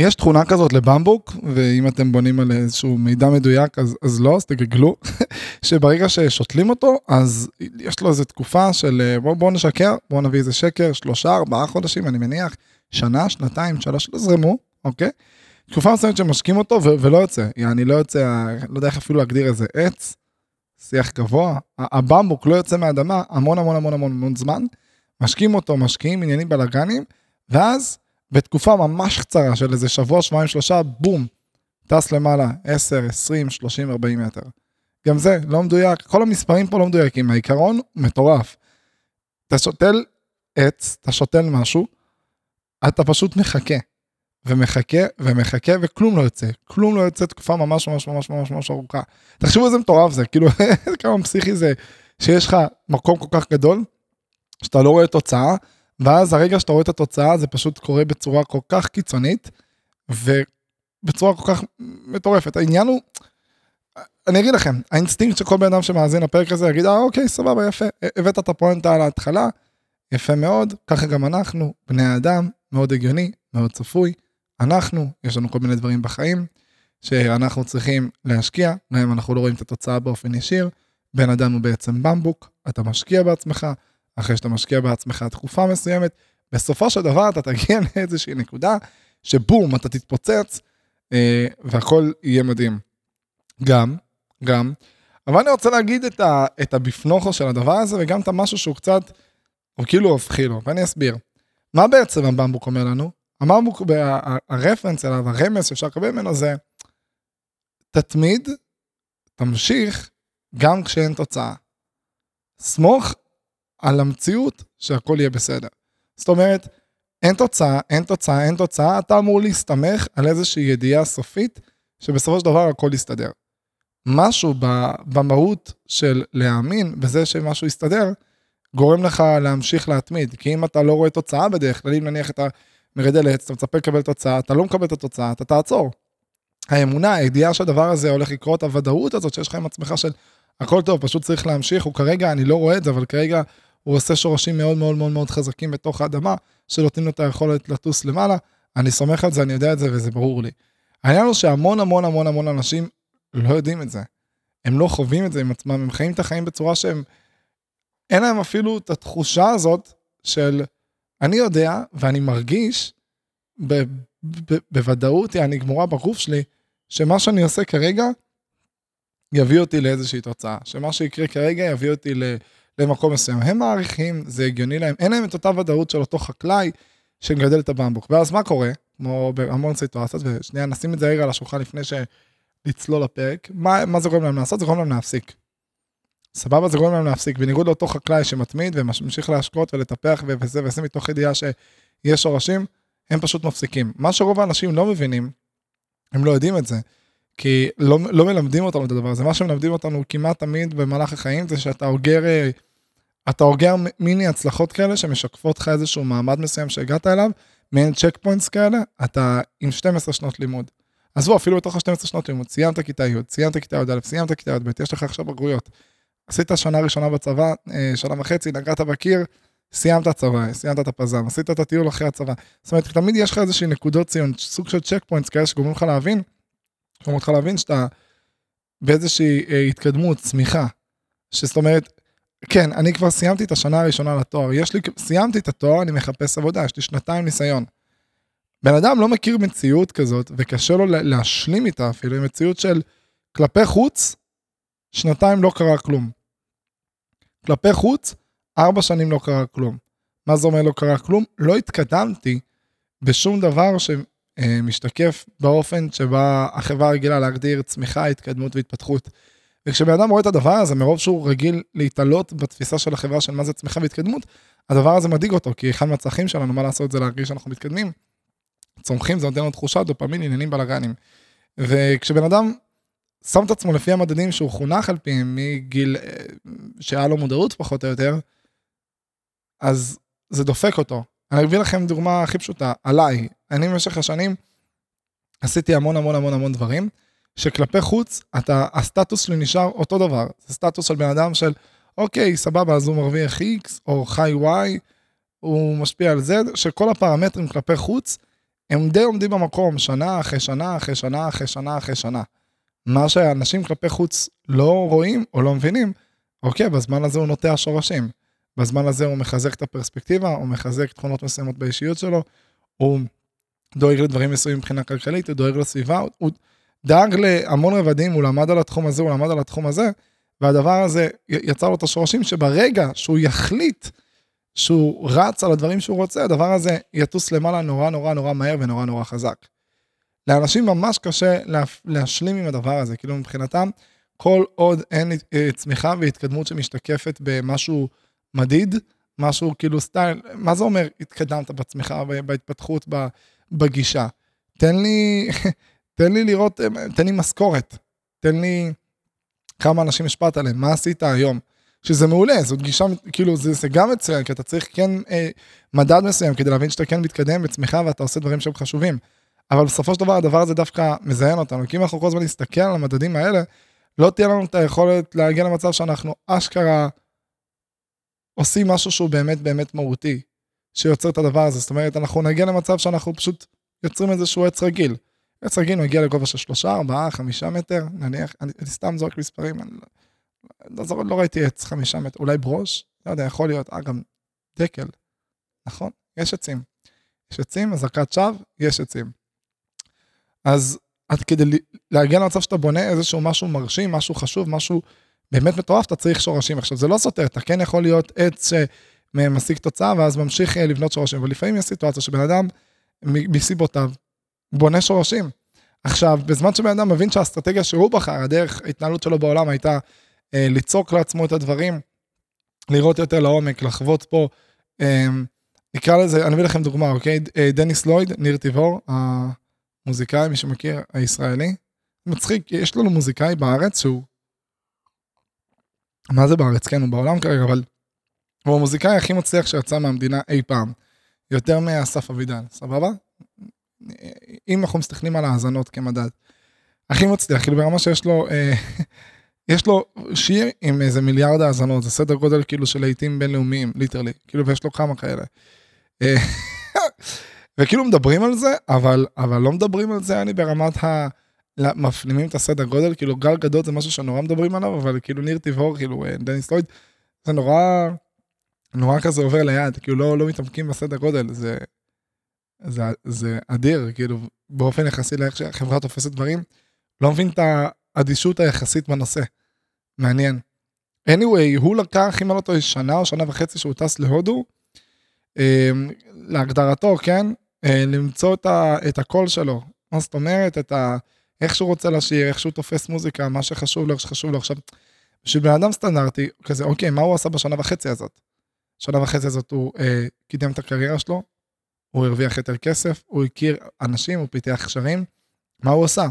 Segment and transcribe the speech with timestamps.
[0.00, 4.44] יש תכונה כזאת לבמבוק, ואם אתם בונים על איזשהו מידע מדויק, אז, אז לא, אז
[4.44, 4.96] תגגלו,
[5.64, 10.38] שברגע ששותלים אותו, אז יש לו איזו תקופה של אה, בואו בוא נשקר, בואו נביא
[10.38, 12.54] איזה שקר, שלושה, ארבעה חודשים, אני מניח,
[12.90, 15.10] שנה, שנתיים, שלוש, לא זרמו, אוקיי?
[15.70, 19.46] תקופה מסוימת שמשקים אותו ו- ולא יוצא, יעני לא יוצא, לא יודע איך אפילו להגדיר
[19.46, 20.16] איזה עץ,
[20.88, 24.62] שיח גבוה, הבמבוק לא יוצא מהאדמה המון המון המון המון המון זמן,
[25.20, 27.04] משקים אותו, משקיעים עניינים בלאגנים,
[27.48, 27.98] ואז
[28.32, 31.26] בתקופה ממש קצרה של איזה שבוע, שבועיים, שלושה, בום,
[31.86, 34.40] טס למעלה, 10, 20, 30, 40 מטר.
[35.08, 38.56] גם זה לא מדויק, כל המספרים פה לא מדויקים, העיקרון מטורף.
[39.46, 40.04] אתה שותל
[40.56, 41.86] עץ, אתה שותל משהו,
[42.88, 43.74] אתה פשוט מחכה.
[44.46, 49.02] ומחכה ומחכה וכלום לא יוצא, כלום לא יוצא תקופה ממש ממש ממש ממש ממש ארוכה.
[49.38, 50.48] תחשבו איזה מטורף זה, כאילו
[51.00, 51.72] כמה פסיכי זה
[52.22, 52.56] שיש לך
[52.88, 53.84] מקום כל כך גדול,
[54.64, 55.56] שאתה לא רואה תוצאה,
[56.00, 59.50] ואז הרגע שאתה רואה את התוצאה זה פשוט קורה בצורה כל כך קיצונית,
[60.08, 61.64] ובצורה כל כך
[62.06, 62.56] מטורפת.
[62.56, 63.00] העניין הוא,
[64.28, 67.68] אני אגיד לכם, האינסטינקט של כל בן אדם שמאזין לפרק הזה יגיד, אה אוקיי, סבבה,
[67.68, 67.84] יפה,
[68.16, 69.48] הבאת את הפואנטה על ההתחלה,
[70.12, 74.12] יפה מאוד, ככה גם אנחנו, בני האדם, מאוד הגיוני, מאוד צפוי.
[74.60, 76.46] אנחנו, יש לנו כל מיני דברים בחיים
[77.02, 80.70] שאנחנו צריכים להשקיע, גם אנחנו לא רואים את התוצאה באופן ישיר.
[81.14, 83.66] בן אדם הוא בעצם במבוק, אתה משקיע בעצמך,
[84.16, 86.16] אחרי שאתה משקיע בעצמך תקופה מסוימת,
[86.52, 88.76] בסופו של דבר אתה תגיע לאיזושהי נקודה
[89.22, 90.60] שבום, אתה תתפוצץ
[91.12, 92.78] אה, והכל יהיה מדהים.
[93.64, 93.96] גם,
[94.44, 94.72] גם,
[95.26, 98.76] אבל אני רוצה להגיד את, ה, את הבפנוכו של הדבר הזה וגם את המשהו שהוא
[98.76, 99.02] קצת,
[99.74, 101.16] הוא כאילו הופכי לו, ואני אסביר.
[101.74, 103.10] מה בעצם הבמבוק אומר לנו?
[103.42, 103.72] אמרנו,
[104.48, 106.54] הרפרנס אליו, הרמז שאפשר לקבל ממנו זה,
[107.90, 108.48] תתמיד,
[109.34, 110.10] תמשיך,
[110.58, 111.54] גם כשאין תוצאה.
[112.60, 113.14] סמוך
[113.82, 115.68] על המציאות שהכל יהיה בסדר.
[116.16, 116.68] זאת אומרת,
[117.22, 121.60] אין תוצאה, אין תוצאה, אין תוצאה, אתה אמור להסתמך על איזושהי ידיעה סופית,
[122.00, 123.30] שבסופו של דבר הכל יסתדר.
[124.06, 124.54] משהו
[125.06, 128.12] במהות של להאמין בזה שמשהו יסתדר,
[128.76, 130.34] גורם לך להמשיך להתמיד.
[130.34, 132.46] כי אם אתה לא רואה תוצאה בדרך כלל, אם נניח אתה
[132.96, 135.90] מגדל עץ, אתה מצפה לקבל תוצאה, אתה לא מקבל את התוצאה, אתה תעצור.
[136.68, 140.12] האמונה, הידיעה שהדבר הזה הולך לקרות, הוודאות הזאת שיש לך עם עצמך של
[140.60, 143.42] הכל טוב, פשוט צריך להמשיך, הוא כרגע, אני לא רואה את זה, אבל כרגע
[143.82, 146.34] הוא עושה שורשים מאוד מאוד מאוד מאוד חזקים בתוך האדמה,
[146.68, 148.36] שנותנים לו את היכולת לטוס למעלה.
[148.76, 150.50] אני סומך על זה, אני יודע את זה וזה ברור לי.
[151.04, 152.88] העניין הוא שהמון המון המון המון אנשים
[153.34, 154.02] לא יודעים את זה.
[154.64, 157.02] הם לא חווים את זה עם עצמם, הם חיים את החיים בצורה שהם,
[158.10, 159.92] אין להם אפילו את התחושה הזאת
[160.24, 160.64] של
[161.22, 162.92] אני יודע ואני מרגיש
[163.66, 163.82] ב-
[164.24, 166.42] ב- בוודאות, אני גמורה בגוף שלי,
[166.88, 168.04] שמה שאני עושה כרגע
[169.34, 172.14] יביא אותי לאיזושהי תוצאה, שמה שיקרה כרגע יביא אותי
[172.80, 173.38] למקום מסוים.
[173.42, 176.70] הם מעריכים, זה הגיוני להם, אין להם את אותה ודאות של אותו חקלאי
[177.20, 178.06] שמגדל את הבמבוק.
[178.10, 178.70] ואז מה קורה?
[178.96, 184.00] כמו בהמון סיטואציות, ושנייה נשים את זה רגע על השולחן לפני שנצלול לפרק, מה, מה
[184.00, 184.60] זה גורם להם לעשות?
[184.60, 185.32] זה גורם להם להפסיק.
[186.34, 191.08] סבבה זה גורם להם להפסיק, בניגוד לאותו חקלאי שמתמיד וממשיך להשקות ולטפח וזה וזה מתוך
[191.08, 192.66] ידיעה שיש שורשים,
[193.10, 193.92] הם פשוט מפסיקים.
[193.96, 195.30] מה שרוב האנשים לא מבינים,
[196.12, 196.76] הם לא יודעים את זה,
[197.36, 201.48] כי לא, לא מלמדים אותנו את הדבר הזה, מה שמלמדים אותנו כמעט תמיד במהלך החיים
[201.48, 202.22] זה שאתה אוגר,
[203.30, 207.30] אתה אוגר מיני הצלחות כאלה שמשקפות לך איזשהו מעמד מסוים שהגעת אליו,
[207.72, 210.70] מעין checkpoints כאלה, אתה עם 12 שנות לימוד.
[211.14, 214.82] עזבו, אפילו בתוך ה-12 שנות לימוד, סיימת כיתה י', סיימת כיתה י"א, סיימת כיתה י"ב,
[214.82, 215.70] יש לך עכשיו בגרויות.
[216.26, 219.24] עשית שנה ראשונה בצבא, אה, שנה וחצי, נגעת בקיר,
[219.72, 222.32] סיימת צבא, סיימת את הפזם, עשית את הטיול אחרי הצבא.
[222.62, 226.22] זאת אומרת, תמיד יש לך איזושהי נקודות ציון, סוג של checkpoints כאלה שגורמים לך להבין,
[227.04, 227.86] גורמים לך להבין שאתה
[228.82, 230.66] באיזושהי אה, התקדמות, צמיחה.
[231.34, 231.99] שזאת אומרת,
[232.48, 236.38] כן, אני כבר סיימתי את השנה הראשונה לתואר, יש לי, סיימתי את התואר, אני מחפש
[236.38, 237.64] עבודה, יש לי שנתיים ניסיון.
[238.62, 242.82] בן אדם לא מכיר מציאות כזאת, וקשה לו להשלים איתה אפילו, עם מציאות של
[243.32, 244.16] כלפי חוץ,
[244.92, 246.10] שנתיים לא קרה כלום.
[247.46, 248.14] כלפי חוץ,
[248.58, 249.78] ארבע שנים לא קרה כלום.
[250.26, 251.24] מה זה אומר לא קרה כלום?
[251.38, 252.40] לא התקדמתי
[253.02, 259.08] בשום דבר שמשתקף באופן שבה החברה רגילה להגדיר צמיחה, התקדמות והתפתחות.
[259.66, 263.44] וכשבן אדם רואה את הדבר הזה, מרוב שהוא רגיל להתעלות בתפיסה של החברה של מה
[263.44, 264.26] זה צמיחה והתקדמות,
[264.70, 267.92] הדבר הזה מדאיג אותו, כי אחד מהצרכים שלנו, מה לעשות זה להרגיש שאנחנו מתקדמים.
[268.82, 270.94] צומחים, זה נותן לנו תחושה, דופמין, עניינים בלאגנים.
[271.58, 272.52] וכשבן אדם
[273.24, 276.24] שם את עצמו לפי המדדים שהוא חונך על פיהם מגיל אה,
[276.80, 278.18] שהיה לו מודעות פחות או יותר,
[279.60, 279.98] אז
[280.30, 281.04] זה דופק אותו.
[281.32, 283.28] אני אביא לכם דוגמה הכי פשוטה, עליי.
[283.50, 284.34] אני במשך השנים
[285.40, 286.88] עשיתי המון המון המון המון דברים,
[287.36, 290.26] שכלפי חוץ, אתה, הסטטוס שלי נשאר אותו דבר.
[290.46, 291.52] זה סטטוס של בן אדם של,
[291.98, 294.78] אוקיי, סבבה, אז הוא מרוויח X, או חי Y,
[295.40, 298.18] הוא משפיע על Z, שכל הפרמטרים כלפי חוץ,
[298.70, 302.22] הם די עומדים במקום שנה אחרי שנה אחרי שנה אחרי שנה אחרי שנה.
[302.86, 305.92] מה שאנשים כלפי חוץ לא רואים או לא מבינים,
[306.42, 308.08] אוקיי, בזמן הזה הוא נוטע שורשים.
[308.56, 312.22] בזמן הזה הוא מחזק את הפרספקטיבה, הוא מחזק תכונות מסוימות באישיות שלו,
[312.76, 313.00] הוא
[313.76, 316.30] דואג לדברים מסוימים מבחינה כלכלית, הוא דואג לסביבה, הוא
[316.86, 319.90] דאג להמון רבדים, הוא למד על התחום הזה, הוא למד על התחום הזה,
[320.40, 323.88] והדבר הזה יצר לו את השורשים שברגע שהוא יחליט
[324.54, 328.84] שהוא רץ על הדברים שהוא רוצה, הדבר הזה יטוס למעלה נורא נורא נורא מהר ונורא
[328.84, 329.36] נורא חזק.
[330.26, 331.38] לאנשים ממש קשה
[331.84, 333.70] להשלים עם הדבר הזה, כאילו מבחינתם,
[334.16, 337.88] כל עוד אין אה, צמיחה והתקדמות שמשתקפת במשהו
[338.34, 338.74] מדיד,
[339.18, 342.88] משהו כאילו סטייל, מה זה אומר התקדמת בצמיחה, בהתפתחות,
[343.52, 344.06] בגישה?
[344.58, 345.28] תן לי,
[346.00, 346.66] תן לי לראות, אה,
[346.96, 347.78] תן לי משכורת,
[348.20, 348.72] תן לי
[349.58, 351.38] כמה אנשים השפעת עליהם, מה עשית היום?
[351.82, 355.28] שזה מעולה, זאת גישה, כאילו זה, זה גם מצוין, כי אתה צריך כן אה,
[355.74, 358.98] מדד מסוים כדי להבין שאתה כן מתקדם בצמיחה ואתה עושה דברים שהם חשובים.
[359.50, 362.60] אבל בסופו של דבר הדבר הזה דווקא מזיין אותנו, כי אם אנחנו כל הזמן נסתכל
[362.60, 363.42] על המדדים האלה,
[363.98, 366.88] לא תהיה לנו את היכולת להגיע למצב שאנחנו אשכרה
[368.34, 370.20] עושים משהו שהוא באמת באמת מהותי,
[370.74, 371.58] שיוצר את הדבר הזה.
[371.58, 373.46] זאת אומרת, אנחנו נגיע למצב שאנחנו פשוט
[373.82, 374.96] יוצרים איזשהו עץ רגיל.
[375.42, 379.62] עץ רגיל מגיע לגובה של שלושה, ארבעה, חמישה מטר, נניח, אני, אני סתם זורק מספרים,
[379.62, 379.70] אני
[380.70, 384.02] לא, לא, לא ראיתי עץ חמישה מטר, אולי ברוש, לא יודע, יכול להיות, אה, גם
[384.58, 384.86] דקל,
[385.66, 385.90] נכון?
[386.16, 386.62] יש עצים.
[387.32, 389.10] יש עצים, אזעקת שווא, יש עצים.
[390.44, 390.78] אז
[391.08, 391.44] עד כדי
[391.90, 394.82] להגיע למצב שאתה בונה איזשהו משהו מרשים, משהו חשוב, משהו
[395.32, 396.58] באמת מטורף, אתה צריך שורשים.
[396.58, 398.52] עכשיו, זה לא סותר, אתה כן יכול להיות עץ
[399.16, 402.48] שמשיג תוצאה ואז ממשיך אה, לבנות שורשים, אבל לפעמים יש סיטואציה שבן אדם,
[403.02, 403.90] מסיבותיו,
[404.52, 405.30] בונה שורשים.
[405.84, 409.78] עכשיו, בזמן שבן אדם מבין שהאסטרטגיה שהוא בחר, הדרך ההתנהלות שלו בעולם הייתה
[410.34, 411.80] אה, ליצוק לעצמו את הדברים,
[412.70, 414.28] לראות יותר לעומק, לחוות פה,
[414.80, 415.06] אה,
[415.74, 417.20] נקרא לזה, אני אביא לכם דוגמה, אוקיי?
[417.36, 418.80] אה, דניס לויד, ניר תיבור,
[419.86, 421.54] המוזיקאי, מי שמכיר, הישראלי.
[422.06, 424.02] מצחיק, יש לנו מוזיקאי בארץ שהוא...
[426.12, 426.66] מה זה בארץ?
[426.66, 427.62] כן, הוא בעולם כרגע, אבל
[428.46, 430.72] הוא המוזיקאי הכי מצליח שיצא מהמדינה אי פעם.
[431.30, 432.88] יותר מאסף אבידן, סבבה?
[434.48, 436.08] אם אנחנו מסתכלים על האזנות כמדד.
[436.90, 438.52] הכי מצליח, כאילו ברמה שיש לו, אה,
[439.48, 439.84] יש לו
[440.14, 444.64] שיר עם איזה מיליארד האזנות, זה סדר גודל כאילו של להיטים בינלאומיים, literally, כאילו ויש
[444.64, 445.22] לו כמה כאלה.
[446.02, 446.16] אה,
[447.60, 451.08] וכאילו מדברים על זה, אבל, אבל לא מדברים על זה, אני ברמת ה...
[451.76, 455.38] מפנימים את הסדר גודל, כאילו גל גדות זה משהו שנורא מדברים עליו, אבל כאילו ניר
[455.38, 456.64] טיבור, כאילו אה, דניס לויד,
[457.24, 457.88] זה נורא,
[458.74, 461.58] נורא כזה עובר ליד, כאילו לא, לא מתעמקים בסדר גודל, זה,
[462.66, 464.18] זה, זה אדיר, כאילו,
[464.50, 466.42] באופן יחסי לאיך שהחברה תופסת דברים,
[467.00, 467.38] לא מבין את
[467.96, 469.20] האדישות היחסית בנושא.
[469.98, 470.40] מעניין.
[471.08, 474.44] anyway, הוא לקח, אם אני לא טועה, שנה או שנה וחצי שהוא טס להודו,
[475.38, 475.70] אה,
[476.14, 477.26] להגדרתו, כן,
[477.64, 479.62] אה, למצוא את, ה, את הקול שלו.
[479.92, 480.58] מה זאת אומרת?
[480.58, 480.96] את ה...
[481.40, 484.38] איך שהוא רוצה לשיר, איך שהוא תופס מוזיקה, מה שחשוב לו, איך שחשוב לו.
[484.38, 484.56] עכשיו,
[485.24, 488.20] בשביל בן אדם סטנדרטי, כזה, אוקיי, מה הוא עשה בשנה וחצי הזאת?
[488.78, 491.22] שנה וחצי הזאת הוא אה, קידם את הקריירה שלו,
[491.90, 495.04] הוא הרוויח יותר כסף, הוא הכיר אנשים, הוא פיתח קשרים.
[495.62, 496.08] מה הוא עשה?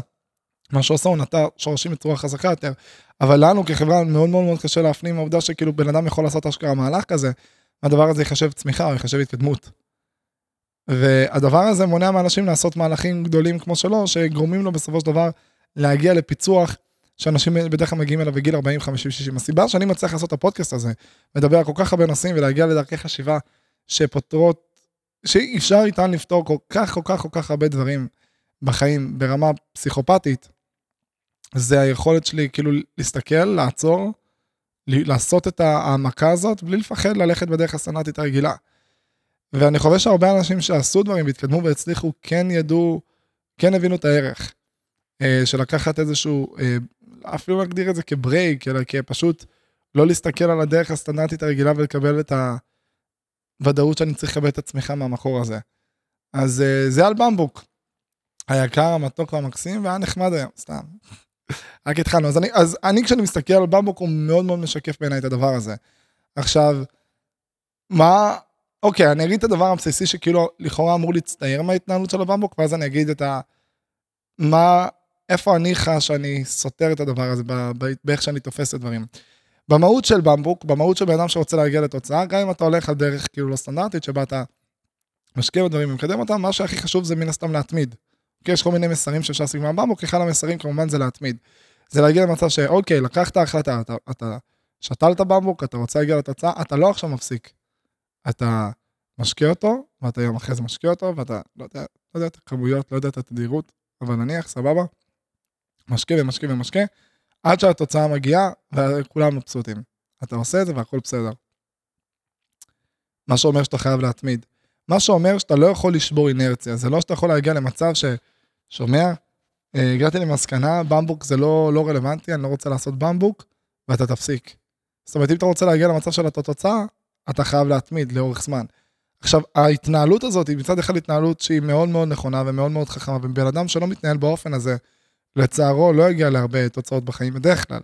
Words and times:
מה 0.72 0.82
שהוא 0.82 0.94
עשה, 0.94 1.08
הוא 1.08 1.16
נטע 1.16 1.46
שורשים 1.56 1.92
בצורה 1.92 2.16
חזקה 2.16 2.48
יותר. 2.48 2.72
אבל 3.20 3.50
לנו 3.50 3.64
כחברה 3.64 4.04
מאוד 4.04 4.28
מאוד 4.28 4.44
מאוד 4.44 4.60
קשה 4.60 4.82
להפנים 4.82 5.16
העובדה 5.16 5.40
שכאילו 5.40 5.72
בן 5.72 5.88
אדם 5.88 6.06
יכול 6.06 6.24
לעשות 6.24 6.46
אשכרה 6.46 6.74
מהלך 6.74 7.04
כזה, 7.04 7.30
הדבר 7.82 8.08
הזה 8.08 8.22
ייחשב 8.22 8.52
צמיחה 8.52 8.86
או 8.86 8.92
ייחשב 8.92 9.18
התקדמות. 9.18 9.70
והדבר 10.88 11.62
הזה 11.62 11.86
מונע 11.86 12.10
מאנשים 12.10 12.46
לעשות 12.46 12.76
מהלכים 12.76 13.24
גדולים 13.24 13.58
כמו 13.58 13.76
שלו, 13.76 14.06
שגורמים 14.06 14.62
לו 14.62 14.72
בסופו 14.72 15.00
של 15.00 15.06
דבר 15.06 15.30
להגיע 15.76 16.14
לפיצוח 16.14 16.76
שאנשים 17.16 17.54
בדרך 17.54 17.90
כלל 17.90 17.98
מגיעים 17.98 18.20
אליו 18.20 18.32
בגיל 18.32 18.54
40, 18.54 18.80
50, 18.80 19.10
60. 19.10 19.36
הסיבה 19.36 19.68
שאני 19.68 19.84
מצליח 19.84 20.12
לעשות 20.12 20.28
את 20.28 20.32
הפודקאסט 20.32 20.72
הזה, 20.72 20.92
לדבר 21.34 21.58
על 21.58 21.64
כל 21.64 21.72
כך 21.74 21.92
הרבה 21.92 22.06
נושאים 22.06 22.36
ולהגיע 22.36 22.66
לדרכי 22.66 22.96
חשיבה 22.96 23.38
שפותרות, 23.86 24.69
שאי 25.26 25.56
אפשר 25.56 25.82
איתן 25.84 26.10
לפתור 26.10 26.44
כל 26.44 26.56
כך 26.70 26.90
כל 26.90 27.00
כך 27.04 27.20
כל 27.20 27.28
כך 27.32 27.50
הרבה 27.50 27.68
דברים 27.68 28.08
בחיים 28.62 29.18
ברמה 29.18 29.50
פסיכופתית, 29.72 30.48
זה 31.54 31.80
היכולת 31.80 32.26
שלי 32.26 32.48
כאילו 32.52 32.70
להסתכל, 32.98 33.44
לעצור, 33.44 34.12
לעשות 34.86 35.48
את 35.48 35.60
ההעמקה 35.60 36.30
הזאת 36.30 36.62
בלי 36.62 36.76
לפחד 36.76 37.16
ללכת 37.16 37.48
בדרך 37.48 37.74
הסנאטית 37.74 38.18
הרגילה. 38.18 38.54
ואני 39.52 39.78
חושב 39.78 39.98
שהרבה 39.98 40.38
אנשים 40.38 40.60
שעשו 40.60 41.02
דברים 41.02 41.26
והתקדמו 41.26 41.64
והצליחו, 41.64 42.12
כן 42.22 42.46
ידעו, 42.50 43.00
כן 43.58 43.74
הבינו 43.74 43.94
את 43.94 44.04
הערך 44.04 44.54
אה, 45.22 45.42
של 45.44 45.60
לקחת 45.60 45.98
איזשהו, 45.98 46.56
אה, 46.58 46.76
אפילו 47.34 47.58
להגדיר 47.58 47.90
את 47.90 47.94
זה 47.94 48.02
כברייק, 48.02 48.68
אלא 48.68 48.80
כפשוט 48.86 49.44
לא 49.94 50.06
להסתכל 50.06 50.44
על 50.44 50.60
הדרך 50.60 50.90
הסטנדרטית 50.90 51.42
הרגילה 51.42 51.72
ולקבל 51.76 52.20
את 52.20 52.32
הוודאות 53.60 53.98
שאני 53.98 54.14
צריך 54.14 54.36
לקבל 54.36 54.48
את 54.48 54.58
עצמך 54.58 54.90
מהמקור 54.90 55.40
הזה. 55.40 55.58
אז 56.32 56.62
אה, 56.62 56.90
זה 56.90 57.06
על 57.06 57.14
במבוק. 57.14 57.64
היקר, 58.48 58.86
המתוק 58.86 59.32
והמקסים, 59.32 59.84
והיה 59.84 59.98
נחמד 59.98 60.32
היום, 60.32 60.50
סתם. 60.58 60.80
רק 61.88 61.98
התחלנו. 61.98 62.28
אז 62.28 62.38
אני, 62.38 62.48
אז 62.52 62.78
אני 62.84 63.04
כשאני 63.04 63.22
מסתכל 63.22 63.52
על 63.52 63.66
במבוק, 63.66 63.98
הוא 63.98 64.08
מאוד 64.08 64.44
מאוד 64.44 64.58
משקף 64.58 65.00
בעיניי 65.00 65.18
את 65.18 65.24
הדבר 65.24 65.54
הזה. 65.54 65.74
עכשיו, 66.36 66.76
מה 67.90 68.36
אוקיי, 68.82 69.12
אני 69.12 69.24
אגיד 69.24 69.38
את 69.38 69.44
הדבר 69.44 69.66
הבסיסי 69.66 70.06
שכאילו 70.06 70.48
לכאורה 70.58 70.94
אמור 70.94 71.14
להצטייר 71.14 71.62
מההתנהלות 71.62 72.10
של 72.10 72.20
הבמבוק, 72.20 72.58
ואז 72.58 72.74
אני 72.74 72.86
אגיד 72.86 73.08
את 73.08 73.22
ה... 73.22 73.40
מה... 74.38 74.88
איפה 75.28 75.56
אני 75.56 75.74
חש 75.74 76.06
שאני 76.06 76.44
סותר 76.44 76.92
את 76.92 77.00
הדבר 77.00 77.30
הזה, 77.30 77.42
באיך 78.04 78.22
שאני 78.22 78.40
תופס 78.40 78.68
את 78.68 78.74
הדברים. 78.74 79.06
במהות 79.70 80.04
של 80.04 80.20
במבוק, 80.20 80.64
במהות 80.64 80.96
של 80.96 81.04
בן 81.04 81.14
אדם 81.14 81.28
שרוצה 81.28 81.56
להגיע 81.56 81.80
לתוצאה, 81.80 82.24
גם 82.24 82.40
אם 82.40 82.50
אתה 82.50 82.64
הולך 82.64 82.88
על 82.88 82.94
דרך 82.94 83.26
כאילו 83.32 83.48
לא 83.48 83.56
סטנדרטית, 83.56 84.04
שבה 84.04 84.22
אתה 84.22 84.44
משקיע 85.36 85.64
בדברים 85.64 85.90
ומקדם 85.90 86.20
אותם, 86.20 86.42
מה 86.42 86.52
שהכי 86.52 86.76
חשוב 86.76 87.04
זה 87.04 87.16
מן 87.16 87.28
הסתם 87.28 87.52
להתמיד. 87.52 87.94
אוקיי, 88.40 88.54
יש 88.54 88.62
כל 88.62 88.72
מיני 88.72 88.88
מסרים 88.88 89.22
שאפשר 89.22 89.44
להשיג 89.44 89.60
מהבמבוק, 89.60 90.02
אחד 90.02 90.20
המסרים 90.20 90.58
כמובן 90.58 90.88
זה 90.88 90.98
להתמיד. 90.98 91.36
זה 91.90 92.00
להגיע 92.00 92.26
למצב 92.26 92.48
שאוקיי, 92.48 93.00
לקחת 93.00 93.36
החלטה, 93.36 93.80
אתה, 93.80 93.94
אתה 94.10 94.38
שתלת 94.80 95.20
במבוק, 95.20 95.64
אתה 95.64 95.76
רוצה 95.76 95.98
להגיע 95.98 96.16
לתוצאה, 96.16 96.52
אתה 96.60 96.76
לא 96.76 96.90
עכשיו 96.90 97.08
מפסיק. 97.08 97.52
אתה 98.28 98.70
משקיע 99.18 99.48
אותו, 99.48 99.84
ואתה 100.02 100.22
יום 100.22 100.36
אחרי 100.36 100.54
זה 100.54 100.62
משקיע 100.62 100.90
אותו, 100.90 101.16
ואתה, 101.16 101.40
לא 101.56 101.64
יודע, 101.64 101.80
לא 102.14 102.18
יודע 102.18 102.26
את 102.26 102.36
הכמויות, 102.36 102.92
לא 102.92 102.96
יודע 102.96 103.08
את 103.08 103.16
התדירות, 103.16 103.72
אבל 104.00 104.14
נניח, 104.14 104.48
סבבה, 104.48 104.82
משקה 105.88 106.14
ומשקה 106.18 106.46
ומשקה, 106.50 106.80
עד 107.42 107.60
שהתוצאה 107.60 108.08
מגיעה 108.08 108.50
וכולם 108.72 109.36
מבסוטים. 109.36 109.76
אתה 110.24 110.36
עושה 110.36 110.62
את 110.62 110.66
זה 110.66 110.76
והכל 110.76 110.98
בסדר. 111.04 111.30
מה 113.26 113.36
שאומר 113.36 113.62
שאתה 113.62 113.78
חייב 113.78 114.00
להתמיד. 114.00 114.46
מה 114.88 115.00
שאומר 115.00 115.38
שאתה 115.38 115.56
לא 115.56 115.66
יכול 115.66 115.94
לשבור 115.94 116.28
אינרציה, 116.28 116.76
זה 116.76 116.90
לא 116.90 117.00
שאתה 117.00 117.12
יכול 117.12 117.28
להגיע 117.28 117.54
למצב 117.54 117.94
ש... 117.94 118.04
שומע? 118.68 119.12
אה, 119.74 119.92
הגעתי 119.94 120.18
למסקנה, 120.18 120.82
במבוק 120.82 121.24
זה 121.24 121.36
לא, 121.36 121.70
לא 121.74 121.88
רלוונטי, 121.88 122.34
אני 122.34 122.42
לא 122.42 122.48
רוצה 122.48 122.70
לעשות 122.70 122.98
במבוק, 122.98 123.44
ואתה 123.88 124.06
תפסיק. 124.06 124.56
זאת 125.04 125.14
אומרת, 125.14 125.30
אם 125.30 125.36
אתה 125.36 125.46
רוצה 125.46 125.66
להגיע 125.66 125.88
למצב 125.88 126.10
של 126.10 126.26
התוצאה, 126.26 126.84
אתה 127.30 127.44
חייב 127.44 127.68
להתמיד 127.68 128.12
לאורך 128.12 128.42
זמן. 128.42 128.64
עכשיו, 129.20 129.40
ההתנהלות 129.54 130.24
הזאת 130.24 130.48
היא 130.48 130.56
מצד 130.56 130.78
אחד 130.78 130.96
התנהלות 130.96 131.40
שהיא 131.40 131.60
מאוד 131.60 131.88
מאוד 131.88 132.08
נכונה 132.08 132.42
ומאוד 132.46 132.70
מאוד 132.70 132.88
חכמה, 132.88 133.16
ובן 133.22 133.46
אדם 133.46 133.68
שלא 133.68 133.86
מתנהל 133.86 134.16
באופן 134.16 134.54
הזה, 134.54 134.76
לצערו 135.36 135.92
לא 135.92 136.10
יגיע 136.10 136.30
להרבה 136.30 136.68
תוצאות 136.68 137.04
בחיים 137.04 137.34
בדרך 137.34 137.68
כלל. 137.68 137.80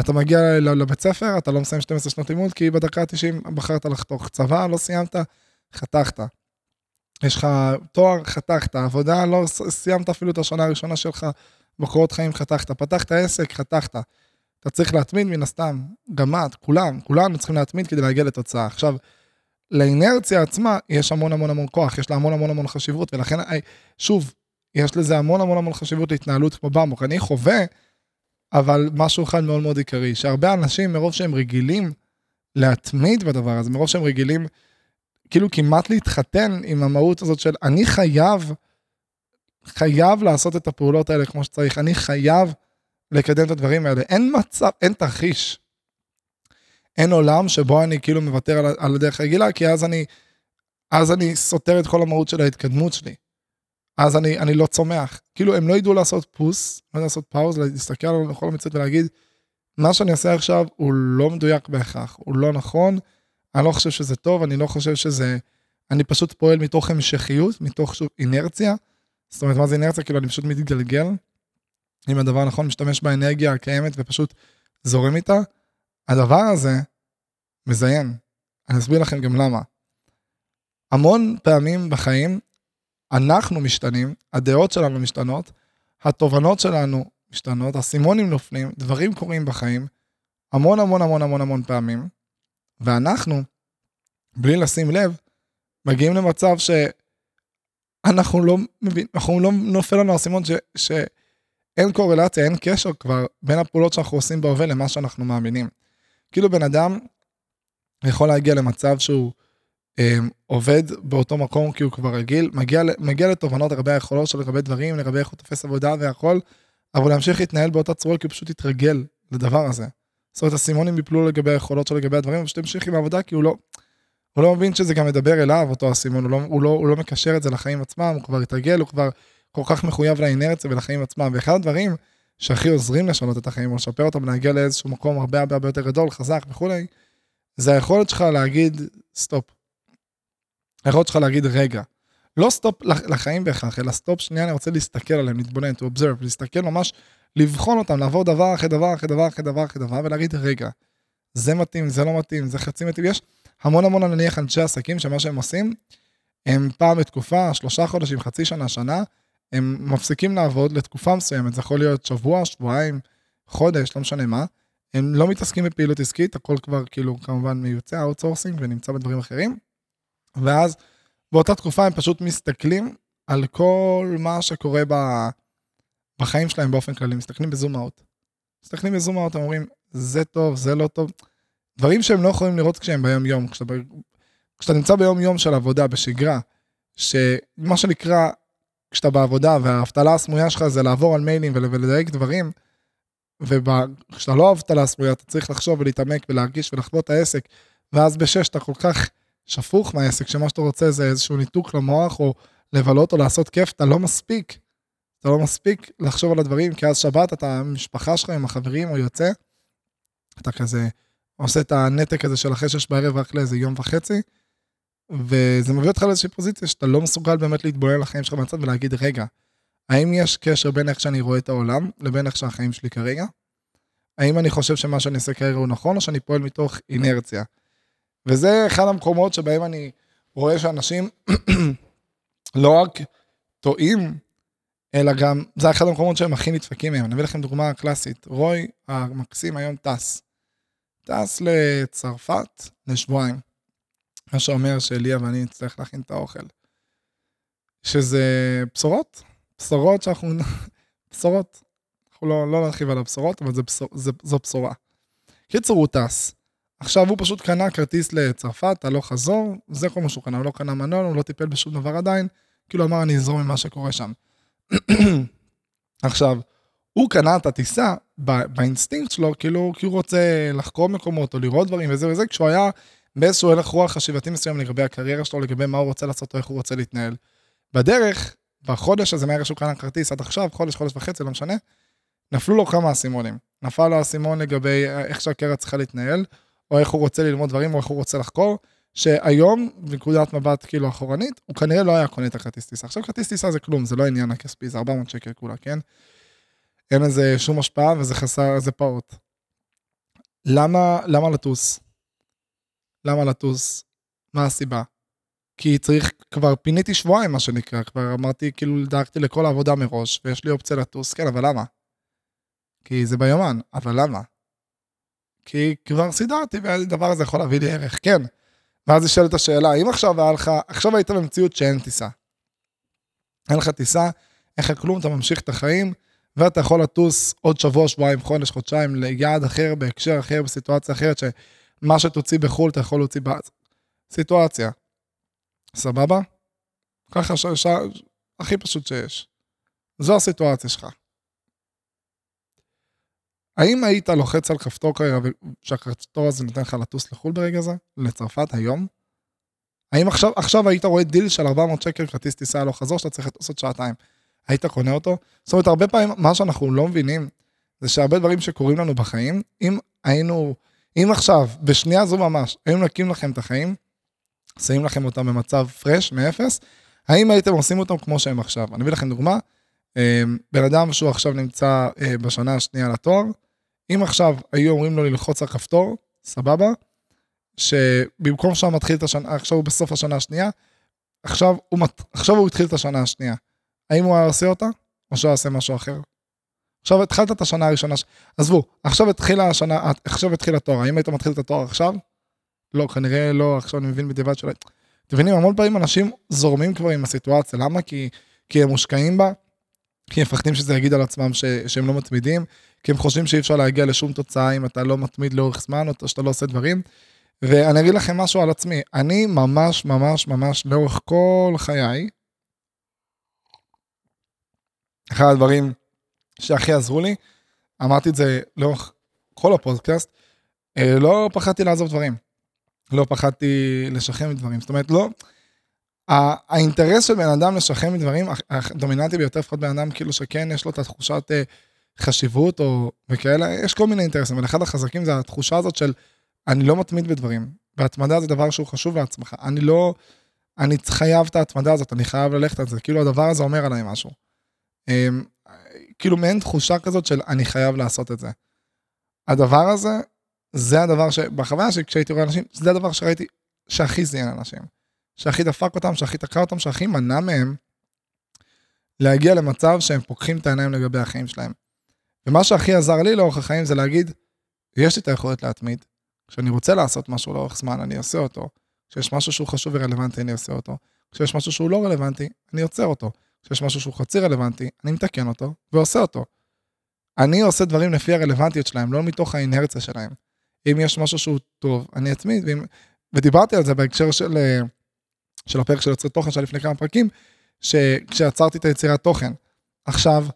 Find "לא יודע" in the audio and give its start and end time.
56.94-57.06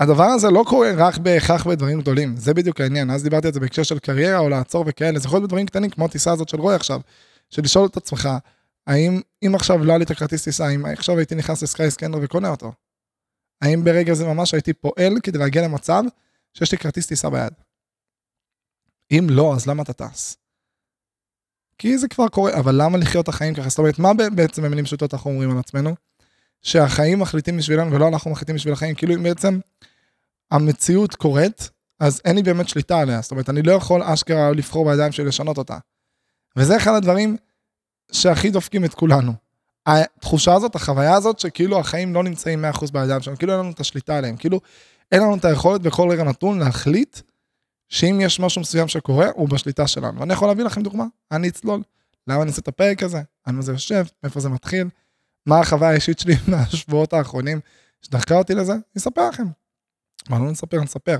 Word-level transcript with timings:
הדבר 0.00 0.24
הזה 0.24 0.50
לא 0.50 0.64
קורה 0.68 0.92
רק 0.96 1.18
בהכרח 1.18 1.66
בדברים 1.66 2.00
גדולים, 2.00 2.36
זה 2.36 2.54
בדיוק 2.54 2.80
העניין, 2.80 3.10
אז 3.10 3.22
דיברתי 3.22 3.46
על 3.46 3.52
זה 3.52 3.60
בהקשר 3.60 3.82
של 3.82 3.98
קריירה 3.98 4.38
או 4.38 4.48
לעצור 4.48 4.84
וכאלה, 4.88 5.18
זה 5.18 5.26
יכול 5.26 5.36
להיות 5.38 5.48
בדברים 5.48 5.66
קטנים 5.66 5.90
כמו 5.90 6.04
הטיסה 6.04 6.32
הזאת 6.32 6.48
של 6.48 6.60
רוי 6.60 6.74
עכשיו, 6.74 7.00
של 7.50 7.62
לשאול 7.62 7.86
את 7.86 7.96
עצמך, 7.96 8.28
האם 8.86 9.20
אם 9.46 9.54
עכשיו 9.54 9.84
לא 9.84 9.92
היה 9.92 9.98
לי 9.98 10.04
את 10.04 10.10
הכרטיס 10.10 10.44
טיסה, 10.44 10.68
אם 10.68 10.86
עכשיו 10.86 11.18
הייתי 11.18 11.34
נכנס 11.34 11.62
לסקאי 11.62 11.90
סקנדר 11.90 12.18
וקונה 12.22 12.48
אותו, 12.48 12.72
האם 13.62 13.84
ברגע 13.84 14.14
זה 14.14 14.26
ממש 14.26 14.54
הייתי 14.54 14.72
פועל 14.72 15.12
כדי 15.22 15.38
להגיע 15.38 15.62
למצב 15.62 16.02
שיש 16.54 16.72
לי 16.72 16.78
כרטיס 16.78 17.06
טיסה 17.06 17.30
ביד? 17.30 17.52
אם 19.10 19.26
לא, 19.30 19.54
אז 19.54 19.66
למה 19.66 19.82
אתה 19.82 19.92
טס? 19.92 20.36
כי 21.78 21.98
זה 21.98 22.08
כבר 22.08 22.28
קורה, 22.28 22.58
אבל 22.58 22.82
למה 22.82 22.98
לחיות 22.98 23.24
את 23.24 23.28
החיים 23.28 23.54
ככה? 23.54 23.68
זאת 23.68 23.78
אומרת, 23.78 23.98
מה 23.98 24.12
בעצם 24.34 24.62
במילים 24.62 24.84
פשוטות 24.84 25.14
אנחנו 25.14 25.30
אומרים 25.30 25.50
על 25.50 25.58
עצמנו? 25.58 25.94
שהחיים 26.62 27.18
מחליטים 27.18 27.56
בשבילנו 27.56 27.92
ולא 27.92 28.08
אנחנו 28.08 28.30
מחליטים 28.30 28.54
בשביל 28.54 28.72
החיים, 28.72 28.94
כאילו 28.94 29.14
אם 29.14 29.22
בעצם 29.22 29.58
המציאות 30.50 31.14
קורית, 31.14 31.70
אז 32.00 32.20
אין 32.24 32.36
לי 32.36 32.42
באמת 32.42 32.68
שליטה 32.68 33.00
עליה, 33.00 33.20
זאת 33.20 33.30
אומרת, 33.30 33.50
אני 33.50 33.62
לא 33.62 33.72
יכול 33.72 34.02
אשכרה 34.02 34.50
לבחור 34.50 34.90
בידיים 34.90 35.12
שלי 35.12 35.24
לשנות 35.24 35.58
אותה. 35.58 35.78
וזה 36.56 36.76
אחד 36.76 36.94
הדברים 36.94 37.36
שהכי 38.12 38.50
דופקים 38.50 38.84
את 38.84 38.94
כולנו. 38.94 39.32
התחושה 39.86 40.54
הזאת, 40.54 40.74
החוויה 40.74 41.14
הזאת, 41.14 41.38
שכאילו 41.38 41.78
החיים 41.80 42.14
לא 42.14 42.24
נמצאים 42.24 42.64
100% 42.64 42.92
בידיים 42.92 43.20
שלנו, 43.20 43.36
כאילו 43.36 43.52
אין 43.52 43.60
לנו 43.60 43.70
את 43.70 43.80
השליטה 43.80 44.18
עליהם, 44.18 44.36
כאילו 44.36 44.60
אין 45.12 45.22
לנו 45.22 45.36
את 45.36 45.44
היכולת 45.44 45.82
בכל 45.82 46.10
רגע 46.10 46.24
נתון 46.24 46.58
להחליט 46.58 47.20
שאם 47.88 48.20
יש 48.20 48.40
משהו 48.40 48.60
מסוים 48.60 48.88
שקורה, 48.88 49.26
הוא 49.34 49.48
בשליטה 49.48 49.86
שלנו. 49.86 50.20
ואני 50.20 50.32
יכול 50.32 50.48
להביא 50.48 50.64
לכם 50.64 50.82
דוגמה, 50.82 51.04
אני 51.32 51.48
אצלול. 51.48 51.82
למה 52.26 52.42
אני 52.42 52.48
עושה 52.48 52.60
את 52.60 52.68
הפרק 52.68 53.02
הזה? 53.02 53.22
על 53.44 53.54
מה 53.54 53.62
זה 53.62 53.72
יושב? 53.72 54.04
מאיפה 54.22 54.40
זה 54.40 54.48
מתחיל? 54.48 54.88
מה 55.46 55.60
החוויה 55.60 55.90
האישית 55.90 56.18
שלי 56.18 56.34
מהשבועות 56.48 57.12
האחרונים 57.12 57.60
שדחקה 58.02 58.34
אותי 58.34 58.54
לזה? 58.54 58.72
אני 58.72 58.82
אספר 58.98 59.28
לכם. 59.28 59.46
מה 60.28 60.38
לא 60.38 60.50
נספר? 60.50 60.80
נספר. 60.80 61.18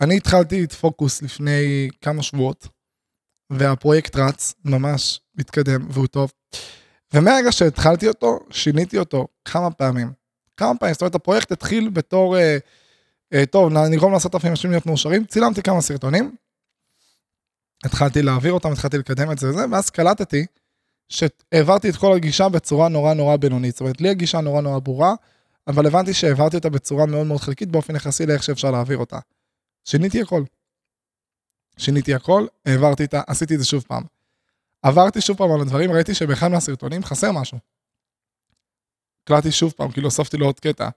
אני 0.00 0.16
התחלתי 0.16 0.64
את 0.64 0.72
פוקוס 0.72 1.22
לפני 1.22 1.88
כמה 2.00 2.22
שבועות, 2.22 2.68
והפרויקט 3.50 4.16
רץ, 4.16 4.54
ממש 4.64 5.20
מתקדם 5.34 5.86
והוא 5.90 6.06
טוב. 6.06 6.32
ומהרגע 7.14 7.52
שהתחלתי 7.52 8.08
אותו, 8.08 8.38
שיניתי 8.50 8.98
אותו 8.98 9.28
כמה 9.44 9.70
פעמים. 9.70 10.12
כמה 10.56 10.78
פעמים, 10.78 10.92
זאת 10.92 11.02
אומרת, 11.02 11.14
הפרויקט 11.14 11.52
התחיל 11.52 11.88
בתור, 11.88 12.38
אה, 12.38 12.58
טוב, 13.50 13.72
נגרום 13.72 14.12
לעשרת 14.12 14.34
אלפים 14.34 14.50
אנשים 14.50 14.70
להיות 14.70 14.86
מאושרים, 14.86 15.24
צילמתי 15.24 15.62
כמה 15.62 15.80
סרטונים, 15.80 16.36
התחלתי 17.84 18.22
להעביר 18.22 18.52
אותם, 18.52 18.72
התחלתי 18.72 18.98
לקדם 18.98 19.32
את 19.32 19.38
זה 19.38 19.48
וזה, 19.48 19.64
ואז 19.72 19.90
קלטתי 19.90 20.46
שהעברתי 21.08 21.90
את 21.90 21.96
כל 21.96 22.16
הגישה 22.16 22.48
בצורה 22.48 22.88
נורא 22.88 23.14
נורא 23.14 23.36
בינונית. 23.36 23.72
זאת 23.74 23.80
אומרת, 23.80 24.00
לי 24.00 24.08
הגישה 24.08 24.40
נורא 24.40 24.60
נורא 24.60 24.78
ברורה, 24.78 25.14
אבל 25.66 25.86
הבנתי 25.86 26.14
שהעברתי 26.14 26.56
אותה 26.56 26.70
בצורה 26.70 27.06
מאוד 27.06 27.26
מאוד 27.26 27.40
חלקית 27.40 27.68
באופן 27.68 27.96
יחסי 27.96 28.26
לאיך 28.26 28.42
שאפשר 28.42 28.70
להעביר 28.70 28.98
אותה. 28.98 29.18
שיניתי 29.84 30.22
הכל. 30.22 30.44
שיניתי 31.76 32.14
הכל, 32.14 32.46
העברתי 32.66 33.04
את 33.04 33.14
ה... 33.14 33.22
עשיתי 33.26 33.54
את 33.54 33.58
זה 33.58 33.64
שוב 33.64 33.84
פעם. 33.88 34.02
עברתי 34.82 35.20
שוב 35.20 35.36
פעם 35.36 35.52
על 35.52 35.60
הדברים, 35.60 35.92
ראיתי 35.92 36.14
שבאחד 36.14 36.48
מהסרטונים 36.48 37.04
חסר 37.04 37.32
משהו. 37.32 37.58
הקלטתי 39.24 39.52
שוב 39.52 39.72
פעם, 39.76 39.92
כאילו 39.92 40.06
הוספתי 40.06 40.36
לו 40.36 40.46
עוד 40.46 40.60
קטע. 40.60 40.88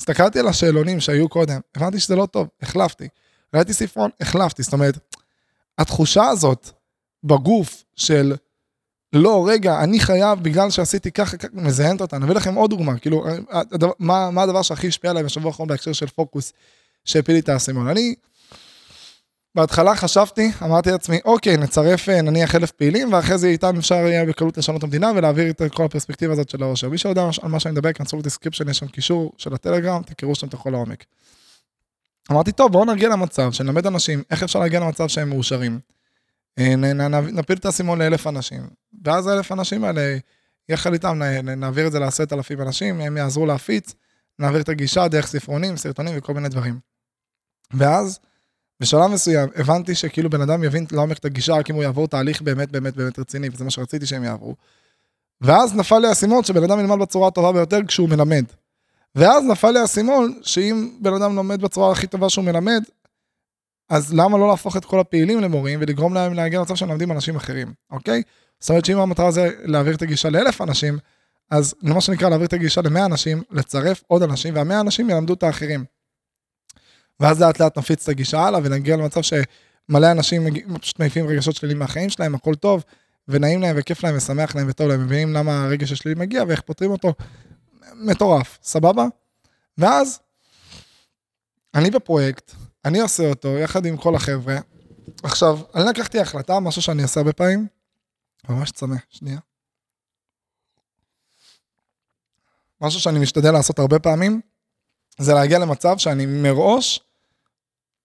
הסתכלתי 0.00 0.38
על 0.38 0.48
השאלונים 0.48 1.00
שהיו 1.00 1.28
קודם, 1.28 1.60
הבנתי 1.74 2.00
שזה 2.00 2.16
לא 2.16 2.26
טוב, 2.26 2.48
החלפתי. 2.62 3.08
ראיתי 3.54 3.72
ספרון, 3.72 4.10
החלפתי. 4.20 4.62
זאת 4.62 4.72
אומרת, 4.72 4.98
התחושה 5.78 6.28
הזאת 6.28 6.70
בגוף 7.24 7.84
של 7.96 8.34
לא, 9.12 9.46
רגע, 9.48 9.82
אני 9.82 10.00
חייב 10.00 10.42
בגלל 10.42 10.70
שעשיתי 10.70 11.12
ככה, 11.12 11.36
ככה, 11.36 11.48
מזיינת 11.52 12.00
אותה. 12.00 12.18
נביא 12.18 12.34
לכם 12.34 12.54
עוד 12.54 12.70
דוגמה, 12.70 12.98
כאילו, 12.98 13.24
הדבר, 13.50 13.90
מה, 13.98 14.30
מה 14.30 14.42
הדבר 14.42 14.62
שהכי 14.62 14.88
השפיע 14.88 15.10
עליי 15.10 15.22
בשבוע 15.22 15.50
האחרון 15.50 15.68
בהקשר 15.68 15.92
של 15.92 16.06
פוקוס, 16.06 16.52
שהפיל 17.04 17.34
לי 17.34 17.40
את 17.40 17.48
האסימון. 17.48 17.88
אני, 17.88 18.14
בהתחלה 19.54 19.96
חשבתי, 19.96 20.50
אמרתי 20.62 20.90
לעצמי, 20.90 21.18
אוקיי, 21.24 21.56
נצרף 21.56 22.08
אה, 22.08 22.22
נניח 22.22 22.54
אלף 22.54 22.70
פעילים, 22.70 23.12
ואחרי 23.12 23.38
זה 23.38 23.48
איתם 23.48 23.76
אפשר 23.78 23.94
יהיה 23.94 24.24
בקלות 24.24 24.58
לשנות 24.58 24.78
את 24.78 24.84
המדינה 24.84 25.10
ולהעביר 25.16 25.50
את 25.50 25.62
כל 25.72 25.84
הפרספקטיבה 25.84 26.32
הזאת 26.32 26.48
של 26.48 26.62
העושר. 26.62 26.88
מי 26.88 26.98
שיודע 26.98 27.28
על 27.42 27.50
מה 27.50 27.60
שאני 27.60 27.72
מדבר, 27.72 27.92
כנסו 27.92 28.18
ל 28.18 28.22
description, 28.22 28.68
יש 28.68 28.78
שם 28.78 28.86
קישור 28.86 29.32
של 29.38 29.54
הטלגרם, 29.54 30.02
תקראו 30.02 30.34
שם 30.34 30.48
את 30.48 30.54
הכל 30.54 30.70
לעומק. 30.70 31.04
אמרתי, 32.30 32.52
טוב, 32.52 32.72
בואו 32.72 32.84
נגיע 32.84 33.08
למצב, 33.08 33.52
שנלמד 33.52 33.86
אנשים 33.86 34.22
איך 34.30 34.42
אפשר 34.42 34.58
להגיע 34.58 34.80
למצב 34.80 35.08
שהם 35.08 35.28
מאושרים. 35.28 35.80
אה, 36.58 36.74
נפיל 37.32 37.56
את 37.56 37.64
האסימון 37.64 37.98
לאלף 37.98 38.26
אנשים, 38.26 38.62
ואז 39.04 39.26
האלף 39.26 39.52
אנשים 39.52 39.84
האלה, 39.84 40.18
יחד 40.68 40.92
איתם 40.92 41.22
נעביר 41.42 41.86
את 41.86 41.92
זה 41.92 41.98
לעשרת 41.98 42.32
אלפים 42.32 42.62
אנשים, 42.62 43.00
הם 43.00 43.16
יעזרו 43.16 43.46
להפיץ, 43.46 43.94
נעביר 44.38 44.60
את 44.60 44.68
הגישה 44.68 45.08
דרך 45.08 45.26
ספרונים, 45.26 45.76
סרטונים 45.76 46.14
וכל 46.16 46.34
מיני 46.34 46.48
דברים. 46.48 46.78
ואז, 47.74 48.18
בשלב 48.82 49.10
מסוים, 49.10 49.48
הבנתי 49.56 49.94
שכאילו 49.94 50.30
בן 50.30 50.40
אדם 50.40 50.64
יבין 50.64 50.86
לעומק 50.92 51.18
את 51.18 51.24
הגישה 51.24 51.54
רק 51.54 51.70
אם 51.70 51.74
הוא 51.74 51.82
יעבור 51.82 52.08
תהליך 52.08 52.42
באמת 52.42 52.70
באמת 52.70 52.96
באמת 52.96 53.18
רציני, 53.18 53.48
וזה 53.52 53.64
מה 53.64 53.70
שרציתי 53.70 54.06
שהם 54.06 54.24
יעברו. 54.24 54.54
ואז 55.40 55.74
נפל 55.74 55.98
לי 55.98 56.08
האסימון 56.08 56.44
שבן 56.44 56.62
אדם 56.62 56.80
ילמד 56.80 56.98
בצורה 56.98 57.28
הטובה 57.28 57.52
ביותר 57.52 57.78
כשהוא 57.88 58.08
מלמד. 58.08 58.44
ואז 59.14 59.44
נפל 59.44 59.70
לי 59.70 59.78
האסימון 59.78 60.40
שאם 60.42 60.90
בן 61.00 61.14
אדם 61.14 61.36
לומד 61.36 61.60
בצורה 61.60 61.92
הכי 61.92 62.06
טובה 62.06 62.30
שהוא 62.30 62.44
מלמד, 62.44 62.82
אז 63.88 64.14
למה 64.14 64.38
לא 64.38 64.48
להפוך 64.48 64.76
את 64.76 64.84
כל 64.84 65.00
הפעילים 65.00 65.40
למורים 65.40 65.78
ולגרום 65.82 66.14
להם 66.14 66.34
להגיע 66.34 66.58
למצב 66.58 66.74
שהם 66.74 66.88
לומדים 66.88 67.12
אנשים 67.12 67.36
אחרים, 67.36 67.72
אוקיי? 67.90 68.22
זאת 68.60 68.70
אומרת 68.70 68.84
שאם 68.84 68.98
המטרה 68.98 69.30
זה 69.30 69.50
להעביר 69.64 69.94
את 69.94 70.02
הגישה 70.02 70.30
לאלף 70.30 70.60
אנשים, 70.60 70.98
אז 71.50 71.74
מה 71.82 72.00
שנקרא 72.00 72.28
להעביר 72.28 72.46
את 72.46 72.52
הגישה 72.52 72.80
למאה 72.80 73.04
אנשים, 73.04 73.42
לצרף 73.50 74.02
עוד 74.06 74.22
אנשים, 74.22 74.54
והמאה 74.54 74.80
אנשים 74.80 75.10
ילמדו 75.10 75.34
את 75.34 75.42
האחרים. 75.42 75.84
ואז 77.22 77.42
לאט 77.42 77.60
לאט 77.60 77.78
נפיץ 77.78 78.02
את 78.02 78.08
הגישה 78.08 78.40
הלאה 78.40 78.60
ונגיע 78.64 78.96
למצב 78.96 79.20
שמלא 79.22 80.10
אנשים 80.10 80.46
פשוט 80.80 80.98
מעיפים 80.98 81.26
רגשות 81.26 81.56
שליליים 81.56 81.78
מהחיים 81.78 82.10
שלהם, 82.10 82.34
הכל 82.34 82.54
טוב, 82.54 82.84
ונעים 83.28 83.62
להם 83.62 83.76
וכיף 83.78 84.04
להם 84.04 84.16
ושמח 84.16 84.56
להם 84.56 84.66
וטוב 84.70 84.88
להם, 84.88 85.04
מבינים 85.04 85.32
למה 85.32 85.64
הרגש 85.64 85.92
השלילי 85.92 86.20
מגיע 86.20 86.44
ואיך 86.48 86.60
פותרים 86.60 86.90
אותו. 86.90 87.14
מטורף, 87.94 88.58
סבבה? 88.62 89.06
ואז, 89.78 90.20
אני 91.74 91.90
בפרויקט, 91.90 92.52
אני 92.84 93.00
עושה 93.00 93.28
אותו 93.28 93.58
יחד 93.58 93.86
עם 93.86 93.96
כל 93.96 94.14
החבר'ה. 94.14 94.56
עכשיו, 95.22 95.58
אני 95.74 95.84
לקחתי 95.84 96.20
החלטה, 96.20 96.60
משהו 96.60 96.82
שאני 96.82 97.02
עושה 97.02 97.20
הרבה 97.20 97.32
פעמים, 97.32 97.66
ממש 98.48 98.70
צמא, 98.70 98.96
שנייה. 99.10 99.38
משהו 102.80 103.00
שאני 103.00 103.18
משתדל 103.18 103.52
לעשות 103.52 103.78
הרבה 103.78 103.98
פעמים, 103.98 104.40
זה 105.18 105.34
להגיע 105.34 105.58
למצב 105.58 105.98
שאני 105.98 106.26
מראש, 106.26 107.00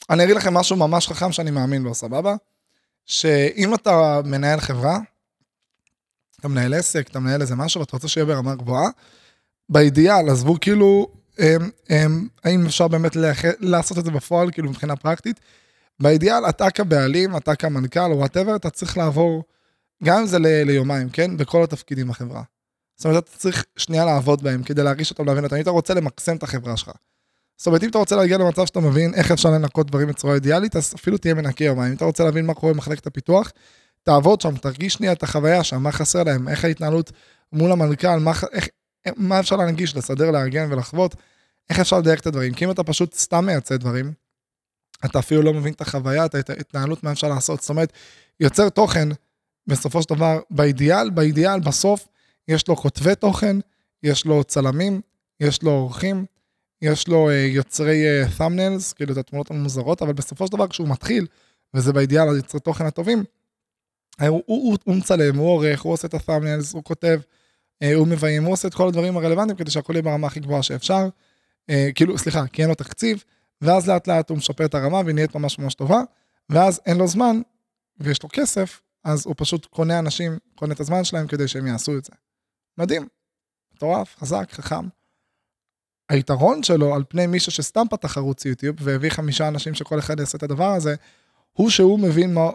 אני 0.09 0.23
אגיד 0.23 0.35
לכם 0.35 0.53
משהו 0.53 0.75
ממש 0.75 1.07
חכם 1.07 1.31
שאני 1.31 1.51
מאמין 1.51 1.83
בו, 1.83 1.93
סבבה? 1.93 2.35
שאם 3.05 3.73
אתה 3.73 4.21
מנהל 4.25 4.59
חברה, 4.59 4.99
אתה 6.39 6.47
מנהל 6.47 6.73
עסק, 6.73 7.07
אתה 7.07 7.19
מנהל 7.19 7.41
איזה 7.41 7.55
משהו 7.55 7.81
ואתה 7.81 7.95
רוצה 7.95 8.07
שיהיה 8.07 8.25
ברמה 8.25 8.55
גבוהה, 8.55 8.89
באידיאל, 9.69 10.29
עזבו 10.29 10.59
כאילו, 10.61 11.07
הם, 11.37 11.69
הם, 11.89 12.27
האם 12.43 12.65
אפשר 12.65 12.87
באמת 12.87 13.15
לאח... 13.15 13.41
לעשות 13.59 13.97
את 13.97 14.05
זה 14.05 14.11
בפועל, 14.11 14.51
כאילו 14.51 14.69
מבחינה 14.69 14.95
פרקטית, 14.95 15.39
באידיאל 15.99 16.49
אתה 16.49 16.71
כבעלים, 16.71 17.37
אתה 17.37 17.55
כמנכ"ל 17.55 18.11
או 18.11 18.17
וואטאבר, 18.17 18.55
אתה 18.55 18.69
צריך 18.69 18.97
לעבור, 18.97 19.43
גם 20.03 20.19
אם 20.19 20.25
זה 20.25 20.39
ל... 20.39 20.63
ליומיים, 20.63 21.09
כן? 21.09 21.37
בכל 21.37 21.63
התפקידים 21.63 22.07
בחברה. 22.07 22.43
זאת 22.95 23.05
אומרת, 23.05 23.23
אתה 23.23 23.37
צריך 23.37 23.65
שנייה 23.77 24.05
לעבוד 24.05 24.43
בהם 24.43 24.63
כדי 24.63 24.83
להרגיש 24.83 25.11
אותם, 25.11 25.25
להבין 25.25 25.43
אותם, 25.43 25.55
אם 25.55 25.61
אתה 25.61 25.69
רוצה 25.69 25.93
למקסם 25.93 26.35
את 26.35 26.43
החברה 26.43 26.77
שלך. 26.77 26.91
זאת 27.57 27.67
אומרת, 27.67 27.83
אם 27.83 27.89
אתה 27.89 27.97
רוצה 27.97 28.15
להגיע 28.15 28.37
למצב 28.37 28.65
שאתה 28.65 28.79
מבין 28.79 29.13
איך 29.13 29.31
אפשר 29.31 29.49
לנקות 29.49 29.87
דברים 29.87 30.07
בצורה 30.07 30.35
אידיאלית, 30.35 30.75
אז 30.75 30.93
אפילו 30.95 31.17
תהיה 31.17 31.33
מנקה 31.33 31.63
יומיים. 31.63 31.91
אם 31.91 31.95
אתה 31.95 32.05
רוצה 32.05 32.23
להבין 32.23 32.45
מה 32.45 32.53
קורה 32.53 32.73
במחלקת 32.73 33.07
הפיתוח, 33.07 33.51
תעבוד 34.03 34.41
שם, 34.41 34.57
תרגיש 34.57 34.93
שנייה 34.93 35.11
את 35.11 35.23
החוויה 35.23 35.63
שם, 35.63 35.83
מה 35.83 35.91
חסר 35.91 36.23
להם, 36.23 36.47
איך 36.47 36.65
ההתנהלות 36.65 37.11
מול 37.53 37.71
המנכ"ל, 37.71 38.19
מה, 38.19 38.31
איך, 38.51 38.67
מה 39.15 39.39
אפשר 39.39 39.55
להנגיש, 39.55 39.95
לסדר, 39.95 40.31
לארגן 40.31 40.71
ולחוות, 40.71 41.15
איך 41.69 41.79
אפשר 41.79 41.99
לדייק 41.99 42.19
את 42.19 42.27
הדברים. 42.27 42.53
כי 42.53 42.65
אם 42.65 42.71
אתה 42.71 42.83
פשוט 42.83 43.13
סתם 43.13 43.45
מייצא 43.45 43.77
דברים, 43.77 44.13
אתה 45.05 45.19
אפילו 45.19 45.41
לא 45.41 45.53
מבין 45.53 45.73
את 45.73 45.81
החוויה, 45.81 46.25
את 46.25 46.49
ההתנהלות, 46.49 47.03
מה 47.03 47.11
אפשר 47.11 47.29
לעשות. 47.29 47.61
זאת 47.61 47.69
אומרת, 47.69 47.93
יוצר 48.39 48.69
תוכן, 48.69 49.09
בסופו 49.67 50.01
של 50.01 50.15
דבר, 50.15 50.39
באידיאל, 50.49 51.09
באידיאל, 51.09 51.59
בסוף, 51.59 52.07
יש 52.47 52.67
לו 52.67 52.75
כותבי 52.75 53.15
תוכן, 53.15 53.57
יש 54.03 54.25
לו 54.25 54.43
צלמים, 54.43 55.01
יש 55.39 55.63
לו 55.63 55.71
עורכים, 55.71 56.25
יש 56.81 57.07
לו 57.07 57.29
uh, 57.29 57.33
יוצרי 57.33 58.03
uh, 58.05 58.39
thumbnails, 58.39 58.95
כאילו 58.95 59.13
את 59.13 59.17
התמונות 59.17 59.51
המוזרות, 59.51 60.01
אבל 60.01 60.13
בסופו 60.13 60.47
של 60.47 60.51
דבר 60.51 60.67
כשהוא 60.67 60.87
מתחיל, 60.87 61.27
וזה 61.73 61.93
באידיאל 61.93 62.29
היוצרי 62.29 62.59
תוכן 62.59 62.85
הטובים, 62.85 63.23
הוא, 64.21 64.27
הוא, 64.27 64.43
הוא, 64.45 64.77
הוא 64.83 64.95
מצלם, 64.95 65.35
הוא 65.35 65.49
עורך, 65.49 65.81
הוא 65.81 65.93
עושה 65.93 66.07
את 66.07 66.13
ה-thumbnails, 66.13 66.73
הוא 66.73 66.83
כותב, 66.83 67.19
uh, 67.83 67.87
הוא 67.95 68.07
מביים, 68.07 68.43
הוא 68.43 68.53
עושה 68.53 68.67
את 68.67 68.73
כל 68.73 68.87
הדברים 68.87 69.17
הרלוונטיים 69.17 69.57
כדי 69.57 69.71
שהכל 69.71 69.93
יהיה 69.93 70.03
ברמה 70.03 70.27
הכי 70.27 70.39
גבוהה 70.39 70.63
שאפשר, 70.63 71.07
uh, 71.71 71.73
כאילו, 71.95 72.17
סליחה, 72.17 72.47
כי 72.47 72.61
אין 72.61 72.69
לו 72.69 72.75
תקציב, 72.75 73.23
ואז 73.61 73.89
לאט 73.89 74.07
לאט 74.07 74.29
הוא 74.29 74.37
משפר 74.37 74.65
את 74.65 74.75
הרמה 74.75 75.01
והיא 75.05 75.15
נהיית 75.15 75.35
ממש 75.35 75.59
ממש 75.59 75.73
טובה, 75.73 76.01
ואז 76.49 76.81
אין 76.85 76.97
לו 76.97 77.07
זמן, 77.07 77.41
ויש 77.99 78.23
לו 78.23 78.29
כסף, 78.33 78.81
אז 79.03 79.25
הוא 79.25 79.35
פשוט 79.37 79.65
קונה 79.65 79.99
אנשים, 79.99 80.37
קונה 80.55 80.73
את 80.73 80.79
הזמן 80.79 81.03
שלהם 81.03 81.27
כדי 81.27 81.47
שהם 81.47 81.67
יעשו 81.67 81.97
את 81.97 82.05
זה. 82.05 82.11
מדהים, 82.77 83.07
מטורף, 83.73 84.15
חזק, 84.19 84.51
חכם. 84.51 84.87
היתרון 86.09 86.63
שלו 86.63 86.95
על 86.95 87.03
פני 87.09 87.27
מישהו 87.27 87.51
שסתם 87.51 87.85
פתח 87.89 88.17
ערוץ 88.17 88.45
יוטיוב 88.45 88.75
והביא 88.79 89.09
חמישה 89.09 89.47
אנשים 89.47 89.73
שכל 89.73 89.99
אחד 89.99 90.19
יעשה 90.19 90.37
את 90.37 90.43
הדבר 90.43 90.71
הזה, 90.71 90.95
הוא 91.53 91.69
שהוא 91.69 91.99
מבין 91.99 92.33
מה, 92.33 92.49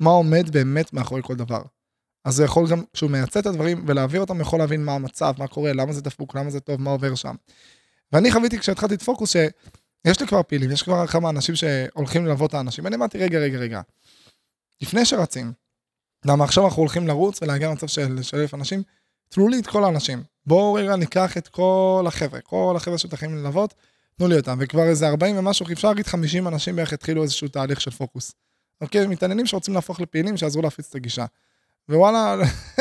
מה 0.00 0.10
עומד 0.10 0.50
באמת 0.50 0.92
מאחורי 0.92 1.22
כל 1.24 1.36
דבר. 1.36 1.62
אז 2.24 2.40
הוא 2.40 2.44
יכול 2.44 2.68
גם, 2.70 2.82
כשהוא 2.92 3.10
מייצא 3.10 3.40
את 3.40 3.46
הדברים 3.46 3.84
ולהעביר 3.86 4.20
אותם, 4.20 4.40
יכול 4.40 4.58
להבין 4.58 4.84
מה 4.84 4.92
המצב, 4.92 5.34
מה 5.38 5.46
קורה, 5.46 5.72
למה 5.72 5.92
זה 5.92 6.00
דפוק, 6.00 6.34
למה 6.34 6.50
זה 6.50 6.60
טוב, 6.60 6.80
מה 6.80 6.90
עובר 6.90 7.14
שם. 7.14 7.34
ואני 8.12 8.32
חוויתי 8.32 8.58
כשהתחלתי 8.58 8.94
את 8.94 9.02
פוקוס 9.02 9.32
שיש 9.32 10.20
לי 10.20 10.26
כבר 10.26 10.42
פעילים, 10.42 10.70
יש 10.70 10.82
כבר 10.82 11.06
כמה 11.06 11.30
אנשים 11.30 11.54
שהולכים 11.54 12.26
ללוות 12.26 12.50
את 12.50 12.54
האנשים. 12.54 12.86
אני 12.86 12.96
אמרתי, 12.96 13.18
רגע, 13.18 13.38
רגע, 13.38 13.58
רגע. 13.58 13.80
לפני 14.80 15.04
שרצים, 15.04 15.52
למה 16.24 16.44
עכשיו 16.44 16.64
אנחנו 16.64 16.82
הולכים 16.82 17.06
לרוץ 17.08 17.42
ולהגיע 17.42 17.68
למצב 17.68 17.86
של, 17.86 18.22
של 18.22 18.36
אלף 18.36 18.54
אנשים, 18.54 18.82
תנו 19.28 19.48
לי 19.48 19.58
את 19.58 19.66
כל 19.66 19.84
האנשים. 19.84 20.22
בואו 20.46 20.74
רגע 20.74 20.96
ניקח 20.96 21.36
את 21.36 21.48
כל 21.48 22.04
החבר'ה, 22.06 22.40
כל 22.40 22.74
החבר'ה 22.76 22.98
שתכינים 22.98 23.36
ללוות, 23.36 23.74
תנו 24.16 24.28
לי 24.28 24.36
אותם. 24.36 24.56
וכבר 24.60 24.82
איזה 24.82 25.08
40 25.08 25.38
ומשהו, 25.38 25.66
אפשר 25.72 25.88
להגיד 25.88 26.06
50 26.06 26.48
אנשים 26.48 26.76
בערך 26.76 26.92
התחילו 26.92 27.22
איזשהו 27.22 27.48
תהליך 27.48 27.80
של 27.80 27.90
פוקוס. 27.90 28.34
אוקיי, 28.80 29.06
מתעניינים 29.06 29.46
שרוצים 29.46 29.74
להפוך 29.74 30.00
לפעילים, 30.00 30.36
שיעזרו 30.36 30.62
להפיץ 30.62 30.88
את 30.88 30.94
הגישה. 30.94 31.26
ווואלה, 31.88 32.36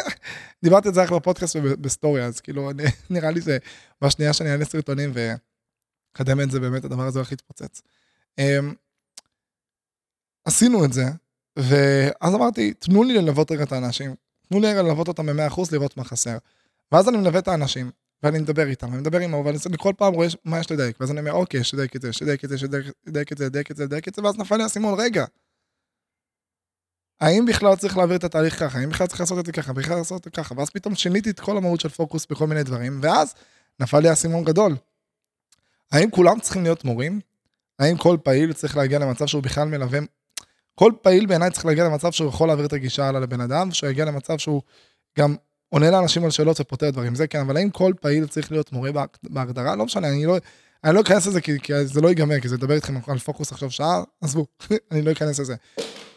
דיברתי 0.64 0.90
את 0.90 0.94
זה 0.94 1.04
רק 1.04 1.12
בפודקאסט 1.12 1.56
ובסטורי, 1.56 2.24
אז 2.24 2.40
כאילו, 2.40 2.72
נראה 3.10 3.32
לי 3.32 3.42
זה 3.42 3.58
בשנייה 4.02 4.34
שאני 4.34 4.52
אעלה 4.52 4.66
סרטונים 4.66 5.12
ואקדם 5.14 6.42
את 6.42 6.52
זה, 6.52 6.60
באמת 6.60 6.86
הדבר 6.86 7.04
הזה 7.04 7.20
הולך 7.20 7.32
להתפוצץ. 7.32 7.82
אמ, 8.38 8.74
עשינו 10.46 10.86
את 10.86 10.94
זה, 10.94 11.06
ואז 11.60 12.34
אמרתי, 12.36 12.74
תנו 12.74 13.04
לי 13.04 13.14
ללוות 13.14 13.52
רגע 13.52 13.64
את 13.64 13.72
האנשים, 13.72 14.16
תנו 14.50 14.60
לי 14.60 14.68
רגע 14.68 14.82
ללוות 14.82 15.08
אותם 15.08 15.26
ב-100% 15.26 15.62
לראות 15.72 15.98
מה 15.98 16.04
חסר. 16.04 16.38
ואז 16.94 17.10
אני 17.10 17.18
מלווה 17.18 17.40
את 17.40 17.48
האנשים, 17.48 17.92
ואני 18.24 18.40
מדבר 18.40 18.68
איתם, 18.68 18.88
אני 18.88 18.98
מדבר 18.98 19.20
עם 19.20 19.34
ההוא, 19.34 19.46
ואני 19.46 19.78
כל 19.78 19.94
פעם 19.98 20.14
רואה 20.14 20.28
מה 20.46 20.60
יש 20.60 20.72
לדייק, 20.72 20.98
ואז 21.00 21.12
אני 21.12 21.20
אומר, 21.20 21.32
אוקיי, 21.32 21.60
יש 21.60 21.74
לדייק 21.74 21.96
את 21.96 22.02
זה, 22.02 22.10
יש 22.10 22.22
לדייק 22.22 22.44
את 22.44 22.50
זה, 22.50 22.56
יש 22.56 22.64
לדייק 23.08 23.32
את 23.32 23.38
זה, 23.38 23.46
לדייק 23.46 23.72
את 23.72 23.78
זה, 23.78 23.84
לדייק 23.84 24.08
את 24.08 24.16
זה, 24.16 24.24
ואז 24.24 24.38
נפל 24.38 24.58
לי 24.58 24.64
האסימון, 24.64 25.00
רגע. 25.00 25.26
האם 27.22 27.46
בכלל 27.46 27.76
צריך 27.76 27.98
להעביר 27.98 28.18
את 28.18 28.24
התהליך 28.24 28.60
ככה, 28.60 28.80
האם 28.80 28.90
בכלל 28.90 29.08
צריך 29.08 29.20
לעשות 29.20 29.40
את 29.40 29.46
זה 29.46 29.52
ככה, 29.52 29.74
בכלל 29.74 29.98
לעשות 29.98 30.20
את 30.20 30.24
זה 30.24 30.30
ככה, 30.30 30.56
ואז 30.58 30.70
פתאום 30.70 30.96
שיניתי 30.96 31.30
את 31.30 31.40
כל 31.40 31.58
המהות 31.58 31.80
של 31.80 31.90
פוקוס 31.90 32.26
בכל 32.30 32.48
מיני 32.48 32.64
דברים, 32.64 33.00
ואז 33.04 33.34
נפל 33.80 34.00
לי 34.00 34.10
האסימון 34.10 34.44
גדול. 34.44 34.76
האם 35.92 36.12
כולם 36.12 36.40
צריכים 36.40 36.64
להיות 36.64 36.86
מורים? 36.86 37.20
האם 37.80 37.98
כל 37.98 38.18
פעיל 38.24 38.54
צריך 38.54 38.78
להגיע 38.78 39.00
למצב 39.00 39.26
שהוא 39.26 39.44
בכלל 39.44 39.68
מלווה? 39.68 40.00
כל 40.76 40.92
פעיל 41.02 41.26
בעיניי 41.26 41.52
צריך 41.52 41.66
להגיע 41.66 41.84
למצב 41.84 42.12
שהוא 42.12 42.30
יכול 42.30 42.48
להעביר 42.48 42.66
את 42.66 42.74
הגישה 42.74 43.08
הלאה 43.08 43.22
לבן 43.22 43.42
אדם, 43.42 43.72
שהוא 43.72 43.90
יגיע 43.90 44.06
למצב 44.06 44.38
שהוא 44.38 44.62
גם 45.20 45.36
עונה 45.74 45.92
לאנשים 45.92 46.24
על 46.24 46.32
שאלות 46.32 46.60
ופותר 46.60 46.90
דברים, 46.90 47.16
זה 47.16 47.28
כן, 47.28 47.40
אבל 47.40 47.58
האם 47.58 47.70
כל 47.70 47.94
פעיל 48.02 48.28
צריך 48.28 48.52
להיות 48.52 48.72
מורה 48.72 48.90
בהגדרה? 49.24 49.76
לא 49.76 49.86
משנה, 49.86 50.10
אני 50.10 50.26
לא, 50.26 50.38
אני 50.84 50.96
לא 50.96 51.02
אכנס 51.02 51.28
לזה 51.28 51.42
כי, 51.42 51.60
כי 51.60 51.86
זה 51.86 52.02
לא 52.02 52.08
ייגמר, 52.08 52.40
כי 52.40 52.50
זה 52.50 52.56
לדבר 52.56 52.74
איתכם 52.74 52.94
על 53.08 53.20
פוקוס 53.20 53.52
עכשיו 53.52 53.72
שעה, 53.72 54.04
עזבו, 54.22 54.46
אני 54.92 55.02
לא 55.02 55.12
אכנס 55.12 55.40
לזה. 55.40 55.56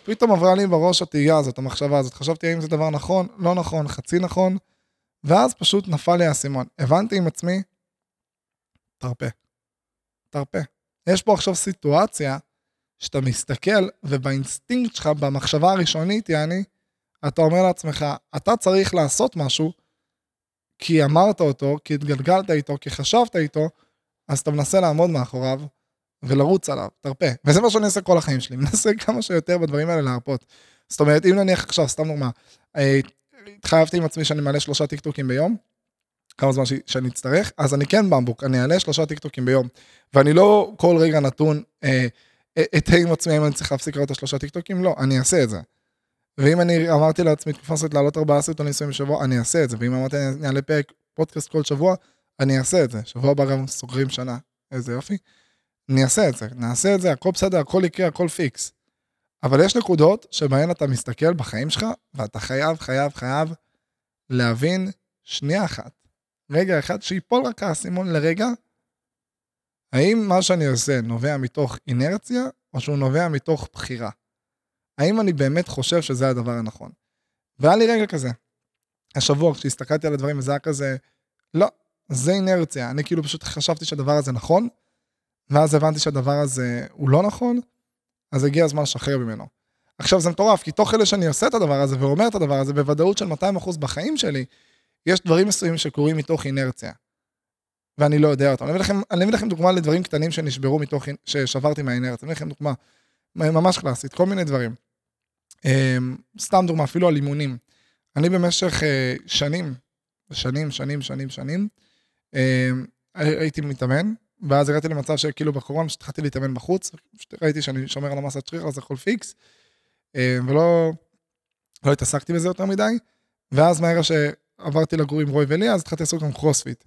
פתאום 0.05 0.33
עברה 0.33 0.55
לי 0.55 0.67
בראש 0.67 1.03
התהייה 1.03 1.37
הזאת, 1.37 1.59
המחשבה 1.59 1.99
הזאת, 1.99 2.15
חשבתי 2.15 2.47
האם 2.47 2.61
זה 2.61 2.69
דבר 2.69 2.91
נכון, 2.91 3.27
לא 3.39 3.55
נכון, 3.55 3.89
חצי 3.89 4.19
נכון, 4.19 4.57
ואז 5.25 5.55
פשוט 5.55 5.89
נפל 5.89 6.17
לי 6.17 6.27
האסימון. 6.27 6.67
הבנתי 6.79 7.17
עם 7.17 7.27
עצמי, 7.27 7.63
תרפה. 8.99 9.27
תרפה. 10.31 10.59
יש 11.07 11.23
פה 11.23 11.35
עכשיו 11.35 11.55
סיטואציה 11.55 12.39
שאתה 12.99 13.21
מסתכל, 13.21 13.89
ובאינסטינקט 14.03 14.95
שלך, 14.95 15.07
במחשבה 15.07 15.73
הראשונית, 15.73 16.29
יעני, 16.29 16.65
אתה 17.29 17.43
אומר 17.43 17.63
לעצמך, 17.63 18.07
אתה 18.37 18.57
צריך 18.57 18.95
לעשות 18.95 19.37
משהו, 19.37 19.73
כי 20.79 21.05
אמרת 21.05 21.41
אותו, 21.41 21.77
כי 21.85 21.95
התגלגלת 21.95 22.51
איתו, 22.51 22.77
כי 22.81 22.91
חשבת 22.91 23.37
איתו, 23.37 23.69
אז 24.29 24.39
אתה 24.39 24.51
מנסה 24.51 24.81
לעמוד 24.81 25.11
מאחוריו 25.11 25.61
ולרוץ 26.23 26.69
עליו, 26.69 26.89
תרפה. 27.01 27.27
וזה 27.45 27.61
מה 27.61 27.71
שאני 27.71 27.85
עושה 27.85 28.01
כל 28.01 28.19
החיים 28.19 28.41
שלי, 28.41 28.57
מנסה 28.67 28.91
כמה 28.95 29.23
שיותר 29.23 29.59
בדברים 29.59 29.89
האלה 29.89 30.03
להרפות. 30.03 30.45
זאת 30.89 31.01
אומרת, 31.01 31.27
אם 31.27 31.35
נניח 31.35 31.65
עכשיו, 31.65 31.89
סתם 31.89 32.09
דוגמה, 32.09 32.31
אה, 32.77 33.01
התחייבתי 33.59 33.97
עם 33.97 34.05
עצמי 34.05 34.25
שאני 34.25 34.41
מעלה 34.41 34.61
שלושה 34.61 34.87
טיקטוקים 34.87 35.29
ביום, 35.29 35.57
כמה 36.39 36.53
זמן 36.53 36.65
שאני 36.87 37.09
אצטרך, 37.09 37.53
אז 37.59 37.75
אני 37.75 37.87
כן 37.87 38.11
במבוק, 38.11 38.45
אני 38.45 38.61
אעלה 38.61 38.81
שלושה 38.81 39.07
טיקטוקים 39.07 39.45
ביום, 39.45 39.69
ואני 40.15 40.33
לא 40.33 40.73
כל 40.77 40.97
רגע 41.01 41.21
נתון, 41.21 41.63
אה, 41.85 42.07
אתהה 42.77 42.99
עם 42.99 43.13
עצמי 43.13 43.37
אם 43.37 43.45
אני 43.45 43.53
צריך 43.53 43.73
להפסיק 43.73 43.97
להעלות 43.97 44.11
את 44.11 44.17
השלושה 44.17 44.39
טיקטוקים, 44.39 44.85
לא, 44.85 44.95
אני 44.99 45.19
אעשה 45.19 45.43
את 45.43 45.51
זה. 45.51 45.61
ואם 46.39 46.61
אני 46.61 46.91
אמרתי 46.91 47.23
לעצמי 47.23 47.53
תקופה 47.53 47.73
מסוימת 47.73 47.95
לעלות 47.95 48.17
ארבעה 48.17 48.43
סרטונים 48.43 48.71
מסוימים 48.71 48.91
בשבוע, 48.91 49.25
אני 49.25 49.39
אעשה 49.39 49.65
את 49.65 49.71
זה, 49.71 49.77
ואם 49.81 49.95
אמרתי 49.95 50.17
אני 50.17 50.47
אעלה 50.47 50.63
פרק 50.63 50.93
פודקאסט 51.15 51.49
כל 51.49 51.65
שבוע, 51.65 51.95
אני 52.41 52.59
אעשה 52.59 52.85
את 52.85 52.91
זה. 52.91 53.01
שבוע 53.05 53.31
הבא 53.31 53.45
גם 53.45 53.67
סוגרים 53.67 54.09
שנה, 54.09 54.39
איזה 54.73 54.93
יופי. 54.93 55.17
אני 55.91 56.05
אעשה 56.05 56.29
את 56.29 56.37
זה, 56.37 56.47
נעשה 56.55 56.95
את 56.95 57.01
זה, 57.01 57.13
הכל 57.13 57.31
בסדר, 57.31 57.59
הכל 57.59 57.83
יקרה, 57.85 58.07
הכל 58.07 58.29
פיקס. 58.29 58.73
אבל 59.43 59.65
יש 59.65 59.77
נקודות 59.77 60.27
שבהן 60.31 60.71
אתה 60.71 60.87
מסתכל 60.87 61.35
בחיים 61.35 61.71
שלך, 61.71 61.87
ואתה 62.15 62.41
חייב, 62.41 62.79
חייב, 62.79 63.13
חייב 63.15 63.49
להבין 64.31 64.91
שנייה 65.23 65.65
אחת, 65.65 65.93
רגע 66.51 66.79
אחד, 66.79 67.03
שיפול 67.03 67.43
רק 67.47 67.63
האסימון 67.63 68.13
לרגע, 68.13 68.47
האם 69.93 70.29
מה 70.29 70.43
שאני 70.43 70.67
עושה 70.67 71.01
נובע 71.01 71.37
מתוך 71.37 71.79
אינרציה, 71.87 72.45
או 72.75 72.81
שהוא 72.81 72.97
נובע 72.97 73.29
מתוך 73.29 73.69
בחירה? 73.73 74.11
האם 74.99 75.21
אני 75.21 75.33
באמת 75.33 75.69
חושב 75.69 76.03
שזה 76.03 76.29
הדבר 76.29 76.53
הנכון? 76.53 76.91
והיה 77.59 77.77
לי 77.77 77.87
רגע 77.87 78.07
כזה. 78.07 78.31
השבוע, 79.17 79.55
כשהסתכלתי 79.55 80.07
על 80.07 80.13
הדברים, 80.13 80.39
וזה 80.39 80.53
היה 80.53 80.59
כזה, 80.59 80.97
לא, 81.55 81.67
זה 82.09 82.33
אינרציה. 82.33 82.91
אני 82.91 83.05
כאילו 83.05 83.23
פשוט 83.23 83.43
חשבתי 83.43 83.85
שהדבר 83.85 84.13
הזה 84.13 84.33
נכון, 84.33 84.69
ואז 85.51 85.75
הבנתי 85.75 85.99
שהדבר 85.99 86.33
הזה 86.33 86.87
הוא 86.93 87.11
לא 87.11 87.23
נכון, 87.23 87.61
אז 88.33 88.45
הגיע 88.45 88.65
הזמן 88.65 88.83
לשחרר 88.83 89.19
ממנו. 89.19 89.47
עכשיו 89.99 90.21
זה 90.21 90.31
מטורף, 90.31 90.63
כי 90.63 90.73
תוך 90.73 90.91
כדי 90.91 91.07
שאני 91.07 91.27
עושה 91.27 91.47
את 91.47 91.55
הדבר 91.55 91.81
הזה 91.81 91.97
ואומר 92.01 92.29
את 92.29 92.35
הדבר 92.35 92.55
הזה, 92.55 92.73
בוודאות 92.73 93.19
של 93.19 93.33
200% 93.33 93.79
בחיים 93.79 94.17
שלי, 94.17 94.45
יש 95.07 95.21
דברים 95.21 95.49
מסוימים 95.49 95.79
שקורים 95.79 96.17
מתוך 96.17 96.47
אינרציה. 96.47 96.93
ואני 97.99 98.19
לא 98.19 98.29
יודע 98.29 98.53
אותם. 98.53 98.65
אני 98.65 98.71
אביא 98.71 98.81
לכם, 98.81 99.01
לכם 99.33 99.49
דוגמה 99.49 99.73
לדברים 99.73 100.03
קטנים 100.03 100.31
שנשברו 100.31 100.79
מתוך, 100.79 101.05
ששברתי 101.25 101.83
מהאינרציה. 101.83 102.27
אני 102.27 102.33
אביא 102.33 102.45
לכם 102.45 102.49
דוגמה 102.49 102.73
ממש 103.37 103.79
קלאסית, 103.79 104.15
כל 104.15 104.27
מיני 104.27 104.45
דברים. 104.45 104.75
אמ, 105.67 106.17
סתם 106.41 106.65
דוגמה, 106.67 106.85
אפילו 106.85 107.09
על 107.09 107.17
אימונים. 107.17 107.57
אני 108.17 108.29
במשך 108.29 108.83
אה, 108.83 109.15
שנים, 109.27 109.75
שנים, 110.33 110.71
שנים, 110.71 111.03
שנים, 111.03 111.31
שנים, 111.31 111.69
אמ, 112.35 112.87
הייתי 113.15 113.61
מתאמן, 113.61 114.13
ואז 114.49 114.69
הגעתי 114.69 114.89
למצב 114.89 115.17
שכאילו 115.17 115.53
בקורונה, 115.53 115.89
שהתחלתי 115.89 116.23
להתאמן 116.23 116.55
בחוץ, 116.55 116.91
ראיתי 117.43 117.63
שאני 117.63 117.89
שומר 117.89 118.13
על 118.13 118.19
המסת 118.19 118.47
שריר, 118.47 118.67
אז 118.69 118.79
הכל 118.79 118.97
פיקס, 118.97 119.35
אמ, 120.15 120.49
ולא 120.49 120.93
לא 121.85 121.93
התעסקתי 121.93 122.33
בזה 122.33 122.49
יותר 122.49 122.65
מדי, 122.65 122.99
ואז 123.53 123.81
מהרגע 123.81 124.01
שעברתי 124.03 124.97
לגור 124.97 125.21
עם 125.21 125.29
רוי 125.29 125.45
ולי, 125.49 125.71
אז 125.71 125.81
התחלתי 125.81 126.03
לעשות 126.03 126.23
גם 126.23 126.33
קרוספיט. 126.33 126.85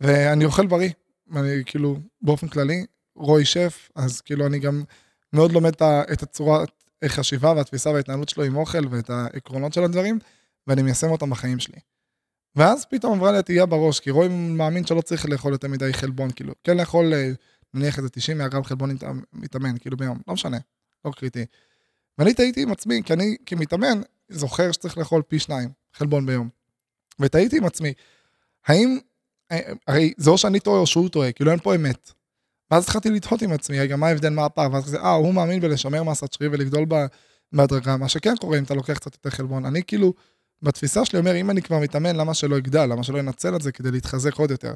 ואני 0.00 0.44
אוכל 0.44 0.66
בריא, 0.66 0.90
אני 1.36 1.64
כאילו, 1.66 1.98
באופן 2.22 2.48
כללי, 2.48 2.86
רוי 3.16 3.44
שף, 3.44 3.90
אז 3.94 4.20
כאילו 4.20 4.46
אני 4.46 4.58
גם 4.58 4.84
מאוד 5.32 5.52
לומד 5.52 5.72
את 6.12 6.22
הצורה, 6.22 6.64
החשיבה 7.02 7.52
והתפיסה 7.56 7.90
וההתנהלות 7.90 8.28
שלו 8.28 8.44
עם 8.44 8.56
אוכל 8.56 8.86
ואת 8.90 9.10
העקרונות 9.10 9.72
של 9.72 9.84
הדברים, 9.84 10.18
ואני 10.66 10.82
מיישם 10.82 11.10
אותם 11.10 11.30
בחיים 11.30 11.58
שלי. 11.58 11.78
ואז 12.56 12.84
פתאום 12.84 13.18
עברה 13.18 13.32
לי 13.32 13.38
התהייה 13.38 13.66
בראש, 13.66 14.00
כי 14.00 14.10
רוי 14.10 14.28
מאמין 14.28 14.86
שלא 14.86 15.00
צריך 15.00 15.26
לאכול 15.28 15.52
יותר 15.52 15.68
מדי 15.68 15.92
חלבון, 15.92 16.30
כאילו, 16.30 16.54
כן 16.64 16.76
לאכול 16.76 17.14
אה, 17.14 17.30
נניח 17.74 17.98
איזה 17.98 18.08
90 18.08 18.38
מהגרם 18.38 18.64
חלבון 18.64 18.90
מתאמן, 19.32 19.78
כאילו 19.78 19.96
ביום, 19.96 20.18
לא 20.28 20.34
משנה, 20.34 20.58
לא 21.04 21.10
קריטי. 21.10 21.44
ואני 22.18 22.34
טעיתי 22.34 22.62
עם 22.62 22.72
עצמי, 22.72 23.02
כי 23.04 23.12
אני 23.12 23.36
כמתאמן 23.46 24.00
זוכר 24.28 24.72
שצריך 24.72 24.98
לאכול 24.98 25.22
פי 25.22 25.38
שניים 25.38 25.70
חלבון 25.94 26.26
ביום. 26.26 26.48
וטעיתי 27.20 27.56
עם 27.58 27.64
עצמי, 27.64 27.92
האם, 28.66 28.98
אה, 29.52 29.72
הרי 29.86 30.12
זה 30.16 30.30
או 30.30 30.38
שאני 30.38 30.60
טועה 30.60 30.80
או 30.80 30.86
שהוא 30.86 31.08
טועה, 31.08 31.32
כאילו 31.32 31.50
אין 31.50 31.60
פה 31.60 31.74
אמת. 31.74 32.12
ואז 32.70 32.84
התחלתי 32.84 33.10
לתהות 33.10 33.42
עם 33.42 33.52
עצמי, 33.52 33.80
רגע, 33.80 33.96
מה 33.96 34.06
ההבדל, 34.06 34.28
מה 34.28 34.44
הפער, 34.44 34.72
ואז 34.72 34.84
כזה, 34.84 35.00
אה, 35.00 35.10
הוא 35.10 35.34
מאמין 35.34 35.60
בלשמר 35.60 36.02
מסת 36.02 36.32
שריר 36.32 36.50
ולגדול 36.52 36.86
בהדרגה, 37.52 37.96
מה 37.96 38.08
שכן 38.08 38.36
קורה 38.36 38.58
אם 38.58 38.64
אתה 38.64 38.74
לוקח 38.74 38.94
קצת 38.94 39.14
יותר 39.14 39.30
חלבון. 39.30 39.66
אני 39.66 39.82
כאילו, 39.82 40.14
בתפיסה 40.62 41.04
שלי 41.04 41.18
אומר, 41.18 41.36
אם 41.36 41.50
אני 41.50 41.62
כבר 41.62 41.78
מתאמן, 41.78 42.16
למה 42.16 42.34
שלא 42.34 42.56
יגדל, 42.58 42.86
למה 42.86 43.02
שלא 43.02 43.18
ינצל 43.18 43.56
את 43.56 43.62
זה 43.62 43.72
כדי 43.72 43.90
להתחזק 43.90 44.34
עוד 44.34 44.50
יותר. 44.50 44.74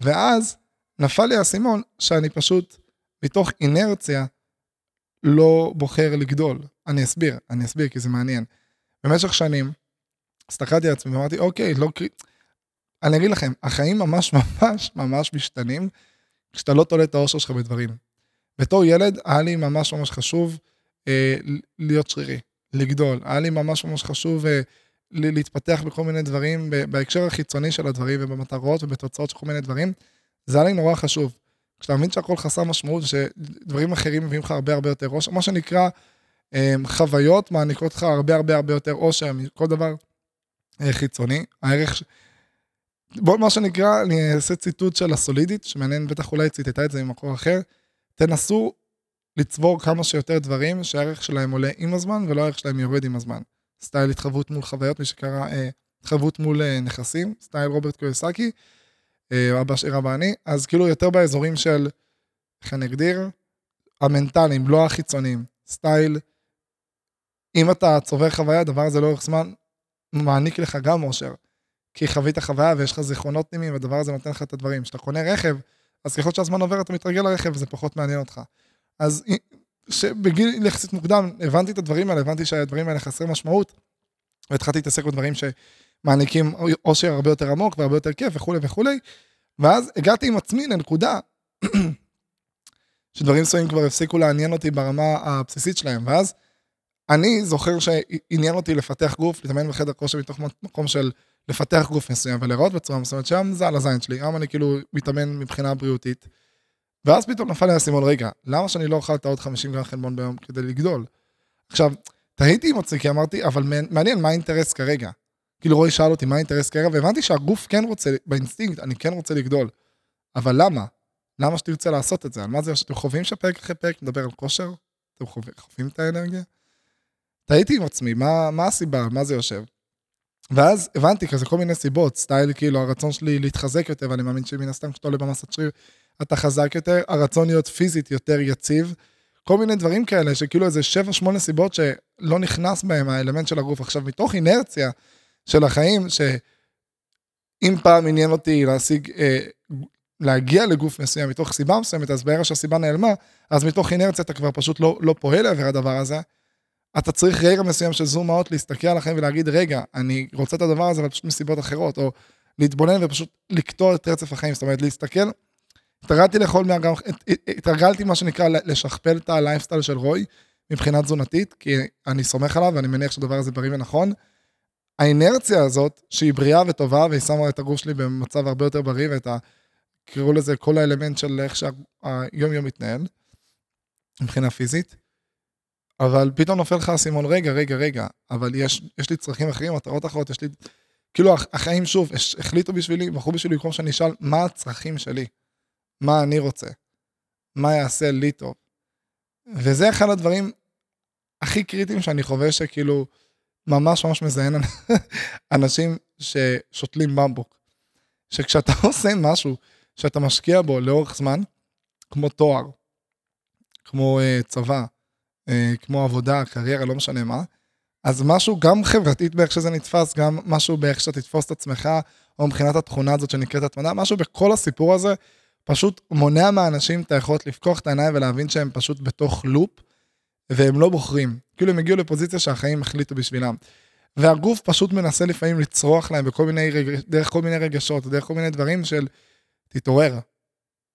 ואז 0.00 0.56
נפל 0.98 1.26
לי 1.26 1.36
האסימון 1.36 1.82
שאני 1.98 2.28
פשוט, 2.28 2.76
מתוך 3.24 3.50
אינרציה, 3.60 4.26
לא 5.22 5.72
בוחר 5.76 6.16
לגדול. 6.16 6.58
אני 6.86 7.04
אסביר, 7.04 7.38
אני 7.50 7.64
אסביר, 7.64 7.88
כי 7.88 8.00
זה 8.00 8.08
מעניין. 8.08 8.44
במשך 9.04 9.34
שנים, 9.34 9.72
הסתכלתי 10.48 10.86
על 10.86 10.92
עצמי 10.92 11.16
ואמרתי, 11.16 11.38
אוקיי, 11.38 11.74
לא. 11.74 11.88
אני 13.02 13.16
אגיד 13.16 13.30
לכם, 13.30 13.52
החיים 13.62 13.98
ממש 13.98 14.32
ממש 14.32 14.92
ממש 14.96 15.30
משתנים 15.34 15.88
כשאתה 16.52 16.74
לא 16.74 16.84
תולה 16.84 17.04
את 17.04 17.14
האושר 17.14 17.38
שלך 17.38 17.50
בדברים. 17.50 17.90
בתור 18.58 18.84
ילד 18.84 19.18
היה 19.24 19.42
לי 19.42 19.56
ממש 19.56 19.92
ממש 19.92 20.10
חשוב 20.10 20.58
אה, 21.08 21.36
להיות 21.78 22.10
שרירי, 22.10 22.40
לגדול. 22.72 23.20
היה 23.24 23.40
לי 23.40 23.50
ממש 23.50 23.84
ממש 23.84 24.04
חשוב 24.04 24.46
אה, 24.46 24.60
להתפתח 25.10 25.82
בכל 25.86 26.04
מיני 26.04 26.22
דברים, 26.22 26.70
בהקשר 26.90 27.24
החיצוני 27.24 27.72
של 27.72 27.86
הדברים 27.86 28.20
ובמטרות 28.22 28.82
ובתוצאות 28.82 29.30
של 29.30 29.38
כל 29.38 29.46
מיני 29.46 29.60
דברים. 29.60 29.92
זה 30.46 30.58
היה 30.58 30.66
לי 30.66 30.72
נורא 30.72 30.94
חשוב. 30.94 31.36
כשאתה 31.80 31.96
מבין 31.96 32.10
שהכל 32.10 32.36
חסר 32.36 32.64
משמעות, 32.64 33.02
שדברים 33.02 33.92
אחרים 33.92 34.26
מביאים 34.26 34.42
לך 34.42 34.50
הרבה 34.50 34.74
הרבה 34.74 34.88
יותר 34.88 35.08
אושר, 35.08 35.30
מה 35.30 35.42
שנקרא 35.42 35.88
אה, 36.54 36.74
חוויות 36.84 37.50
מעניקות 37.50 37.94
לך 37.94 38.02
הרבה 38.02 38.34
הרבה 38.34 38.56
הרבה 38.56 38.74
יותר 38.74 38.92
אושר 38.92 39.32
מכל 39.32 39.66
דבר 39.66 39.94
אה, 40.80 40.92
חיצוני. 40.92 41.44
הערך, 41.62 42.02
בוא, 43.16 43.38
מה 43.38 43.50
שנקרא, 43.50 44.02
אני 44.02 44.34
אעשה 44.34 44.56
ציטוט 44.56 44.96
של 44.96 45.12
הסולידית, 45.12 45.64
שמעניין, 45.64 46.06
בטח 46.06 46.32
אולי 46.32 46.50
ציטטה 46.50 46.84
את 46.84 46.90
זה 46.90 47.04
ממקור 47.04 47.34
אחר. 47.34 47.60
תנסו 48.14 48.72
לצבור 49.36 49.80
כמה 49.80 50.04
שיותר 50.04 50.38
דברים 50.38 50.84
שהערך 50.84 51.22
שלהם 51.22 51.50
עולה 51.50 51.70
עם 51.76 51.94
הזמן 51.94 52.24
ולא 52.28 52.42
הערך 52.42 52.58
שלהם 52.58 52.80
יורד 52.80 53.04
עם 53.04 53.16
הזמן. 53.16 53.42
סטייל 53.84 54.10
התחייבות 54.10 54.50
מול 54.50 54.62
חוויות, 54.62 54.98
מי 54.98 55.04
שקרא 55.04 55.48
אה, 55.48 55.68
התחייבות 56.00 56.38
מול 56.38 56.62
אה, 56.62 56.80
נכסים, 56.80 57.34
סטייל 57.40 57.66
רוברט 57.66 57.96
קיוסאקי, 57.96 58.50
אה, 59.32 59.60
אבא 59.60 59.76
עשיר 59.76 59.98
אבא 59.98 60.14
עני, 60.14 60.34
אז 60.46 60.66
כאילו 60.66 60.88
יותר 60.88 61.10
באזורים 61.10 61.56
של, 61.56 61.88
איך 62.64 62.74
אני 62.74 62.86
אגדיר, 62.86 63.30
המנטליים, 64.00 64.68
לא 64.68 64.86
החיצוניים. 64.86 65.44
סטייל, 65.66 66.18
אם 67.56 67.70
אתה 67.70 67.98
צובר 68.00 68.30
חוויה, 68.30 68.60
הדבר 68.60 68.82
הזה 68.82 69.00
לאורך 69.00 69.22
זמן 69.22 69.52
מעניק 70.12 70.58
לך 70.58 70.78
גם 70.82 71.02
אושר. 71.02 71.34
כי 71.94 72.08
חווית 72.08 72.38
חוויה 72.38 72.74
ויש 72.78 72.92
לך 72.92 73.00
זיכרונות 73.00 73.46
פנימיים, 73.50 73.72
והדבר 73.72 73.96
הזה 73.96 74.12
נותן 74.12 74.30
לך 74.30 74.42
את 74.42 74.52
הדברים. 74.52 74.82
כשאתה 74.82 74.98
קונה 74.98 75.22
רכב, 75.32 75.56
אז 76.04 76.16
ככל 76.16 76.30
שהזמן 76.30 76.60
עובר 76.60 76.80
אתה 76.80 76.92
מתרגל 76.92 77.20
לרכב, 77.20 77.56
זה 77.56 77.66
פחות 77.66 77.96
מעניין 77.96 78.18
אותך. 78.18 78.40
אז 78.98 79.24
שבגיל 79.88 80.66
יחסית 80.66 80.92
מוקדם 80.92 81.30
הבנתי 81.40 81.72
את 81.72 81.78
הדברים 81.78 82.10
האלה, 82.10 82.20
הבנתי 82.20 82.44
שהדברים 82.44 82.88
האלה 82.88 83.00
חסרי 83.00 83.26
משמעות, 83.30 83.72
והתחלתי 84.50 84.78
להתעסק 84.78 85.04
בדברים 85.04 85.32
שמעניקים 85.34 86.54
אושר 86.84 87.12
הרבה 87.12 87.30
יותר 87.30 87.50
עמוק 87.50 87.78
והרבה 87.78 87.96
יותר 87.96 88.12
כיף 88.12 88.36
וכולי 88.36 88.58
וכולי, 88.62 88.98
ואז 89.58 89.90
הגעתי 89.96 90.28
עם 90.28 90.36
עצמי 90.36 90.66
לנקודה 90.66 91.20
שדברים 93.18 93.42
מסוימים 93.42 93.68
כבר 93.68 93.84
הפסיקו 93.84 94.18
לעניין 94.18 94.52
אותי 94.52 94.70
ברמה 94.70 95.02
הבסיסית 95.22 95.78
שלהם, 95.78 96.06
ואז 96.06 96.34
אני 97.10 97.44
זוכר 97.44 97.78
שעניין 97.78 98.54
אותי 98.54 98.74
לפתח 98.74 99.14
גוף, 99.18 99.44
להתאמן 99.44 99.68
בחדר 99.68 99.92
כושר 99.92 100.18
מתוך 100.18 100.40
מקום 100.62 100.86
של 100.86 101.10
לפתח 101.48 101.88
גוף 101.90 102.10
מסוים 102.10 102.38
ולראות 102.42 102.72
בצורה 102.72 102.98
מסוימת, 102.98 103.26
שם 103.26 103.50
זה 103.52 103.68
על 103.68 103.76
הזין 103.76 104.00
שלי, 104.00 104.20
היום 104.20 104.36
אני 104.36 104.48
כאילו 104.48 104.76
מתאמן 104.92 105.38
מבחינה 105.38 105.74
בריאותית. 105.74 106.28
ואז 107.04 107.26
פתאום 107.26 107.50
נפל 107.50 107.66
לי 107.66 107.72
האסימון, 107.72 108.04
רגע, 108.04 108.30
למה 108.46 108.68
שאני 108.68 108.86
לא 108.86 108.96
אוכל 108.96 109.14
את 109.14 109.24
העוד 109.24 109.40
50 109.40 109.72
גרם 109.72 109.84
חלבון 109.84 110.16
ביום 110.16 110.36
כדי 110.36 110.62
לגדול? 110.62 111.04
עכשיו, 111.68 111.92
תהיתי 112.34 112.70
עם 112.70 112.78
עצמי, 112.78 112.98
כי 112.98 113.10
אמרתי, 113.10 113.44
אבל 113.44 113.62
מעניין, 113.90 114.20
מה 114.20 114.28
האינטרס 114.28 114.72
כרגע? 114.72 115.10
כאילו 115.60 115.76
רועי 115.76 115.90
שאל 115.90 116.10
אותי 116.10 116.26
מה 116.26 116.34
האינטרס 116.34 116.70
כרגע, 116.70 116.88
והבנתי 116.92 117.22
שהגוף 117.22 117.66
כן 117.66 117.84
רוצה, 117.84 118.10
באינסטינקט, 118.26 118.78
אני 118.78 118.94
כן 118.96 119.12
רוצה 119.12 119.34
לגדול. 119.34 119.68
אבל 120.36 120.62
למה? 120.62 120.84
למה 121.38 121.58
שתרצה 121.58 121.90
לעשות 121.90 122.26
את 122.26 122.32
זה? 122.32 122.44
על 122.44 122.50
מה 122.50 122.62
זה, 122.62 122.76
שאתם 122.76 122.94
חווים 122.94 123.24
שפרק 123.24 123.58
אחרי 123.58 123.74
פרק 123.74 124.02
מדבר 124.02 124.24
על 124.24 124.30
כושר? 124.30 124.72
אתם 125.14 125.26
חווים 125.56 125.88
את 125.88 125.98
האנרגיה? 125.98 126.42
תהיתי 127.44 127.76
עם 127.76 127.82
עצמי, 127.82 128.14
מה, 128.14 128.50
מה 128.50 128.66
הסיבה, 128.66 129.08
מה 129.10 129.24
זה 129.24 129.34
יושב? 129.34 129.62
ואז 130.50 130.90
הבנתי 130.94 131.28
כזה 131.28 131.46
כל 131.46 131.58
מיני 131.58 131.74
סיבות, 131.74 132.16
סטייל 132.16 132.52
כאילו 132.52 132.80
הרצון 132.80 133.12
שלי 133.12 133.38
להתחזק 133.38 133.88
יותר, 133.88 134.10
ואני 134.10 134.22
מאמין 134.22 134.44
שמן 134.44 134.68
הסתם 134.68 134.92
כשאתה 134.92 135.08
עולה 135.08 135.18
במסת 135.18 135.52
שריר 135.52 135.70
אתה 136.22 136.36
חזק 136.36 136.74
יותר, 136.74 137.02
הרצון 137.08 137.46
להיות 137.46 137.66
פיזית 137.66 138.10
יותר 138.10 138.40
יציב, 138.40 138.94
כל 139.44 139.58
מיני 139.58 139.76
דברים 139.76 140.04
כאלה 140.04 140.34
שכאילו 140.34 140.66
איזה 140.66 140.80
7-8 141.24 141.38
סיבות 141.38 141.74
שלא 141.74 142.38
נכנס 142.38 142.82
בהם 142.82 143.08
האלמנט 143.08 143.48
של 143.48 143.58
הגוף. 143.58 143.80
עכשיו 143.80 144.02
מתוך 144.02 144.34
אינרציה 144.34 144.90
של 145.46 145.64
החיים, 145.64 146.08
שאם 146.08 147.76
פעם 147.82 148.06
עניין 148.06 148.30
אותי 148.30 148.64
להשיג, 148.64 149.10
אה, 149.10 149.38
להגיע 150.20 150.66
לגוף 150.66 151.00
מסוים 151.00 151.30
מתוך 151.30 151.52
סיבה 151.52 151.80
מסוימת, 151.80 152.10
אז 152.10 152.22
בערך 152.22 152.44
שהסיבה 152.44 152.78
נעלמה, 152.78 153.08
אז 153.50 153.64
מתוך 153.64 153.92
אינרציה 153.92 154.22
אתה 154.22 154.32
כבר 154.32 154.50
פשוט 154.54 154.80
לא, 154.80 154.98
לא 155.00 155.14
פועל 155.20 155.42
לעבר 155.42 155.64
הדבר 155.66 155.96
הזה. 155.96 156.20
אתה 156.98 157.12
צריך 157.12 157.44
רגע 157.44 157.62
מסוים 157.62 157.92
של 157.92 158.04
זום 158.04 158.30
אאוט, 158.30 158.50
להסתכל 158.50 158.86
על 158.86 158.96
החיים 158.96 159.16
ולהגיד, 159.16 159.48
רגע, 159.48 159.82
אני 159.94 160.28
רוצה 160.34 160.56
את 160.56 160.62
הדבר 160.62 160.88
הזה, 160.88 161.00
אבל 161.00 161.10
פשוט 161.10 161.24
מסיבות 161.24 161.58
אחרות, 161.58 161.98
או 161.98 162.12
להתבונן 162.58 163.04
ופשוט 163.04 163.28
לקטוע 163.50 163.94
את 163.94 164.08
רצף 164.08 164.32
החיים, 164.32 164.54
זאת 164.54 164.62
אומרת, 164.62 164.82
להסתכל. 164.82 165.30
התרגלתי 166.04 166.38
לאכול 166.38 166.64
מהגם, 166.64 166.92
התרגלתי 167.48 168.04
מה 168.04 168.14
שנקרא 168.14 168.48
לשכפל 168.48 169.16
את 169.16 169.28
הלייפסטייל 169.28 169.82
של 169.82 169.98
רוי 169.98 170.24
מבחינה 170.70 171.02
תזונתית, 171.02 171.54
כי 171.54 171.76
אני 172.06 172.24
סומך 172.24 172.56
עליו 172.56 172.72
ואני 172.74 172.88
מניח 172.88 173.12
שהדבר 173.12 173.34
הזה 173.34 173.50
בריא 173.50 173.70
ונכון. 173.74 174.12
האינרציה 174.98 175.64
הזאת, 175.64 176.00
שהיא 176.10 176.34
בריאה 176.34 176.62
וטובה, 176.66 177.06
והיא 177.10 177.20
שמה 177.20 177.48
את 177.48 177.58
הגוף 177.58 177.80
שלי 177.80 177.94
במצב 177.94 178.46
הרבה 178.46 178.66
יותר 178.66 178.82
בריא, 178.82 179.08
ואת 179.10 179.26
ה... 179.26 179.36
קראו 180.04 180.32
לזה 180.32 180.56
כל 180.56 180.78
האלמנט 180.78 181.18
של 181.18 181.40
איך 181.40 181.56
שהיום 181.56 182.52
יום 182.52 182.64
מתנהל, 182.64 183.06
מבחינה 184.20 184.50
פיזית. 184.50 185.01
אבל 186.06 186.30
פתאום 186.36 186.58
נופל 186.58 186.76
לך 186.76 186.88
האסימון, 186.88 187.26
רגע, 187.26 187.52
רגע, 187.52 187.76
רגע, 187.76 188.06
אבל 188.30 188.54
יש, 188.54 188.82
יש 188.98 189.10
לי 189.10 189.16
צרכים 189.16 189.48
אחרים, 189.48 189.74
מטרות 189.74 190.06
אחרות, 190.06 190.30
יש 190.30 190.40
לי... 190.40 190.48
כאילו 191.14 191.34
החיים 191.52 191.86
שוב, 191.86 192.10
החליטו 192.38 192.72
בשבילי, 192.72 193.10
בחרו 193.10 193.32
בשבילי, 193.32 193.56
במקום 193.56 193.72
שאני 193.72 193.90
אשאל, 193.90 194.14
מה 194.20 194.44
הצרכים 194.44 194.98
שלי? 194.98 195.26
מה 196.00 196.22
אני 196.22 196.38
רוצה? 196.38 196.66
מה 197.56 197.74
יעשה 197.74 198.10
לי 198.10 198.32
טוב? 198.32 198.54
וזה 199.54 199.90
אחד 199.90 200.08
הדברים 200.08 200.50
הכי 201.42 201.64
קריטיים 201.64 202.02
שאני 202.02 202.22
חווה 202.22 202.52
שכאילו 202.52 203.06
ממש 203.66 204.04
ממש 204.04 204.22
מזיין 204.22 204.54
אנשים 205.54 205.96
ששותלים 206.18 207.16
במבוק. 207.16 207.56
שכשאתה 208.30 208.72
עושה 208.86 209.08
משהו 209.16 209.56
שאתה 209.96 210.20
משקיע 210.20 210.62
בו 210.62 210.80
לאורך 210.80 211.16
זמן, 211.16 211.40
כמו 212.10 212.28
תואר, 212.28 212.62
כמו 213.84 214.20
uh, 214.20 214.46
צבא, 214.48 214.84
כמו 215.82 216.04
עבודה, 216.04 216.44
קריירה, 216.44 216.84
לא 216.84 216.94
משנה 216.94 217.24
מה, 217.24 217.42
אז 218.04 218.22
משהו 218.22 218.60
גם 218.60 218.84
חברתית 218.84 219.34
באיך 219.34 219.52
שזה 219.52 219.70
נתפס, 219.70 220.14
גם 220.16 220.38
משהו 220.46 220.76
באיך 220.76 221.00
שאתה 221.00 221.20
תתפוס 221.20 221.46
את 221.46 221.50
עצמך, 221.50 221.88
או 222.38 222.46
מבחינת 222.46 222.76
התכונה 222.76 223.14
הזאת 223.14 223.30
שנקראת 223.30 223.62
התמדה, 223.62 223.94
משהו 223.94 224.16
בכל 224.16 224.52
הסיפור 224.52 224.94
הזה 224.94 225.14
פשוט 225.64 226.00
מונע 226.10 226.50
מהאנשים 226.50 227.02
את 227.02 227.12
היכולת 227.12 227.46
לפקוח 227.46 227.78
את 227.78 227.86
העיניים 227.86 228.14
ולהבין 228.14 228.48
שהם 228.48 228.70
פשוט 228.72 229.00
בתוך 229.00 229.44
לופ, 229.44 229.70
והם 230.50 230.80
לא 230.80 230.88
בוחרים. 230.88 231.38
כאילו 231.56 231.72
הם 231.72 231.78
הגיעו 231.78 231.96
לפוזיציה 231.96 232.38
שהחיים 232.38 232.82
החליטו 232.82 233.14
בשבילם. 233.14 233.54
והגוף 234.16 234.60
פשוט 234.60 234.92
מנסה 234.92 235.26
לפעמים 235.26 235.60
לצרוח 235.60 236.10
להם 236.10 236.24
בכל 236.24 236.46
מיני 236.46 236.70
רגש, 236.70 237.00
דרך 237.08 237.30
כל 237.30 237.42
מיני 237.42 237.58
רגשות, 237.58 238.06
דרך 238.06 238.24
כל 238.24 238.34
מיני 238.34 238.50
דברים 238.50 238.84
של 238.84 239.06
תתעורר. 239.68 240.18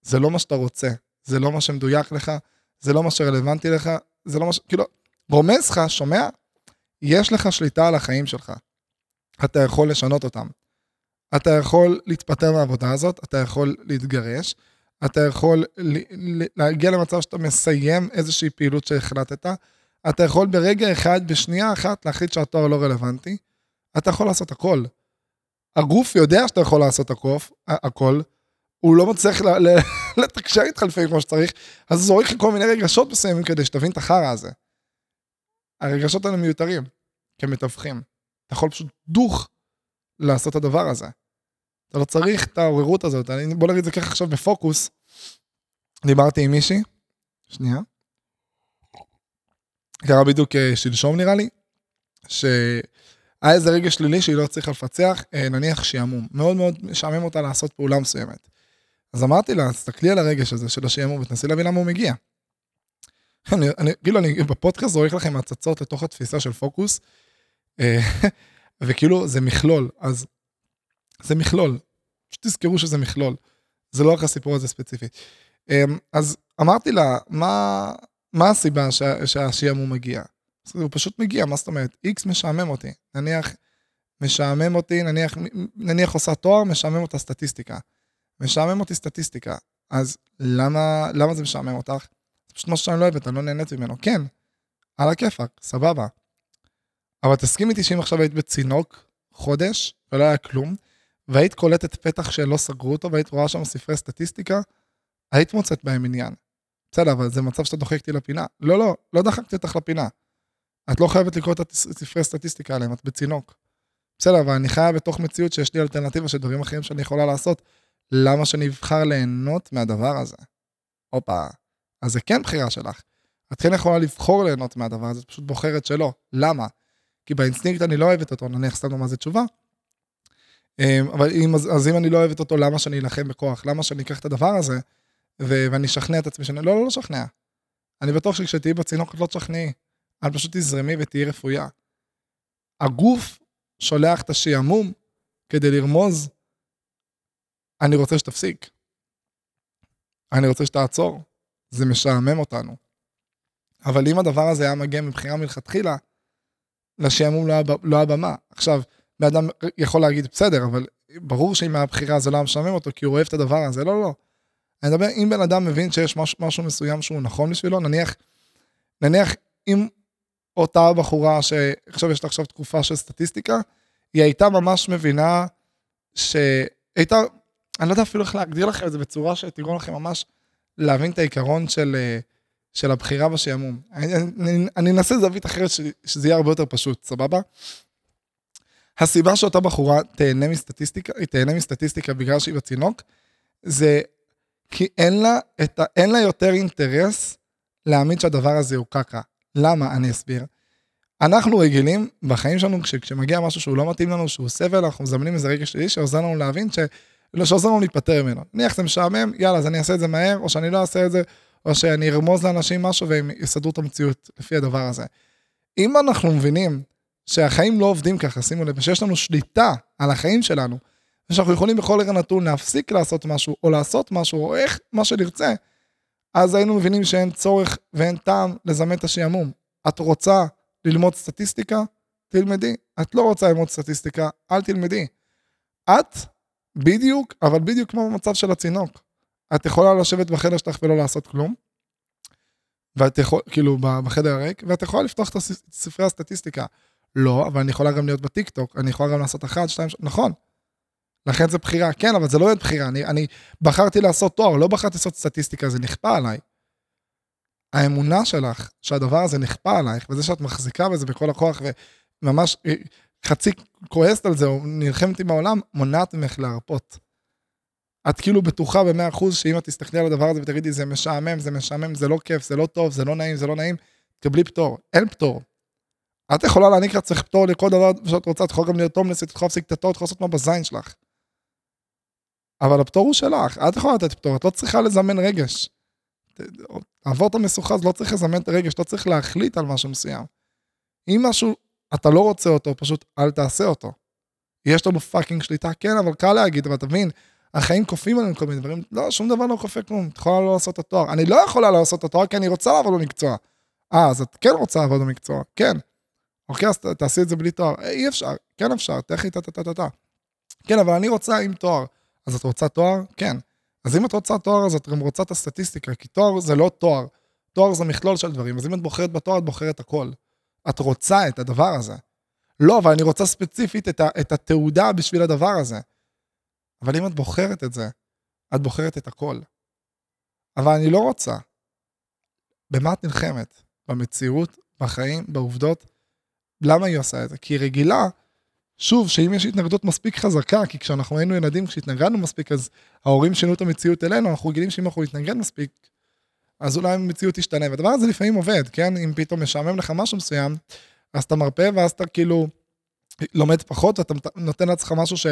זה 0.02 0.20
לא 0.20 0.32
מה 0.32 0.40
שאתה 0.40 0.56
רוצה, 0.56 0.90
זה 1.24 1.40
לא 1.40 1.52
מה 1.52 1.62
שמדויק 1.62 2.12
לך, 2.12 2.32
זה 2.80 2.94
לא 2.94 3.04
מה 3.04 3.12
שרלוונטי 3.12 3.70
לך, 3.70 3.90
זה 4.28 4.40
לא 4.40 4.46
מה 4.46 4.54
ש... 4.54 4.60
כאילו, 4.68 4.86
רומז 5.32 5.70
לך, 5.70 5.82
שומע? 5.88 6.30
יש 7.02 7.34
לך 7.34 7.52
שליטה 7.52 7.88
על 7.88 7.96
החיים 7.96 8.26
שלך. 8.26 8.52
אתה 9.46 9.60
יכול 9.60 9.90
לשנות 9.92 10.24
אותם. 10.24 10.48
אתה 11.36 11.50
יכול 11.50 12.00
להתפטר 12.06 12.52
מהעבודה 12.52 12.92
הזאת, 12.92 13.20
אתה 13.24 13.38
יכול 13.38 13.76
להתגרש, 13.80 14.56
אתה 15.06 15.22
יכול 15.30 15.66
להגיע 16.56 16.92
למצב 16.92 17.22
שאתה 17.22 17.38
מסיים 17.38 18.10
איזושהי 18.12 18.50
פעילות 18.50 18.88
שהחלטת, 18.88 19.46
אתה 20.10 20.24
יכול 20.24 20.48
ברגע 20.48 20.92
אחד, 20.92 21.28
בשנייה 21.28 21.74
אחת, 21.74 22.06
להחליט 22.06 22.34
שהתואר 22.34 22.68
לא 22.68 22.84
רלוונטי, 22.84 23.38
אתה 23.98 24.10
יכול 24.10 24.28
לעשות 24.28 24.52
הכל. 24.52 24.84
הגוף 25.76 26.16
יודע 26.16 26.48
שאתה 26.48 26.62
יכול 26.62 26.80
לעשות 26.80 27.10
הקוף, 27.10 27.52
הכל, 27.68 28.22
הוא 28.80 28.96
לא 28.96 29.06
מצליח 29.06 29.42
לתקשר 30.24 30.62
איתך 30.62 30.84
לפעמים 30.84 31.10
כמו 31.10 31.22
שצריך, 31.22 31.52
אז 31.90 32.00
זורק 32.00 32.26
לך 32.26 32.34
כל 32.38 32.52
מיני 32.52 32.66
רגשות 32.66 33.12
מסוימים 33.12 33.44
כדי 33.44 33.66
שתבין 33.66 33.92
את 33.92 33.98
החרא 33.98 34.32
הזה. 34.32 34.52
הרגשות 35.82 36.26
האלה 36.26 36.38
מיותרים, 36.38 36.84
כמתווכים. 37.42 38.02
אתה 38.46 38.54
יכול 38.54 38.70
פשוט 38.70 38.88
דוך 39.08 39.50
לעשות 40.20 40.52
את 40.52 40.56
הדבר 40.56 40.88
הזה. 40.88 41.06
אתה 41.90 42.00
לא 42.00 42.06
צריך 42.06 42.48
את 42.48 42.58
העוררות 42.58 43.04
הזאת. 43.04 43.30
אני, 43.30 43.56
בוא 43.56 43.68
נגיד 43.68 43.78
את 43.78 43.86
זה 43.86 43.92
ככה 43.92 44.08
עכשיו 44.08 44.28
בפוקוס. 44.28 44.90
דיברתי 46.06 46.42
עם 46.42 46.52
מישהי, 46.52 46.82
שנייה. 47.46 47.80
קרה 50.08 50.24
בדיוק 50.24 50.56
אה, 50.56 50.76
שלשום 50.76 51.18
נראה 51.18 51.36
לי, 51.36 51.50
שהיה 52.28 53.54
איזה 53.54 53.70
רגע 53.70 53.92
שלילי 53.92 54.22
שהיא 54.22 54.36
לא 54.36 54.48
צריכה 54.48 54.72
לפצח, 54.72 55.24
אה, 55.34 55.50
נניח 55.50 55.84
שעמום. 55.84 56.28
מאוד 56.32 56.56
מאוד 56.56 56.86
משעמם 56.86 57.24
אותה 57.24 57.42
לעשות 57.42 57.74
פעולה 57.74 58.00
מסוימת. 58.00 58.48
אז 59.13 59.24
אמרתי 59.24 59.56
לה, 59.56 59.74
תסתכלי 59.74 60.10
על 60.10 60.17
הרגש 60.17 60.54
הזה 60.54 60.70
של 60.70 60.86
השעמום 60.86 61.22
ותנסי 61.22 61.48
להבין 61.48 61.65
למה 61.67 61.78
הוא 61.78 61.86
מגיע. 61.86 62.13
אני, 63.52 63.67
אני, 63.78 63.91
כאילו, 64.04 64.20
אני 64.20 64.34
בפודקאסט 64.43 64.93
זורק 64.93 65.13
לכם 65.13 65.36
הצצות 65.36 65.82
לתוך 65.82 66.04
התפיסה 66.04 66.39
של 66.39 66.54
פוקוס, 66.54 67.00
אה, 67.80 68.00
וכאילו 68.84 69.28
זה 69.28 69.41
מכלול, 69.41 69.89
אז 70.00 70.26
זה 71.24 71.36
מכלול. 71.36 71.80
פשוט 72.30 72.46
תזכרו 72.46 72.80
שזה 72.80 72.98
מכלול. 72.98 73.36
זה 73.91 74.04
לא 74.04 74.13
רק 74.13 74.24
הסיפור 74.24 74.56
הזה 74.56 74.67
ספציפית. 74.67 75.17
אמ, 75.70 75.98
אז 76.13 76.38
אמרתי 76.62 76.91
לה, 76.91 77.17
מה, 77.30 77.91
מה 78.34 78.50
הסיבה 78.50 78.91
שה, 78.91 79.28
שהשעמום 79.28 79.89
מגיע? 79.89 80.24
הוא 80.74 80.89
פשוט 80.91 81.20
מגיע, 81.20 81.46
מה 81.46 81.56
זאת 81.56 81.67
אומרת? 81.67 81.98
איקס 82.04 82.26
משעמם 82.26 82.70
אותי. 82.70 82.93
נניח, 83.15 83.56
משעמם 84.22 84.76
אותי, 84.76 85.04
נניח, 85.04 85.38
נניח 85.76 86.13
עושה 86.13 86.36
תואר, 86.36 86.63
משעמם 86.63 87.02
אותה 87.02 87.17
סטטיסטיקה. 87.17 87.78
משעמם 88.39 88.80
אותי 88.80 88.95
סטטיסטיקה. 88.95 89.58
אז 89.89 90.17
למה, 90.39 91.12
למה 91.13 91.34
זה 91.34 91.41
משעמם 91.41 91.76
אותך? 91.76 92.08
זה 92.47 92.54
פשוט 92.54 92.67
משהו 92.67 92.86
שאני 92.86 93.00
לא 93.00 93.04
אוהבת, 93.04 93.28
אני 93.28 93.36
לא 93.36 93.41
נהנית 93.41 93.73
ממנו. 93.73 93.95
כן, 94.02 94.21
על 94.97 95.10
הכיפאק, 95.10 95.50
סבבה. 95.62 96.08
אבל 97.23 97.36
תסכים 97.36 97.69
איתי 97.69 97.84
שאם 97.84 98.00
עכשיו 98.00 98.19
היית 98.19 98.34
בצינוק 98.34 99.04
חודש 99.32 99.95
ולא 100.12 100.23
היה 100.23 100.38
כלום, 100.38 100.76
והיית 101.28 101.54
קולטת 101.54 101.95
פתח 101.95 102.32
שלא 102.32 102.58
סגרו 102.58 102.91
אותו 102.91 103.12
והיית 103.12 103.30
רואה 103.30 103.47
שם 103.47 103.63
ספרי 103.63 103.97
סטטיסטיקה, 103.97 104.62
היית 105.32 105.54
מוצאת 105.54 105.84
בהם 105.84 106.06
עניין. 106.06 106.34
בסדר, 106.91 107.12
אבל 107.12 107.30
זה 107.30 107.41
מצב 107.41 107.63
שאתה 107.63 107.78
דוחק 107.78 108.00
אותי 108.00 108.12
לפינה. 108.12 108.45
לא, 108.60 108.80
לא, 108.80 108.95
לא 109.13 109.21
דחקתי 109.21 109.56
אותך 109.56 109.76
לפינה. 109.76 110.08
את 110.91 111.00
לא 111.00 111.08
חייבת 111.08 111.36
לקרוא 111.36 111.54
את 111.54 111.71
הספרי 111.71 112.23
סטטיסטיקה 112.23 112.76
עליהם, 112.76 112.93
את 112.93 113.02
בצינוק. 113.04 113.56
בסדר, 114.19 114.42
אבל 114.42 114.54
אני 114.54 114.69
חיה 114.69 114.92
בתוך 114.92 115.19
מציאות 115.19 115.54
שיש 115.54 115.73
לי 115.73 115.81
אלטרנטיבה 115.81 116.27
של 116.27 116.38
דברים 116.38 116.62
אחרים 116.62 116.83
שאני 116.83 117.02
יכולה 117.02 117.25
לעשות. 117.25 117.62
למה 118.12 118.46
שאני 118.46 118.68
אבחר 118.68 119.04
ליהנות 119.04 119.74
מהדבר 119.74 120.18
הזה? 120.18 120.36
הופה, 121.10 121.48
אז 122.02 122.12
זה 122.12 122.22
כן 122.22 122.42
בחירה 122.42 122.70
שלך. 122.70 123.02
את 123.54 123.62
כן 123.62 123.74
יכולה 123.74 123.98
לבחור 123.98 124.44
ליהנות 124.44 124.78
מהדבר 124.78 125.08
הזה, 125.08 125.20
את 125.20 125.26
פשוט 125.26 125.46
בוחרת 125.46 125.86
שלא. 125.86 126.14
למה? 126.34 126.68
כי 127.26 127.34
באינסטינקט 127.34 127.82
אני 127.82 127.98
לא 127.98 128.06
אוהבת 128.06 128.32
אותו, 128.32 128.48
נניח 128.48 128.76
סתם 128.76 129.00
מה 129.00 129.08
זה 129.08 129.18
תשובה, 129.18 129.44
אמ, 130.80 131.08
אבל 131.14 131.32
אם, 131.32 131.56
אז, 131.56 131.70
אז 131.76 131.88
אם 131.88 131.98
אני 131.98 132.10
לא 132.10 132.18
אוהבת 132.18 132.40
אותו, 132.40 132.58
למה 132.58 132.80
שאני 132.80 133.00
אלחם 133.00 133.28
בכוח? 133.28 133.66
למה 133.66 133.84
שאני 133.84 134.04
אקח 134.04 134.20
את 134.20 134.26
הדבר 134.26 134.56
הזה 134.56 134.80
ו- 135.42 135.68
ואני 135.72 135.88
אשכנע 135.88 136.20
את 136.20 136.28
עצמי 136.28 136.46
שאני... 136.46 136.62
לא, 136.62 136.76
לא, 136.76 136.82
לא 136.82 136.88
אשכנע. 136.88 137.26
אני 138.02 138.12
בטוח 138.12 138.36
שכשתהיי 138.36 138.74
בצינוק 138.74 139.16
את 139.16 139.20
לא 139.20 139.28
תשכנעי. 139.28 139.72
את 140.28 140.34
פשוט 140.34 140.58
תזרמי 140.58 140.96
ותהיי 141.00 141.26
רפויה. 141.26 141.68
הגוף 142.82 143.40
שולח 143.80 144.22
את 144.22 144.30
השעמום 144.30 144.92
כדי 145.50 145.72
לרמוז, 145.72 146.30
אני 147.82 147.96
רוצה 147.96 148.17
שתפסיק. 148.17 148.69
אני 150.32 150.48
רוצה 150.48 150.65
שתעצור. 150.65 151.21
זה 151.69 151.86
משעמם 151.86 152.40
אותנו. 152.40 152.75
אבל 153.86 154.08
אם 154.08 154.19
הדבר 154.19 154.48
הזה 154.48 154.63
היה 154.63 154.75
מגיע 154.75 155.02
מבחירה 155.02 155.38
מלכתחילה, 155.38 155.96
לשעמום 157.00 157.48
לא, 157.48 157.56
לא 157.84 158.02
הבמה. 158.02 158.36
עכשיו, 158.50 158.82
בן 159.19 159.28
אדם 159.28 159.48
יכול 159.78 160.02
להגיד, 160.02 160.28
בסדר, 160.32 160.63
אבל 160.65 160.86
ברור 161.15 161.56
שאם 161.56 161.71
מהבחירה 161.71 162.19
זה 162.19 162.32
לא 162.32 162.44
משעמם 162.44 162.73
אותו, 162.73 162.90
כי 162.96 163.06
הוא 163.06 163.13
אוהב 163.13 163.28
את 163.28 163.34
הדבר 163.34 163.63
הזה, 163.63 163.84
לא, 163.84 164.02
לא. 164.02 164.13
אני 164.84 164.92
מדבר, 164.92 165.08
אם 165.10 165.30
בן 165.30 165.42
אדם 165.42 165.65
מבין 165.65 165.92
שיש 165.92 166.17
משהו, 166.17 166.46
משהו 166.46 166.63
מסוים 166.63 167.02
שהוא 167.02 167.21
נכון 167.21 167.50
בשבילו, 167.50 167.80
נניח, 167.80 168.15
נניח 169.02 169.36
אם 169.67 169.88
אותה 170.58 170.94
בחורה 170.94 171.42
שעכשיו 171.42 172.12
יש 172.12 172.23
לה 172.23 172.28
עכשיו 172.28 172.46
תקופה 172.46 172.84
של 172.84 172.96
סטטיסטיקה, 172.96 173.60
היא 174.13 174.23
הייתה 174.23 174.50
ממש 174.50 174.90
מבינה 174.90 175.46
שהייתה, 176.15 177.17
אני 177.80 177.90
לא 177.90 177.94
יודע 177.94 178.04
אפילו 178.04 178.23
איך 178.23 178.36
להגדיר 178.36 178.65
לכם 178.65 178.88
את 178.88 178.92
זה 178.92 178.98
בצורה 178.98 179.36
שתגרום 179.36 179.75
לכם 179.75 179.94
ממש 179.94 180.25
להבין 180.78 181.12
את 181.12 181.19
העיקרון 181.19 181.67
של, 181.67 181.96
של 182.73 182.92
הבחירה 182.92 183.30
בשעמום. 183.30 183.82
אני, 184.78 184.92
אנסה 184.92 185.17
זווית 185.17 185.46
אחרת 185.46 185.69
ש, 185.69 185.82
שזה 186.06 186.28
יהיה 186.28 186.38
הרבה 186.38 186.52
יותר 186.52 186.65
פשוט, 186.65 187.04
סבבה? 187.04 187.40
הסיבה 189.00 189.36
שאותה 189.36 189.60
בחורה 189.60 190.04
תהנה 190.15 190.48
מסטטיסטיקה, 190.48 191.13
היא 191.17 191.28
תהנה 191.28 191.54
מסטטיסטיקה 191.54 192.13
בגלל 192.13 192.40
שהיא 192.40 192.56
בצינוק, 192.56 193.02
זה 193.63 194.02
כי 194.69 194.88
אין 194.98 195.21
לה, 195.21 195.40
ה, 195.80 195.84
אין 195.96 196.10
לה 196.12 196.19
יותר 196.19 196.54
אינטרס 196.54 197.38
להאמין 197.86 198.19
שהדבר 198.19 198.50
הזה 198.50 198.75
הוא 198.75 198.86
קקה. 198.90 199.21
למה? 199.56 199.96
אני 199.96 200.12
אסביר. 200.12 200.46
אנחנו 201.21 201.58
רגילים 201.58 202.10
בחיים 202.23 202.60
שלנו, 202.60 202.82
כש, 202.82 202.96
כשמגיע 202.96 203.40
משהו 203.40 203.62
שהוא 203.62 203.78
לא 203.78 203.90
מתאים 203.90 204.10
לנו, 204.10 204.30
שהוא 204.30 204.50
סבל, 204.50 204.86
אנחנו 204.86 205.04
מזמנים 205.04 205.34
איזה 205.34 205.48
רגע 205.48 205.65
שלילי 205.65 205.90
שעוזר 205.90 206.17
לנו 206.17 206.36
להבין, 206.36 206.71
ש, 206.71 206.80
שעוזר 207.44 207.67
לנו 207.67 207.80
להיפטר 207.80 208.23
ממנו. 208.23 208.42
נניח 208.54 208.75
זה 208.75 208.84
משעמם, 208.84 209.32
יאללה, 209.40 209.58
אז 209.58 209.67
אני 209.67 209.78
אעשה 209.78 209.94
את 209.94 210.00
זה 210.00 210.08
מהר, 210.08 210.38
או 210.38 210.50
שאני 210.50 210.69
לא 210.69 210.82
אעשה 210.82 211.06
את 211.06 211.12
זה, 211.12 211.21
או 211.65 211.75
שאני 211.75 212.10
ארמוז 212.10 212.46
לאנשים 212.46 212.82
משהו 212.82 213.10
והם 213.10 213.32
יסדרו 213.40 213.71
את 213.71 213.78
המציאות 213.78 214.30
לפי 214.40 214.56
הדבר 214.56 214.82
הזה. 214.82 215.06
אם 215.78 215.98
אנחנו 215.98 216.32
מבינים 216.32 216.82
שהחיים 217.25 217.80
לא 217.80 217.86
עובדים 217.86 218.17
ככה, 218.17 218.42
שימו 218.42 218.65
לב, 218.65 218.78
ושיש 218.78 219.04
לנו 219.04 219.15
שליטה 219.15 219.73
על 220.00 220.12
החיים 220.12 220.42
שלנו, 220.42 220.78
ושאנחנו 221.30 221.54
יכולים 221.54 221.78
בכל 221.78 222.00
רגע 222.00 222.12
נתון 222.12 222.44
להפסיק 222.44 222.92
לעשות 222.92 223.25
משהו, 223.25 223.56
או 223.63 223.69
לעשות 223.69 224.12
משהו, 224.12 224.46
או 224.46 224.56
איך, 224.56 224.80
מה 224.94 225.06
שנרצה, 225.06 225.54
אז 226.34 226.56
היינו 226.56 226.73
מבינים 226.73 227.04
שאין 227.04 227.32
צורך 227.32 227.78
ואין 227.94 228.17
טעם 228.17 228.56
לזמן 228.65 228.98
את 228.98 229.04
השעמום. 229.04 229.52
את 229.88 230.00
רוצה 230.00 230.46
ללמוד 230.86 231.15
סטטיסטיקה? 231.15 231.82
תלמדי. 232.30 232.75
את 233.02 233.15
לא 233.15 233.21
רוצה 233.21 233.48
ללמוד 233.48 233.69
סטטיסטיקה? 233.69 234.30
אל 234.52 234.62
תלמדי. 234.62 235.08
את, 235.90 236.17
בדיוק, 236.78 237.34
אבל 237.42 237.60
בדיוק 237.60 237.92
כמו 237.92 238.10
במצב 238.10 238.34
של 238.34 238.52
הצינוק. 238.52 239.04
את 239.56 239.65
יכולה 239.65 239.94
לשבת 239.94 240.32
בחדר 240.32 240.58
שלך 240.58 240.78
ולא 240.82 240.98
לעשות 240.98 241.28
כלום, 241.28 241.54
ואת 242.96 243.17
יכולה, 243.17 243.42
כאילו, 243.50 243.78
בחדר 243.78 244.34
הריק, 244.34 244.63
ואת 244.67 244.82
יכולה 244.82 245.04
לפתוח 245.04 245.30
את 245.30 245.38
ספרי 245.71 246.06
הסטטיסטיקה. 246.06 246.65
לא, 247.15 247.48
אבל 247.48 247.62
אני 247.62 247.71
יכולה 247.71 247.92
גם 247.92 248.06
להיות 248.06 248.21
בטיקטוק, 248.21 248.78
אני 248.78 248.90
יכולה 248.90 249.13
גם 249.13 249.19
לעשות 249.19 249.46
אחת, 249.46 249.69
שתיים, 249.69 249.90
נכון. 250.00 250.32
לכן 251.25 251.50
זה 251.50 251.58
בחירה, 251.58 251.94
כן, 251.94 252.15
אבל 252.15 252.30
זה 252.30 252.40
לא 252.40 252.46
באמת 252.46 252.60
בחירה, 252.60 252.88
אני, 252.88 253.06
אני 253.06 253.28
בחרתי 253.62 254.02
לעשות 254.02 254.38
תואר, 254.38 254.58
לא 254.58 254.67
בחרתי 254.67 254.98
לעשות 254.98 255.15
סטטיסטיקה, 255.15 255.69
זה 255.69 255.80
נכפה 255.80 256.17
עליי. 256.17 256.38
האמונה 257.73 258.25
שלך 258.25 258.69
שהדבר 258.82 259.17
הזה 259.17 259.38
נכפה 259.38 259.80
עלייך, 259.80 260.10
וזה 260.10 260.23
שאת 260.23 260.42
מחזיקה 260.42 260.90
בזה 260.90 261.06
בכל 261.06 261.30
הכוח, 261.30 261.62
וממש 262.21 262.58
אה, 262.65 262.73
חצי 263.26 263.50
כועסת 263.90 264.26
על 264.26 264.38
זה, 264.38 264.46
או 264.46 264.60
נלחמת 264.65 265.20
עם 265.20 265.30
העולם, 265.30 265.60
מונעת 265.74 266.13
ממך 266.13 266.40
להרפות. 266.40 266.98
את 268.10 268.22
כאילו 268.22 268.42
בטוחה 268.42 268.84
במאה 268.84 269.08
אחוז 269.08 269.38
שאם 269.38 269.58
את 269.58 269.63
תסתכלי 269.63 270.00
על 270.00 270.06
הדבר 270.06 270.26
הזה 270.30 270.42
ותגידי, 270.42 270.72
זה 270.72 270.86
משעמם, 270.86 271.40
זה 271.40 271.52
משעמם, 271.52 271.96
זה 271.96 272.08
לא 272.08 272.18
כיף, 272.26 272.44
זה 272.44 272.56
לא 272.56 272.65
טוב, 272.65 272.92
זה 272.92 273.06
לא 273.06 273.15
נעים, 273.15 273.36
זה 273.36 273.48
לא 273.48 273.56
נעים, 273.56 273.76
תקבלי 274.20 274.44
פטור. 274.44 274.78
אין 274.94 275.10
פטור. 275.10 275.42
את 276.36 276.44
יכולה 276.44 276.70
להעניק 276.70 276.94
לעצמך 276.94 277.22
פטור 277.22 277.48
לכל 277.48 277.70
דבר 277.70 277.92
שאת 278.06 278.26
רוצה, 278.26 278.44
את 278.44 278.52
יכולה 278.52 278.68
גם 278.68 278.78
להיות 278.78 278.94
הומלסית, 278.94 279.30
את 279.30 279.36
יכולה 279.36 279.48
להפסיק 279.48 279.65
את 279.65 279.72
התואר, 279.71 279.92
את 279.92 279.96
יכולה 279.96 280.06
לעשות 280.08 280.22
מה 280.22 280.28
בזין 280.28 280.63
שלך. 280.63 280.94
אבל 282.62 282.82
הפטור 282.82 283.06
הוא 283.06 283.13
שלך, 283.13 283.58
את 283.58 283.76
יכולה 283.76 283.94
לתת 283.94 284.13
פטור, 284.13 284.36
את 284.36 284.46
לא 284.46 284.50
צריכה 284.50 284.82
לזמן 284.82 285.20
רגש. 285.20 285.70
לעבור 287.06 287.28
את 287.28 287.36
המשוכה, 287.36 287.76
אז 287.76 287.86
לא 287.86 287.92
צריך 287.92 288.13
לזמן 288.13 288.42
את 288.42 288.48
הרגש, 288.48 288.74
לא 288.80 288.84
צריך 288.84 289.08
להחליט 289.08 289.58
על 289.58 289.65
משהו 289.65 289.90
מסוים. 289.90 290.24
אם 291.08 291.22
משהו, 291.30 291.56
אתה 291.94 292.10
לא 292.10 292.19
רוצה 292.19 292.50
אותו, 292.50 292.75
פשוט 292.77 293.06
אל 293.19 293.31
תעשה 293.31 293.65
אותו. 293.65 293.92
יש 294.65 294.88
לנו 294.88 295.00
fucking 295.00 295.44
שליטה, 295.44 295.73
כן, 295.79 295.98
אבל 295.98 296.13
קל 296.13 296.33
להגיד, 296.33 296.67
אבל 296.67 296.75
תבין, 296.75 297.10
החיים 297.54 297.85
כופים 297.85 298.19
עלינו 298.19 298.35
כל 298.35 298.46
מיני 298.46 298.62
דברים, 298.62 298.83
לא, 298.92 299.12
שום 299.12 299.29
דבר 299.29 299.46
לא 299.46 299.58
כופה 299.62 299.81
כלום, 299.81 300.10
את 300.13 300.17
יכולה 300.17 300.40
לא 300.40 300.54
לעשות 300.54 300.73
את 300.73 300.79
התואר. 300.79 301.13
אני 301.13 301.25
לא 301.25 301.35
יכולה 301.35 301.71
לעשות 301.71 302.00
את 302.00 302.04
התואר 302.04 302.25
כי 302.25 302.38
אני 302.38 302.48
רוצה 302.48 302.73
לעבוד 302.73 302.94
במקצוע. 302.94 303.35
אה, 303.94 304.10
אז 304.10 304.21
את 304.21 304.38
כן 304.42 304.50
רוצה 304.50 304.79
לעבוד 304.79 305.02
במקצוע, 305.02 305.42
כן. 305.56 305.77
אוקיי, 306.50 306.69
אז 306.69 306.77
תעשי 306.77 307.21
את 307.21 307.29
זה 307.29 307.35
בלי 307.35 307.52
תואר. 307.52 307.75
אה, 307.79 307.90
אי 307.90 308.08
אפשר, 308.08 308.31
כן 308.58 308.71
אפשר, 308.71 309.02
תכף 309.02 309.29
טה 309.29 309.42
טה 309.42 309.52
טה 309.52 309.63
טה 309.63 309.73
טה. 309.73 309.88
כן, 310.63 310.79
אבל 310.79 310.94
אני 310.94 311.08
רוצה 311.08 311.38
עם 311.38 311.54
תואר. 311.54 311.85
אז 312.25 312.35
את 312.35 312.44
רוצה 312.44 312.69
תואר? 312.69 313.02
כן. 313.17 313.38
אז 313.85 313.98
אם 313.98 314.06
את 314.06 314.13
רוצה 314.13 314.38
תואר, 314.38 314.65
אז 314.65 314.75
את 314.75 314.90
גם 314.90 315.00
רוצה 315.00 315.23
את 315.23 315.31
הסטטיסטיקה, 315.31 315.96
כי 315.96 316.08
תואר 316.08 316.40
זה 316.40 316.56
לא 316.56 316.71
תואר. 316.77 317.06
תואר 317.54 317.73
זה 317.73 317.85
מכלול 317.85 318.17
של 318.17 318.31
דברים, 318.31 318.58
אז 318.58 318.67
אם 318.67 318.73
את 318.73 318.81
בוחרת 318.81 319.12
בתואר, 319.12 319.38
את 319.38 319.46
בוחרת 319.46 319.79
הכל. 319.79 320.12
את 320.70 320.80
רוצה 320.80 321.28
את 321.28 321.40
הדבר 321.40 321.76
הזה. 321.80 321.96
לא, 322.60 322.80
אבל 322.80 322.92
אני 322.92 323.04
רוצה 323.04 323.26
ספציפית 323.26 323.88
את, 323.88 324.00
ה, 324.00 324.08
את 324.22 324.32
התעודה 324.32 324.94
בשביל 324.94 325.22
הדבר 325.22 325.52
הזה. 325.62 325.80
אבל 326.82 326.96
אם 326.96 327.08
את 327.08 327.16
בוחרת 327.16 327.64
את 327.64 327.74
זה, 327.74 327.90
את 328.56 328.62
בוחרת 328.62 328.98
את 328.98 329.08
הכל. 329.08 329.40
אבל 330.58 330.72
אני 330.72 330.90
לא 330.90 331.00
רוצה. 331.00 331.38
במה 332.72 332.94
את 332.94 333.04
נלחמת? 333.04 333.62
במציאות, 333.88 334.58
בחיים, 334.80 335.26
בעובדות? 335.28 335.86
למה 336.62 336.86
היא 336.86 336.98
עושה 336.98 337.24
את 337.24 337.30
זה? 337.30 337.38
כי 337.38 337.54
היא 337.54 337.60
רגילה, 337.60 338.08
שוב, 338.78 339.10
שאם 339.10 339.34
יש 339.34 339.46
התנגדות 339.46 339.86
מספיק 339.86 340.18
חזקה, 340.18 340.66
כי 340.66 340.80
כשאנחנו 340.80 341.18
היינו 341.18 341.36
ילדים, 341.36 341.68
כשהתנגדנו 341.68 342.18
מספיק, 342.18 342.52
אז 342.52 342.70
ההורים 343.06 343.34
שינו 343.34 343.54
את 343.54 343.62
המציאות 343.62 344.04
אלינו, 344.04 344.30
אנחנו 344.30 344.50
רגילים 344.50 344.70
שאם 344.70 344.86
אנחנו 344.86 345.04
נתנגד 345.04 345.34
מספיק, 345.34 345.90
אז 346.60 346.78
אולי 346.78 346.94
המציאות 346.94 347.36
תשתנה. 347.36 347.70
והדבר 347.70 347.90
הזה 347.90 348.08
לפעמים 348.08 348.36
עובד, 348.36 348.70
כן? 348.70 348.98
אם 348.98 349.14
פתאום 349.16 349.44
משעמם 349.44 349.78
לך 349.78 349.92
משהו 349.96 350.18
מסוים, 350.18 350.56
אז 351.14 351.24
אתה 351.24 351.36
מרפא, 351.36 351.70
ואז 351.76 351.92
אתה 351.92 352.06
כאילו 352.06 352.48
לומד 353.34 353.62
פחות, 353.62 354.00
ואתה 354.00 354.14
נותן 354.36 354.68
לעצמך 354.68 354.92
משהו 354.92 355.18
ש... 355.18 355.28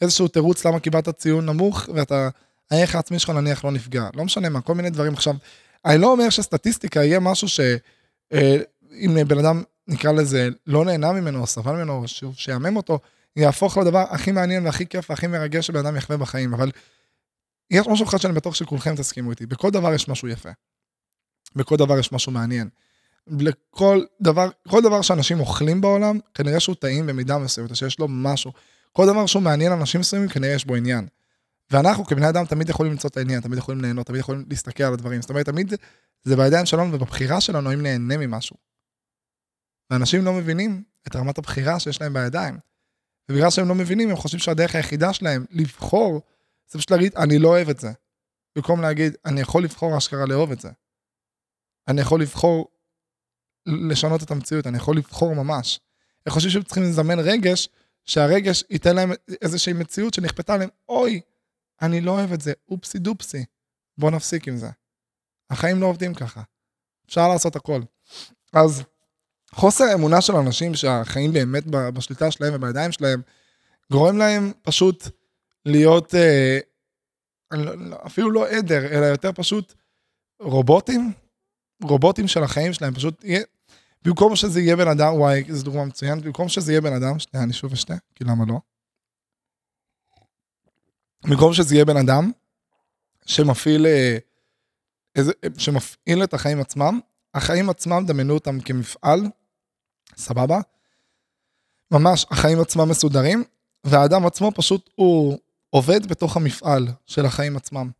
איזשהו 0.00 0.28
תירוץ 0.28 0.66
למה 0.66 0.80
קיבלת 0.80 1.08
ציון 1.08 1.46
נמוך, 1.46 1.88
ואתה, 1.94 2.28
הערך 2.70 2.94
העצמי 2.94 3.18
שלך 3.18 3.30
נניח 3.30 3.64
לא 3.64 3.70
נפגע. 3.70 4.08
לא 4.14 4.24
משנה 4.24 4.48
מה, 4.48 4.60
כל 4.60 4.74
מיני 4.74 4.90
דברים. 4.90 5.12
עכשיו, 5.12 5.34
אני 5.84 5.98
לא 5.98 6.12
אומר 6.12 6.30
שסטטיסטיקה 6.30 7.04
יהיה 7.04 7.20
משהו 7.20 7.48
שאם 7.48 9.18
אה, 9.18 9.24
בן 9.24 9.38
אדם, 9.38 9.62
נקרא 9.88 10.12
לזה, 10.12 10.48
לא 10.66 10.84
נהנה 10.84 11.12
ממנו, 11.12 11.40
או 11.40 11.46
סבל 11.46 11.72
ממנו, 11.72 12.02
או 12.02 12.32
שיאמם 12.34 12.76
אותו, 12.76 12.98
יהפוך 13.36 13.78
לדבר 13.78 14.04
הכי 14.10 14.32
מעניין 14.32 14.66
והכי 14.66 14.86
כיף 14.86 15.10
והכי 15.10 15.26
מרגש 15.26 15.66
שבן 15.66 15.78
אדם 15.86 15.96
יחווה 15.96 16.16
בחיים. 16.16 16.54
אבל 16.54 16.70
יש 17.70 17.86
משהו 17.86 18.06
אחד 18.06 18.18
שאני 18.18 18.34
בטוח 18.34 18.54
שכולכם 18.54 18.96
תסכימו 18.96 19.30
איתי, 19.30 19.46
בכל 19.46 19.70
דבר 19.70 19.94
יש 19.94 20.08
משהו 20.08 20.28
יפה. 20.28 20.50
בכל 21.56 21.76
דבר 21.76 21.98
יש 21.98 22.12
משהו 22.12 22.32
מעניין. 22.32 22.68
לכל 23.26 24.04
דבר, 24.20 24.48
כל 24.68 24.82
דבר 24.82 25.02
שאנשים 25.02 25.40
אוכלים 25.40 25.80
בעולם, 25.80 26.18
כנראה 26.34 26.60
שהוא 26.60 26.76
טעים 26.76 27.06
במידה 27.06 27.38
מסוימת, 27.38 27.76
שיש 27.76 27.98
לו 27.98 28.06
משהו. 28.08 28.52
כל 28.92 29.06
דבר 29.06 29.26
שהוא 29.26 29.42
מעניין 29.42 29.72
אנשים 29.72 30.00
מסוימים, 30.00 30.28
כנראה 30.28 30.54
יש 30.54 30.64
בו 30.64 30.74
עניין. 30.74 31.06
ואנחנו 31.70 32.04
כבני 32.04 32.28
אדם 32.28 32.44
תמיד 32.44 32.68
יכולים 32.68 32.92
למצוא 32.92 33.10
את 33.10 33.16
העניין, 33.16 33.40
תמיד 33.40 33.58
יכולים 33.58 33.80
ליהנות, 33.80 34.06
תמיד 34.06 34.20
יכולים 34.20 34.44
להסתכל 34.50 34.82
על 34.82 34.92
הדברים. 34.92 35.20
זאת 35.20 35.30
אומרת, 35.30 35.46
תמיד 35.46 35.74
זה 36.24 36.36
בידיים 36.36 36.66
שלנו 36.66 36.92
ובבחירה 36.92 37.40
שלנו 37.40 37.72
אם 37.72 37.82
נהנה 37.82 38.16
ממשהו. 38.16 38.56
ואנשים 39.90 40.24
לא 40.24 40.32
מבינים 40.32 40.82
את 41.06 41.16
רמת 41.16 41.38
הבחירה 41.38 41.80
שיש 41.80 42.00
להם 42.00 42.14
בידיים. 42.14 42.58
ובגלל 43.28 43.50
שהם 43.50 43.68
לא 43.68 43.74
מבינים, 43.74 44.10
הם 44.10 44.16
חושבים 44.16 44.40
שהדרך 44.40 44.74
היחידה 44.74 45.12
שלהם 45.12 45.44
לבחור, 45.50 46.20
זה 46.70 46.78
פשוט 46.78 46.90
להגיד, 46.90 47.14
אני 47.16 47.38
לא 47.38 47.48
אוהב 47.48 47.68
את 47.68 47.80
זה. 47.80 47.88
במקום 48.56 48.80
להגיד, 48.80 49.16
אני 49.24 49.40
יכול 49.40 49.64
לבחור 49.64 49.98
אשכרה 49.98 50.26
לאהוב 50.26 50.52
את 50.52 50.60
זה. 50.60 50.70
אני 51.88 52.00
יכול 52.00 52.22
לבחור 52.22 52.68
לשנות 53.66 54.22
את 54.22 54.30
המציאות, 54.30 54.66
אני 54.66 54.76
יכול 54.76 54.96
לבחור 54.96 55.34
ממש. 55.34 55.80
הם 56.26 56.32
חושבים 56.32 56.52
שהם 56.52 56.62
צריכים 56.62 56.82
לזמן 56.82 57.18
רגש 57.18 57.68
שהרגש 58.04 58.64
ייתן 58.70 58.96
להם 58.96 59.12
איזושהי 59.42 59.72
מציאות 59.72 60.14
שנכפתה 60.14 60.54
עליהם, 60.54 60.70
אוי, 60.88 61.20
אני 61.82 62.00
לא 62.00 62.10
אוהב 62.10 62.32
את 62.32 62.40
זה, 62.40 62.52
אופסי 62.68 62.98
דופסי, 62.98 63.44
בוא 63.98 64.10
נפסיק 64.10 64.48
עם 64.48 64.56
זה. 64.56 64.68
החיים 65.50 65.80
לא 65.80 65.86
עובדים 65.86 66.14
ככה. 66.14 66.42
אפשר 67.06 67.28
לעשות 67.28 67.56
הכל. 67.56 67.80
אז 68.52 68.82
חוסר 69.50 69.84
האמונה 69.84 70.20
של 70.20 70.36
אנשים 70.36 70.74
שהחיים 70.74 71.32
באמת 71.32 71.64
בשליטה 71.66 72.30
שלהם 72.30 72.54
ובידיים 72.54 72.92
שלהם, 72.92 73.22
גורם 73.92 74.18
להם 74.18 74.52
פשוט 74.62 75.08
להיות, 75.68 76.14
אה, 76.14 76.58
לא, 77.52 77.78
לא, 77.78 77.96
אפילו 78.06 78.30
לא 78.30 78.48
עדר, 78.48 78.86
אלא 78.86 79.04
יותר 79.04 79.32
פשוט 79.32 79.74
רובוטים, 80.40 81.12
רובוטים 81.82 82.28
של 82.28 82.42
החיים 82.42 82.72
שלהם, 82.72 82.94
פשוט 82.94 83.24
במקום 84.02 84.36
שזה 84.36 84.60
יהיה 84.60 84.76
בן 84.76 84.88
אדם, 84.88 85.14
וואי, 85.14 85.44
זו 85.48 85.64
דוגמה 85.64 85.84
מצוינת, 85.84 86.22
במקום 86.22 86.48
שזה 86.48 86.72
יהיה 86.72 86.80
בן 86.80 86.92
אדם, 86.92 87.18
שנייה, 87.18 87.44
אני 87.44 87.52
שוב 87.52 87.72
אשתה, 87.72 87.94
כי 88.14 88.24
למה 88.24 88.44
לא? 88.48 88.58
במקום 91.24 91.54
שזה 91.54 91.74
יהיה 91.74 91.84
בן 91.84 91.96
אדם 91.96 92.30
שמפעיל, 93.26 93.86
אה, 93.86 94.18
איזה, 95.16 95.32
שמפעיל 95.58 96.24
את 96.24 96.34
החיים 96.34 96.60
עצמם, 96.60 97.00
החיים 97.34 97.70
עצמם, 97.70 98.04
דמיינו 98.06 98.34
אותם 98.34 98.60
כמפעל, 98.60 99.20
סבבה? 100.16 100.60
ממש, 101.90 102.26
החיים 102.30 102.60
עצמם 102.60 102.88
מסודרים, 102.88 103.44
והאדם 103.84 104.26
עצמו 104.26 104.52
פשוט, 104.54 104.90
הוא 104.94 105.38
עובד 105.70 106.06
בתוך 106.06 106.36
המפעל 106.36 106.88
של 107.06 107.26
החיים 107.26 107.56
עצמם. 107.56 107.90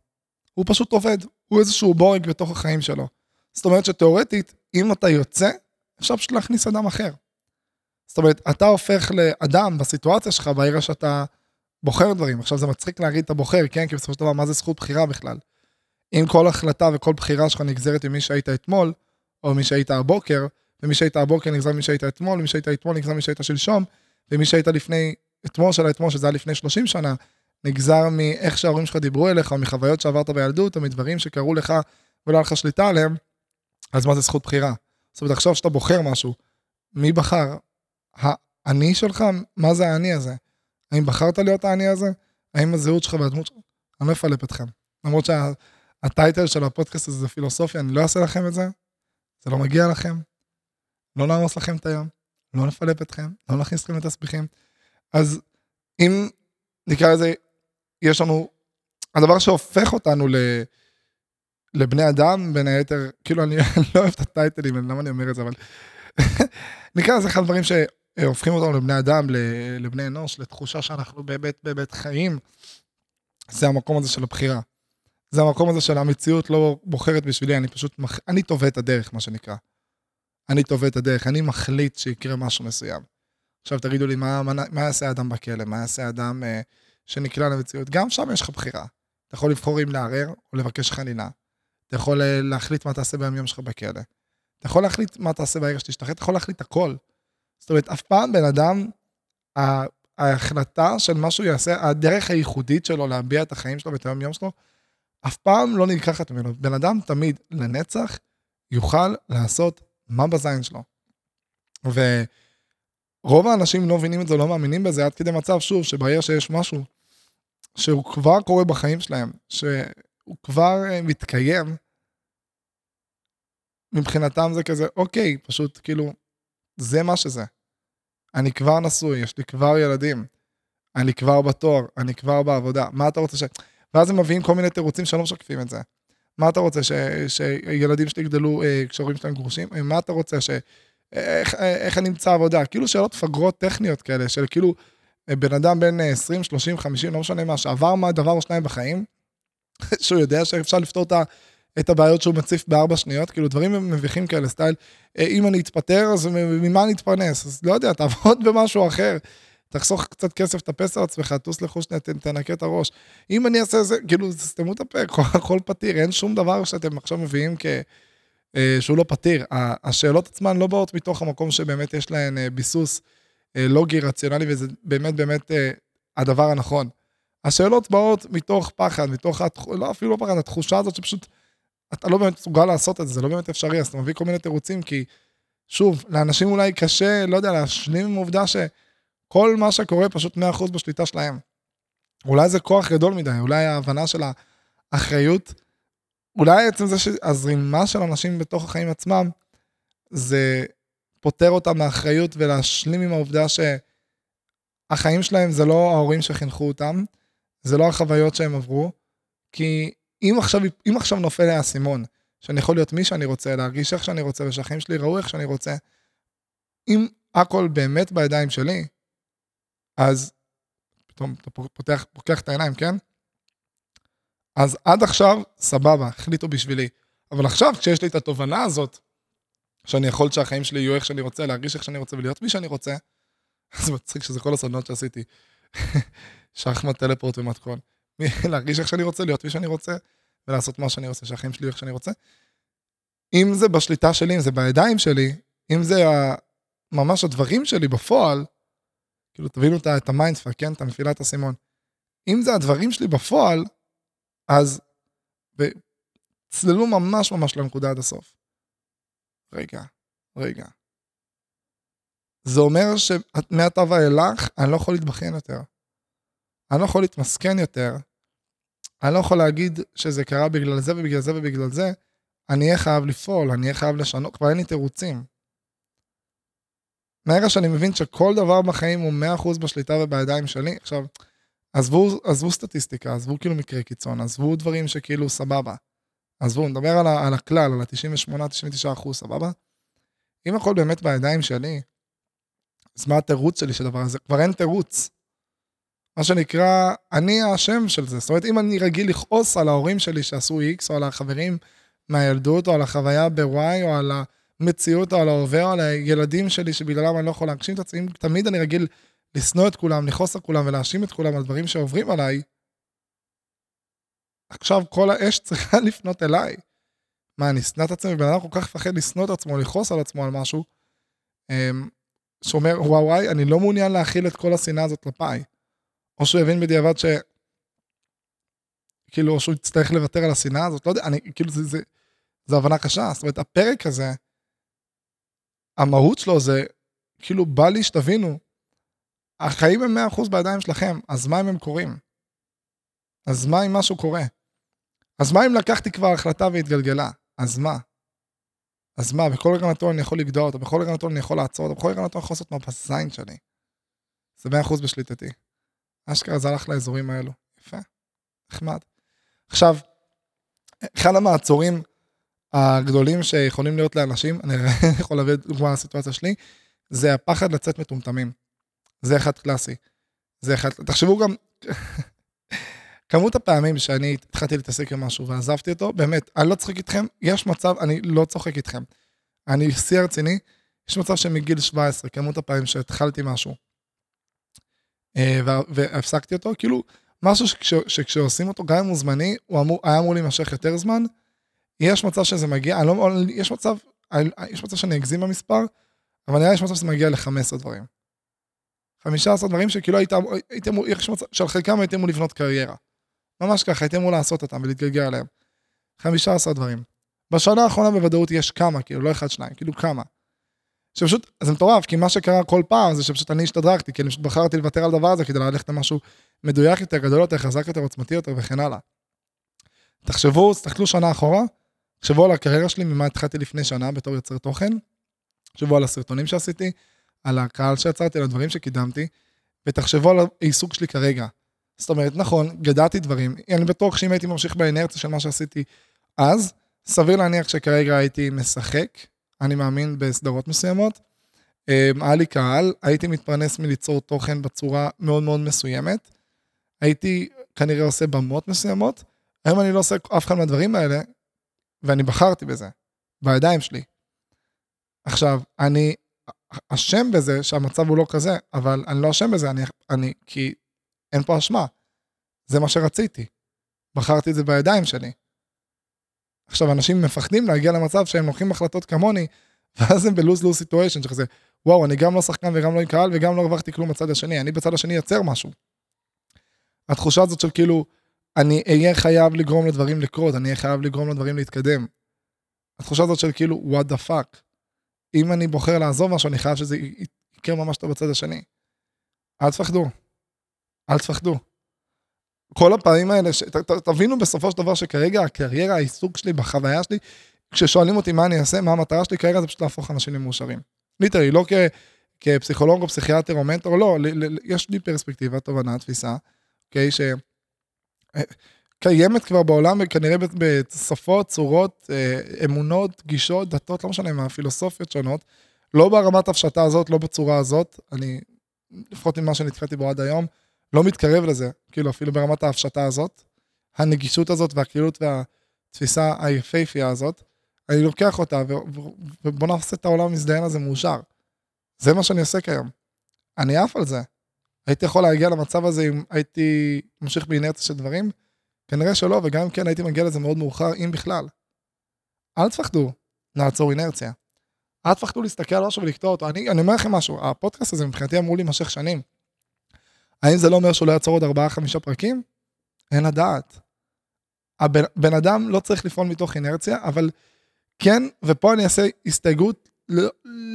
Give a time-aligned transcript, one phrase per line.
[0.53, 1.17] הוא פשוט עובד,
[1.47, 3.07] הוא איזשהו בורג בתוך החיים שלו.
[3.53, 5.49] זאת אומרת שתאורטית, אם אתה יוצא,
[5.99, 7.11] אפשר פשוט להכניס אדם אחר.
[8.07, 11.25] זאת אומרת, אתה הופך לאדם בסיטואציה שלך, ברגע שאתה
[11.83, 12.39] בוחר דברים.
[12.39, 13.87] עכשיו זה מצחיק להגיד אתה בוחר, כן?
[13.87, 15.37] כי בסופו של דבר, מה זה זכות בחירה בכלל?
[16.13, 18.93] אם כל החלטה וכל בחירה שלך נגזרת ממי שהיית אתמול,
[19.43, 20.47] או מי שהיית הבוקר,
[20.83, 23.83] ומי שהיית הבוקר נגזר ממי שהיית אתמול, ומי שהיית אתמול נגזר ממי שהיית שלשום,
[24.31, 25.15] ומי שהיית לפני,
[25.45, 27.15] אתמול של האתמול, שזה היה לפני 30 שנה,
[27.63, 31.73] נגזר מאיך שההורים שלך דיברו אליך, מחוויות שעברת בילדות, או מדברים שקרו לך
[32.27, 33.15] ולא היה לך שליטה עליהם,
[33.93, 34.73] אז מה זה זכות בחירה?
[35.13, 36.35] זאת אומרת, עכשיו שאתה בוחר משהו,
[36.93, 37.57] מי בחר?
[38.65, 39.23] האני שלך?
[39.57, 40.35] מה זה האני הזה?
[40.91, 42.07] האם בחרת להיות האני הזה?
[42.53, 43.57] האם הזהות שלך והדמות שלך?
[44.01, 44.65] אני לא אפלפ אתכם.
[45.05, 48.67] למרות שהטייטל שה, של הפודקאסט הזה זה פילוסופיה, אני לא אעשה לכם את זה,
[49.43, 50.19] זה לא מגיע לכם,
[51.15, 52.07] לא נהרוס לכם את היום,
[52.53, 54.47] לא נפלפ אתכם, לא נכניס אתכם לתסביכים.
[55.13, 55.41] אז
[55.99, 56.29] אם
[56.87, 57.33] נקרא לזה,
[58.01, 58.49] יש לנו,
[59.15, 60.35] הדבר שהופך אותנו ל...
[61.73, 63.55] לבני אדם, בין היתר, כאילו אני
[63.95, 65.51] לא אוהב את הטייטלים, למה אני אומר את זה, אבל
[66.95, 69.27] נקרא לזה אחד הדברים שהופכים אותנו לבני אדם,
[69.79, 72.39] לבני אנוש, לתחושה שאנחנו באמת באמת חיים,
[73.51, 74.59] זה המקום הזה של הבחירה.
[75.31, 77.95] זה המקום הזה של המציאות לא בוחרת בשבילי, אני פשוט,
[78.27, 79.55] אני תובע את הדרך, מה שנקרא.
[80.49, 83.01] אני תובע את הדרך, אני מחליט שיקרה משהו מסוים.
[83.61, 85.65] עכשיו תגידו לי, מה, מה, מה יעשה אדם בכלא?
[85.65, 86.61] מה יעשה אדם אה,
[87.09, 87.89] שנקלע למציאות?
[87.89, 88.85] גם שם יש לך בחירה.
[89.27, 91.29] אתה יכול לבחור אם לערער או לבקש חנינה.
[91.87, 94.01] אתה יכול אה, להחליט מה תעשה ביום יום שלך בכלא.
[94.59, 96.95] אתה יכול להחליט מה תעשה ברגע שתשתחרר, אתה יכול להחליט הכל.
[97.59, 98.89] זאת אומרת, אף פעם בן אדם,
[100.17, 104.33] ההחלטה של מה שהוא יעשה, הדרך הייחודית שלו להביע את החיים שלו ואת היום יום
[104.33, 104.51] שלו,
[105.27, 106.53] אף פעם לא נלקחת ממנו.
[106.53, 108.17] בן אדם תמיד, לנצח,
[108.71, 110.83] יוכל לעשות מה בזין שלו.
[111.85, 116.49] ורוב האנשים לא מבינים את זה, לא מאמינים בזה, עד כדי מצב, שוב, שברגע שיש
[116.49, 116.83] משהו
[117.77, 121.75] שהוא כבר קורה בחיים שלהם, שהוא כבר אה, מתקיים,
[123.93, 126.13] מבחינתם זה כזה, אוקיי, פשוט כאילו,
[126.77, 127.43] זה מה שזה.
[128.35, 130.25] אני כבר נשוי, יש לי כבר ילדים,
[130.95, 133.43] אני כבר בתואר, אני כבר בעבודה, מה אתה רוצה ש...
[133.93, 135.81] ואז הם מביאים כל מיני תירוצים שלא משקפים את זה.
[136.37, 136.91] מה אתה רוצה, ש,
[137.27, 139.67] שילדים שלי יגדלו אה, כשהורים שלהם גרושים?
[139.75, 140.49] אה, מה אתה רוצה, ש,
[141.13, 142.65] איך, איך אני אמצא עבודה?
[142.65, 144.73] כאילו שאלות פגרות טכניות כאלה, של כאילו אה,
[145.35, 149.05] בן אדם בן 20, 30, 50, לא משנה מה, שעבר מה דבר או שניים בחיים,
[150.01, 151.23] שהוא יודע שאפשר לפתור את, ה,
[151.79, 154.75] את הבעיות שהוא מציף בארבע שניות, כאילו דברים מביכים כאלה, סטייל,
[155.17, 157.45] אם אני אתפטר, אז ממה אני אתפרנס?
[157.45, 159.17] אז לא יודע, תעבוד במשהו אחר.
[159.69, 161.85] תחסוך קצת כסף, תאפס על עצמך, טוס לחוש,
[162.21, 162.91] תנקה את הראש.
[163.29, 164.99] אם אני אעשה זה, כאילו, תסתמו את הפה,
[165.37, 167.65] הכל פתיר, אין שום דבר שאתם עכשיו מביאים כ...
[168.55, 169.45] אה, שהוא לא פתיר.
[169.83, 173.18] השאלות עצמן לא באות מתוך המקום שבאמת יש להן אה, ביסוס אה,
[173.55, 175.51] לוגי, רציונלי, וזה באמת באמת
[176.17, 176.89] הדבר הנכון.
[177.43, 181.27] השאלות באות מתוך פחד, מתוך, לא אפילו לא פחד, התחושה הזאת שפשוט,
[181.93, 184.25] אתה לא באמת מסוגל לעשות את זה, זה לא באמת אפשרי, אז אתה מביא כל
[184.25, 185.05] מיני תירוצים, כי
[185.67, 188.55] שוב, לאנשים אולי קשה, לא יודע, להשלים עם העובדה ש...
[189.31, 191.39] כל מה שקורה פשוט 100% בשליטה שלהם.
[192.25, 194.21] אולי זה כוח גדול מדי, אולי ההבנה של
[194.91, 195.53] האחריות,
[196.39, 199.29] אולי עצם זה שהזרימה של אנשים בתוך החיים עצמם,
[200.09, 200.65] זה
[201.19, 207.03] פותר אותם מאחריות ולהשלים עם העובדה שהחיים שלהם זה לא ההורים שחינכו אותם,
[207.61, 208.91] זה לא החוויות שהם עברו,
[209.51, 209.91] כי
[210.21, 212.03] אם עכשיו, אם עכשיו נופל האסימון,
[212.39, 215.45] שאני יכול להיות מי שאני רוצה, להרגיש איך שאני רוצה, ושהחיים שלי ראו איך שאני
[215.45, 215.75] רוצה,
[216.87, 218.87] אם הכל באמת בידיים שלי,
[219.97, 220.31] אז
[221.07, 222.95] פתאום אתה פותח, פוקח את העיניים, כן?
[224.55, 226.89] אז עד עכשיו, סבבה, החליטו בשבילי.
[227.31, 228.99] אבל עכשיו, כשיש לי את התובנה הזאת,
[229.87, 232.67] שאני יכול שהחיים שלי יהיו איך שאני רוצה, להרגיש איך שאני רוצה ולהיות מי שאני
[232.67, 232.95] רוצה,
[233.85, 235.23] זה מצחיק שזה כל הסדנות שעשיתי.
[236.53, 237.79] שחמט, טלפורט ומתכון.
[238.51, 239.97] להרגיש איך שאני רוצה, להיות מי שאני רוצה,
[240.47, 242.11] ולעשות מה שאני רוצה, שהחיים שלי יהיו איך שאני רוצה.
[243.33, 245.35] אם זה בשליטה שלי, אם זה בידיים שלי,
[245.71, 246.03] אם זה
[246.91, 248.45] ממש הדברים שלי בפועל,
[249.33, 250.73] כאילו, תבינו את ה mindfuck, כן?
[250.73, 251.53] את הנפילת האסימון.
[252.27, 253.63] אם זה הדברים שלי בפועל,
[254.47, 254.81] אז...
[256.49, 258.33] צללו ממש ממש לנקודה עד הסוף.
[259.53, 259.83] רגע,
[260.37, 260.65] רגע.
[262.43, 265.59] זה אומר שמעתה ואילך אני לא יכול להתבכיין יותר.
[266.71, 267.91] אני לא יכול להתמסכן יותר.
[269.03, 271.91] אני לא יכול להגיד שזה קרה בגלל זה ובגלל זה ובגלל זה.
[272.49, 275.23] אני אהיה חייב לפעול, אני אהיה חייב לשנות, כבר אין לי תירוצים.
[277.25, 279.13] מהרגע שאני מבין שכל דבר בחיים הוא
[279.55, 281.03] 100% בשליטה ובידיים שלי, עכשיו,
[281.73, 285.75] עזבו, עזבו סטטיסטיקה, עזבו כאילו מקרי קיצון, עזבו דברים שכאילו סבבה.
[286.39, 289.51] עזבו, נדבר על, על הכלל, על ה-98-99 אחוז, סבבה?
[290.47, 291.81] אם הכל באמת בידיים שלי,
[292.99, 294.19] אז מה התירוץ שלי של הדבר הזה?
[294.19, 295.09] כבר אין תירוץ.
[296.17, 298.19] מה שנקרא, אני האשם של זה.
[298.19, 301.57] זאת אומרת, אם אני רגיל לכעוס על ההורים שלי שעשו X, או על החברים
[302.09, 304.11] מהילדות, או על החוויה ב-Y, או על
[304.59, 308.07] המציאות, או על ההווה, או על הילדים שלי שבגללם אני לא יכול להגשים את עצמי,
[308.19, 308.87] תמיד אני רגיל
[309.35, 312.41] לשנוא את כולם, לכעוס על כולם ולהאשים את כולם על דברים שעוברים עליי,
[314.49, 316.55] עכשיו כל האש צריכה לפנות אליי.
[317.37, 318.15] מה, אני אשנא את עצמי?
[318.15, 320.63] בן אדם כל כך מפחד לשנוא את עצמו, לכעוס על עצמו על משהו,
[321.51, 321.89] אמ,
[322.43, 325.43] שאומר, וואי וואי, אני לא מעוניין להכיל את כל השנאה הזאת כלפיי.
[326.19, 327.05] או שהוא יבין בדיעבד ש...
[329.11, 331.77] כאילו, או שהוא יצטרך לוותר על השנאה הזאת, לא יודע, אני, כאילו, זה, זה,
[332.45, 333.11] זה הבנה קשה.
[333.13, 334.11] זאת אומרת, הפרק הזה,
[335.77, 336.63] המהות שלו זה,
[337.21, 338.39] כאילו, בא לי שתבינו,
[339.39, 341.97] החיים הם 100% בידיים שלכם, אז מה אם הם קורים?
[343.27, 344.21] אז מה אם משהו קורה?
[345.19, 347.09] אז מה אם לקחתי כבר החלטה והתגלגלה?
[347.37, 347.77] אז מה?
[348.97, 351.65] אז מה, בכל רגע נתון אני יכול לגדוע אותו, בכל רגע נתון אני יכול לעצור
[351.65, 353.37] אותו, בכל רגע נתון אני יכול לעשות מה שלי.
[354.37, 355.29] זה 100% בשליטתי.
[356.05, 357.31] אשכרה זה הלך לאזורים האלו.
[357.59, 357.77] יפה,
[358.51, 358.79] נחמד.
[359.47, 359.75] עכשיו,
[360.97, 361.81] אחד המעצורים
[362.53, 364.53] הגדולים שיכולים להיות לאנשים, אני
[364.99, 366.35] יכול להביא דוגמה לסיטואציה שלי,
[366.89, 368.31] זה הפחד לצאת מטומטמים.
[369.01, 369.75] זה אחד קלאסי.
[370.41, 371.35] זה אחד, תחשבו גם,
[373.09, 377.47] כמות הפעמים שאני התחלתי להתעסק עם משהו ועזבתי אותו, באמת, אני לא צוחק איתכם, יש
[377.47, 378.83] מצב, אני לא צוחק איתכם.
[379.47, 380.39] אני שיא הרציני,
[380.89, 383.55] יש מצב שמגיל 17, כמות הפעמים שהתחלתי משהו,
[385.17, 385.39] אה,
[385.69, 386.83] והפסקתי אותו, כאילו,
[387.23, 391.03] משהו שכש, שכשעושים אותו, גם אם הוא זמני, הוא אמור, היה אמור להימשך יותר זמן,
[391.79, 393.75] יש מצב שזה מגיע, לא, יש מצב,
[394.49, 395.61] יש מצב שאני אגזים במספר,
[396.27, 397.83] אבל נראה לי יש מצב שזה מגיע ל-15 דברים.
[399.03, 400.13] 15 דברים שכאילו היית,
[400.49, 402.75] הייתי אמור, יש מצב, שעל חלקם אמור לבנות קריירה.
[403.41, 405.25] ממש ככה, הייתי אמור לעשות אותם ולהתגלגל עליהם.
[406.01, 406.83] 15 דברים.
[407.33, 410.03] בשנה האחרונה בוודאות יש כמה, כאילו, לא אחד, שניים, כאילו כמה.
[410.93, 414.21] שפשוט, זה מטורף, כי מה שקרה כל פעם זה שפשוט אני השתדרגתי, כי אני פשוט
[414.21, 415.99] בחרתי לוותר על דבר הזה כדי ללכת למשהו
[416.43, 418.77] מדויק יותר, גדול יותר, חזק יותר, עוצמתי יותר וכן הלאה.
[420.05, 421.41] תחשבו, תסתכלו שנה אחורה,
[421.99, 424.69] תחשבו על הקריירה שלי, ממה התחלתי לפני שנה בתור יוצר תוכן,
[425.53, 426.71] תחשבו על הסרטונים שעשיתי,
[427.23, 429.07] על הקהל שיצרתי, על הדברים שקידמתי,
[429.67, 431.27] ותחשבו על העיסוק שלי כרגע.
[431.79, 435.63] זאת אומרת, נכון, גדעתי דברים, אני בטוח שאם הייתי ממשיך באנרציה של מה שעשיתי
[436.17, 436.53] אז,
[436.85, 438.97] סביר להניח שכרגע הייתי משחק,
[439.41, 440.99] אני מאמין בסדרות מסוימות.
[441.69, 446.09] אמ, היה לי קהל, הייתי מתפרנס מליצור תוכן בצורה מאוד מאוד מסוימת.
[446.81, 449.03] הייתי כנראה עושה במות מסוימות.
[449.45, 451.01] היום אני לא עושה אף אחד מהדברים האלה,
[451.83, 452.69] ואני בחרתי בזה,
[453.21, 453.81] בידיים שלי.
[455.05, 455.95] עכשיו, אני
[456.69, 460.53] אשם בזה שהמצב הוא לא כזה, אבל אני לא אשם בזה, אני, אני, כי
[461.13, 461.65] אין פה אשמה.
[462.45, 463.25] זה מה שרציתי.
[463.95, 465.11] בחרתי את זה בידיים שלי.
[466.47, 469.27] עכשיו, אנשים מפחדים להגיע למצב שהם לוקחים החלטות כמוני,
[469.79, 471.23] ואז הם בלוז-לוז סיטואשן, שכזה,
[471.65, 474.41] וואו, אני גם לא שחקן וגם לא עם קהל וגם לא הרווחתי כלום בצד השני,
[474.41, 475.51] אני בצד השני יוצר משהו.
[476.89, 477.85] התחושה הזאת של כאילו,
[478.37, 481.85] אני אהיה חייב לגרום לדברים לקרות, אני אהיה חייב לגרום לדברים להתקדם.
[482.79, 484.37] התחושה הזאת של כאילו, what the fuck.
[485.15, 486.77] אם אני בוחר לעזוב משהו, אני חייב שזה
[487.37, 488.41] יקרה ממש טוב בצד השני.
[489.41, 489.85] אל תפחדו.
[490.89, 491.37] אל תפחדו.
[492.53, 493.43] כל הפעמים האלה, ש...
[493.43, 496.97] ת, ת, תבינו בסופו של דבר שכרגע הקריירה, העיסוק שלי, בחוויה שלי,
[497.51, 500.59] כששואלים אותי מה אני אעשה, מה המטרה שלי כרגע, זה פשוט להפוך אנשים למאושרים.
[500.99, 501.53] ליטרי, לא כ,
[502.19, 506.15] כפסיכולוג או פסיכיאטר או מנטור, לא, ל, ל, יש לי פרספקטיבה, תובנה, תפיסה,
[506.67, 507.01] אוקיי, ש...
[508.79, 515.25] קיימת כבר בעולם, כנראה בשפות, צורות, אה, אמונות, גישות, דתות, לא משנה מה, פילוסופיות שונות.
[515.73, 518.21] לא ברמת הפשטה הזאת, לא בצורה הזאת, אני,
[518.91, 520.25] לפחות ממה שנתקעתי בו עד היום,
[520.73, 523.23] לא מתקרב לזה, כאילו אפילו ברמת ההפשטה הזאת,
[523.77, 527.23] הנגישות הזאת והקלילות והתפיסה היפהפייה הזאת,
[527.69, 528.43] אני לוקח אותה
[529.25, 530.99] ובוא נעשה את העולם המזדיין הזה מאושר.
[531.77, 532.69] זה מה שאני עושה כיום.
[533.37, 534.01] אני עף על זה.
[534.67, 538.11] הייתי יכול להגיע למצב הזה אם הייתי ממשיך באינרציה של דברים?
[538.67, 541.27] כנראה שלא, וגם אם כן הייתי מגיע לזה מאוד מאוחר, אם בכלל.
[542.37, 542.91] אל תפחדו
[543.35, 544.11] לעצור אינרציה.
[544.85, 546.29] אל תפחדו להסתכל על משהו ולקטוע אותו.
[546.29, 549.01] אני, אני אומר לכם משהו, הפודקאסט הזה מבחינתי אמור להימשך שנים.
[550.23, 552.21] האם זה לא אומר שהוא לא יעצור עוד ארבעה חמישה פרקים?
[552.91, 553.59] אין לדעת.
[554.59, 557.09] הבן בן אדם לא צריך לפעול מתוך אינרציה, אבל
[557.79, 560.09] כן, ופה אני אעשה הסתייגות לא,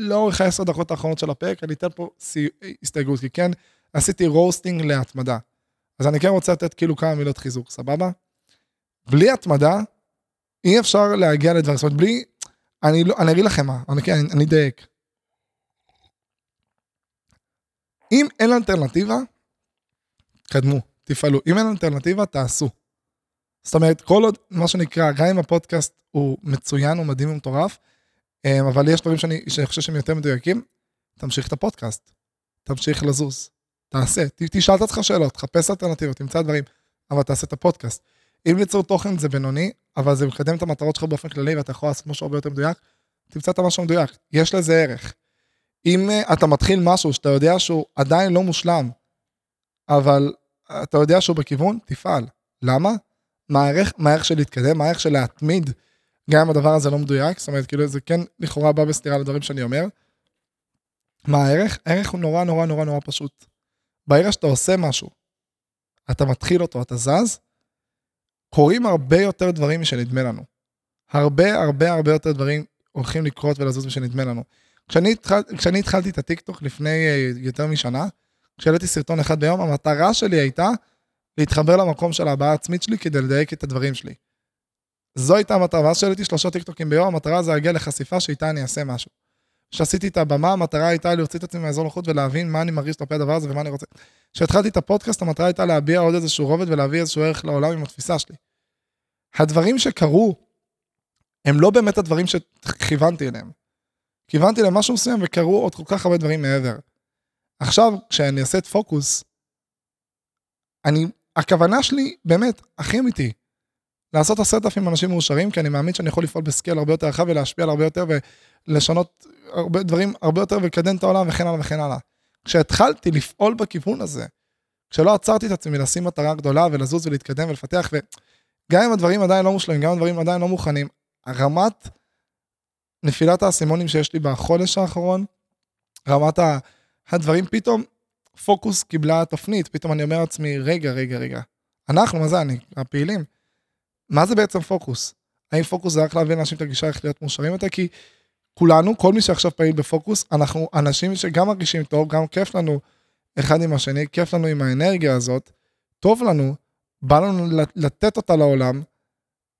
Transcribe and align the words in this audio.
לאורך 0.08 0.40
העשר 0.40 0.64
דקות 0.64 0.90
האחרונות 0.90 1.18
של 1.18 1.30
הפרק, 1.30 1.64
אני 1.64 1.72
אתן 1.74 1.88
פה 1.94 2.10
סי, 2.20 2.48
הסתייגות, 2.82 3.20
כי 3.20 3.30
כן, 3.30 3.50
עשיתי 3.92 4.26
רוסטינג 4.26 4.82
להתמדה. 4.82 5.38
אז 5.98 6.06
אני 6.06 6.20
כן 6.20 6.28
רוצה 6.28 6.52
לתת 6.52 6.74
כאילו 6.74 6.96
כמה 6.96 7.14
מילות 7.14 7.38
חיזוק, 7.38 7.70
סבבה? 7.70 8.10
בלי 9.10 9.30
התמדה, 9.30 9.80
אי 10.64 10.80
אפשר 10.80 11.16
להגיע 11.16 11.52
לדברים, 11.54 11.76
זאת 11.76 11.84
אומרת, 11.84 11.96
בלי, 11.96 12.24
אני, 12.82 13.04
לא, 13.04 13.14
אני 13.18 13.32
אגיד 13.32 13.44
לכם 13.44 13.66
מה, 13.66 13.82
אני, 13.88 14.02
כן, 14.02 14.12
אני, 14.12 14.32
אני 14.32 14.44
אדייק. 14.44 14.86
אם 18.12 18.26
אין 18.40 18.52
אלטרנטיבה, 18.52 19.16
קדמו, 20.50 20.80
תפעלו. 21.04 21.40
אם 21.46 21.58
אין 21.58 21.66
אלטרנטיבה, 21.66 22.26
תעשו. 22.26 22.68
זאת 23.62 23.74
אומרת, 23.74 24.00
כל 24.00 24.24
עוד, 24.24 24.38
מה 24.50 24.68
שנקרא, 24.68 25.12
גם 25.12 25.26
אם 25.26 25.38
הפודקאסט 25.38 25.94
הוא 26.10 26.38
מצוין, 26.42 26.98
הוא 26.98 27.06
מדהים 27.06 27.30
ומטורף, 27.30 27.78
אמ, 28.44 28.66
אבל 28.66 28.88
יש 28.88 29.00
דברים 29.00 29.18
שאני, 29.18 29.40
שאני 29.48 29.66
חושב 29.66 29.82
שהם 29.82 29.96
יותר 29.96 30.14
מדויקים, 30.14 30.62
תמשיך 31.18 31.46
את 31.46 31.52
הפודקאסט, 31.52 32.10
תמשיך 32.64 33.02
לזוז, 33.02 33.50
תעשה, 33.88 34.22
תשאל 34.50 34.74
את 34.74 34.82
עצמך 34.82 35.04
שאלות, 35.04 35.32
תחפש 35.32 35.70
אלטרנטיבות, 35.70 36.16
תמצא 36.16 36.42
דברים, 36.42 36.64
אבל 37.10 37.22
תעשה 37.22 37.46
את 37.46 37.52
הפודקאסט. 37.52 38.02
אם 38.46 38.56
ליצור 38.56 38.82
תוכן 38.82 39.18
זה 39.18 39.28
בינוני, 39.28 39.72
אבל 39.96 40.14
זה 40.14 40.26
מקדם 40.26 40.56
את 40.56 40.62
המטרות 40.62 40.96
שלך 40.96 41.04
באופן 41.04 41.28
כללי 41.28 41.56
ואתה 41.56 41.70
יכול 41.70 41.88
לעשות 41.88 42.06
משהו 42.06 42.24
הרבה 42.24 42.38
יותר 42.38 42.50
מדויק, 42.50 42.78
תמצא 43.30 43.50
את 43.50 43.58
המשהו 43.58 43.82
המדויק, 43.82 44.10
יש 44.32 44.54
לזה 44.54 44.82
ערך. 44.82 45.14
אם 45.86 46.10
uh, 46.10 46.32
אתה 46.32 46.46
מתחיל 46.46 46.80
משהו 46.82 47.12
שאתה 47.12 47.28
יודע 47.28 47.58
שהוא 47.58 47.84
עדיין 47.94 48.32
לא 48.32 48.42
מושלם, 48.42 48.90
אבל 49.88 50.32
אתה 50.82 50.98
יודע 50.98 51.20
שהוא 51.20 51.36
בכיוון, 51.36 51.78
תפעל. 51.86 52.26
למה? 52.62 52.90
מה 53.48 53.64
הערך, 53.64 53.92
מה 53.98 54.10
הערך 54.10 54.24
של 54.24 54.36
להתקדם, 54.36 54.78
מה 54.78 54.84
הערך 54.84 55.00
של 55.00 55.12
להתמיד, 55.12 55.70
גם 56.30 56.40
אם 56.40 56.50
הדבר 56.50 56.74
הזה 56.74 56.90
לא 56.90 56.98
מדויק, 56.98 57.38
זאת 57.38 57.48
אומרת, 57.48 57.66
כאילו 57.66 57.86
זה 57.86 58.00
כן 58.00 58.20
לכאורה 58.40 58.72
בא 58.72 58.84
בסתירה 58.84 59.18
לדברים 59.18 59.42
שאני 59.42 59.62
אומר. 59.62 59.84
מה 61.26 61.38
הערך? 61.38 61.78
הערך 61.86 62.10
הוא 62.10 62.20
נורא 62.20 62.44
נורא 62.44 62.66
נורא 62.66 62.84
נורא 62.84 63.00
פשוט. 63.04 63.44
ברגע 64.06 64.32
שאתה 64.32 64.46
עושה 64.46 64.76
משהו, 64.76 65.10
אתה 66.10 66.24
מתחיל 66.24 66.62
אותו, 66.62 66.82
אתה 66.82 66.96
זז, 66.96 67.38
קורים 68.54 68.86
הרבה 68.86 69.20
יותר 69.20 69.50
דברים 69.50 69.80
משנדמה 69.80 70.22
לנו. 70.22 70.44
הרבה 71.10 71.62
הרבה 71.62 71.92
הרבה 71.92 72.12
יותר 72.12 72.32
דברים 72.32 72.64
הולכים 72.92 73.24
לקרות 73.24 73.58
ולזוז 73.60 73.86
משנדמה 73.86 74.24
לנו. 74.24 74.44
כשאני, 74.88 75.12
התחל, 75.12 75.42
כשאני 75.58 75.78
התחלתי 75.78 76.10
את 76.10 76.18
הטיקטוק 76.18 76.62
לפני 76.62 76.88
uh, 76.88 77.38
יותר 77.38 77.66
משנה, 77.66 78.06
כשהעליתי 78.60 78.86
סרטון 78.86 79.20
אחד 79.20 79.40
ביום, 79.40 79.60
המטרה 79.60 80.14
שלי 80.14 80.36
הייתה 80.40 80.68
להתחבר 81.38 81.76
למקום 81.76 82.12
של 82.12 82.28
ההבעה 82.28 82.50
העצמית 82.50 82.82
שלי 82.82 82.98
כדי 82.98 83.20
לדייק 83.22 83.52
את 83.52 83.62
הדברים 83.62 83.94
שלי. 83.94 84.14
זו 85.18 85.36
הייתה 85.36 85.54
המטרה, 85.54 85.80
ואז 85.80 85.96
כשהעליתי 85.96 86.24
שלושה 86.24 86.50
טיקטוקים 86.50 86.90
ביום, 86.90 87.06
המטרה 87.06 87.42
זה 87.42 87.52
להגיע 87.52 87.72
לחשיפה 87.72 88.20
שאיתה 88.20 88.50
אני 88.50 88.62
אעשה 88.62 88.84
משהו. 88.84 89.10
כשעשיתי 89.70 90.08
את 90.08 90.16
הבמה, 90.16 90.52
המטרה 90.52 90.88
הייתה 90.88 91.14
להוציא 91.14 91.38
את 91.38 91.44
עצמי 91.44 91.60
מהאזור 91.60 91.84
נוחות 91.84 92.08
ולהבין 92.08 92.50
מה 92.50 92.62
אני 92.62 92.70
מרגיש 92.70 92.96
כלפי 92.96 93.14
הדבר 93.14 93.34
הזה 93.34 93.50
ומה 93.50 93.60
אני 93.60 93.70
רוצה. 93.70 93.86
כשהתחלתי 94.32 94.68
את 94.68 94.76
הפודקאסט, 94.76 95.22
המטרה 95.22 95.46
הייתה 95.46 95.64
להביע 95.64 96.00
עוד 96.00 96.14
איזשהו 96.14 96.46
רובד 96.46 96.68
ולהביא 96.68 97.00
איזשהו 97.00 97.22
ערך 97.22 97.44
לעולם 97.44 97.72
עם 97.72 97.82
התפיסה 97.82 98.18
שלי. 98.18 98.36
הדברים 99.38 99.78
שקרו, 99.78 100.36
הם 101.44 101.60
לא 101.60 101.70
באמת 101.70 101.98
הדברים 101.98 102.26
שכיוונתי 102.26 103.28
אליהם. 103.28 103.50
כיוונתי 104.28 104.62
למשהו 104.62 104.94
מסוים 104.94 105.18
וקרו 105.22 105.62
עוד 105.62 105.74
כל 105.74 105.82
כך 105.86 106.06
הרבה 106.06 106.18
דברים 106.18 106.42
מעבר. 106.42 106.76
עכשיו, 107.60 107.92
כשאני 108.10 108.40
אעשה 108.40 108.58
את 108.58 108.66
פוקוס, 108.66 109.24
אני, 110.84 111.06
הכוונה 111.36 111.82
שלי, 111.82 112.16
באמת, 112.24 112.62
הכי 112.78 112.98
אמיתי, 112.98 113.32
לעשות 114.12 114.38
עשרת 114.38 114.64
אלפים 114.64 114.88
אנשים 114.88 115.10
מאושרים, 115.10 115.50
כי 115.50 115.60
אני 115.60 115.68
מאמין 115.68 115.94
שאני 115.94 116.08
יכול 116.08 116.24
לפעול 116.24 116.44
בסקייל 116.44 116.78
הרבה 116.78 116.92
יותר 116.92 117.06
רחב 117.06 117.24
ולהשפיע 117.28 117.64
על 117.64 117.70
הרבה 117.70 117.84
יותר 117.84 118.04
ולשנות 118.68 119.26
הרבה 119.52 119.82
דברים 119.82 120.12
הרבה 120.22 120.42
יותר 120.42 120.56
ולקדם 120.62 120.96
את 120.96 121.02
העולם 121.02 121.28
וכן 121.28 121.46
הלאה 121.46 121.60
וכן 121.60 121.80
הלאה. 121.80 121.98
כשהתחלתי 122.44 123.10
לפעול 123.10 123.54
בכיוון 123.54 124.00
הזה, 124.00 124.26
כשלא 124.90 125.14
עצרתי 125.14 125.46
את 125.46 125.50
עצמי 125.50 125.78
לשים 125.78 126.04
מטרה 126.04 126.34
גדולה 126.34 126.66
ולזוז 126.72 127.06
ולהתקדם 127.06 127.48
ולפתח, 127.48 127.90
וגם 127.92 128.82
אם 128.82 128.92
הדברים 128.92 129.22
עדיין 129.22 129.44
לא 129.44 129.52
מושלמים, 129.52 129.80
גם 129.80 129.88
אם 129.88 129.94
הדברים 129.94 130.18
עדיין 130.18 130.40
לא 130.40 130.48
מוכנים, 130.48 130.88
רמת 131.28 131.88
נפילת 133.02 133.42
האסימונים 133.42 133.88
שיש 133.88 134.12
לי 134.12 134.18
בחודש 134.18 134.78
האחרון, 134.78 135.24
רמת 136.08 136.38
הדברים 137.08 137.46
פתאום, 137.46 137.82
פוקוס 138.44 138.82
קיבלה 138.82 139.24
תפנית, 139.24 139.68
פתאום 139.68 139.92
אני 139.92 140.02
אומר 140.02 140.20
לעצמי, 140.20 140.58
רגע, 140.58 140.92
רגע, 140.92 141.18
רגע, 141.18 141.40
אנחנו, 141.88 142.18
מה 142.18 142.28
זה 142.28 142.40
אני, 142.40 142.58
הפעילים, 142.76 143.24
מה 144.08 144.26
זה 144.26 144.34
בעצם 144.34 144.60
פוקוס? 144.60 145.14
האם 145.52 145.62
פוקוס 145.62 145.92
זה 145.92 146.04
רק 146.04 146.14
להביא 146.14 146.34
לאנשים 146.34 146.56
את 146.56 146.62
הגישה 146.62 146.86
איך 146.86 147.04
להיות 147.04 147.22
מאושרים 147.22 147.52
יותר? 147.52 147.68
כי 147.68 147.88
כולנו, 148.54 148.98
כל 148.98 149.12
מי 149.12 149.20
שעכשיו 149.20 149.56
פעיל 149.56 149.72
בפוקוס, 149.72 150.24
אנחנו 150.32 150.68
אנשים 150.74 151.14
שגם 151.14 151.46
מרגישים 151.46 151.84
טוב, 151.84 152.08
גם 152.08 152.26
כיף 152.26 152.54
לנו 152.54 152.80
אחד 153.38 153.62
עם 153.62 153.72
השני, 153.72 154.06
כיף 154.12 154.34
לנו 154.34 154.46
עם 154.46 154.62
האנרגיה 154.62 155.16
הזאת, 155.16 155.50
טוב 156.00 156.22
לנו, 156.22 156.54
בא 157.02 157.20
לנו 157.20 157.46
לתת 157.76 158.16
אותה 158.16 158.36
לעולם. 158.36 158.82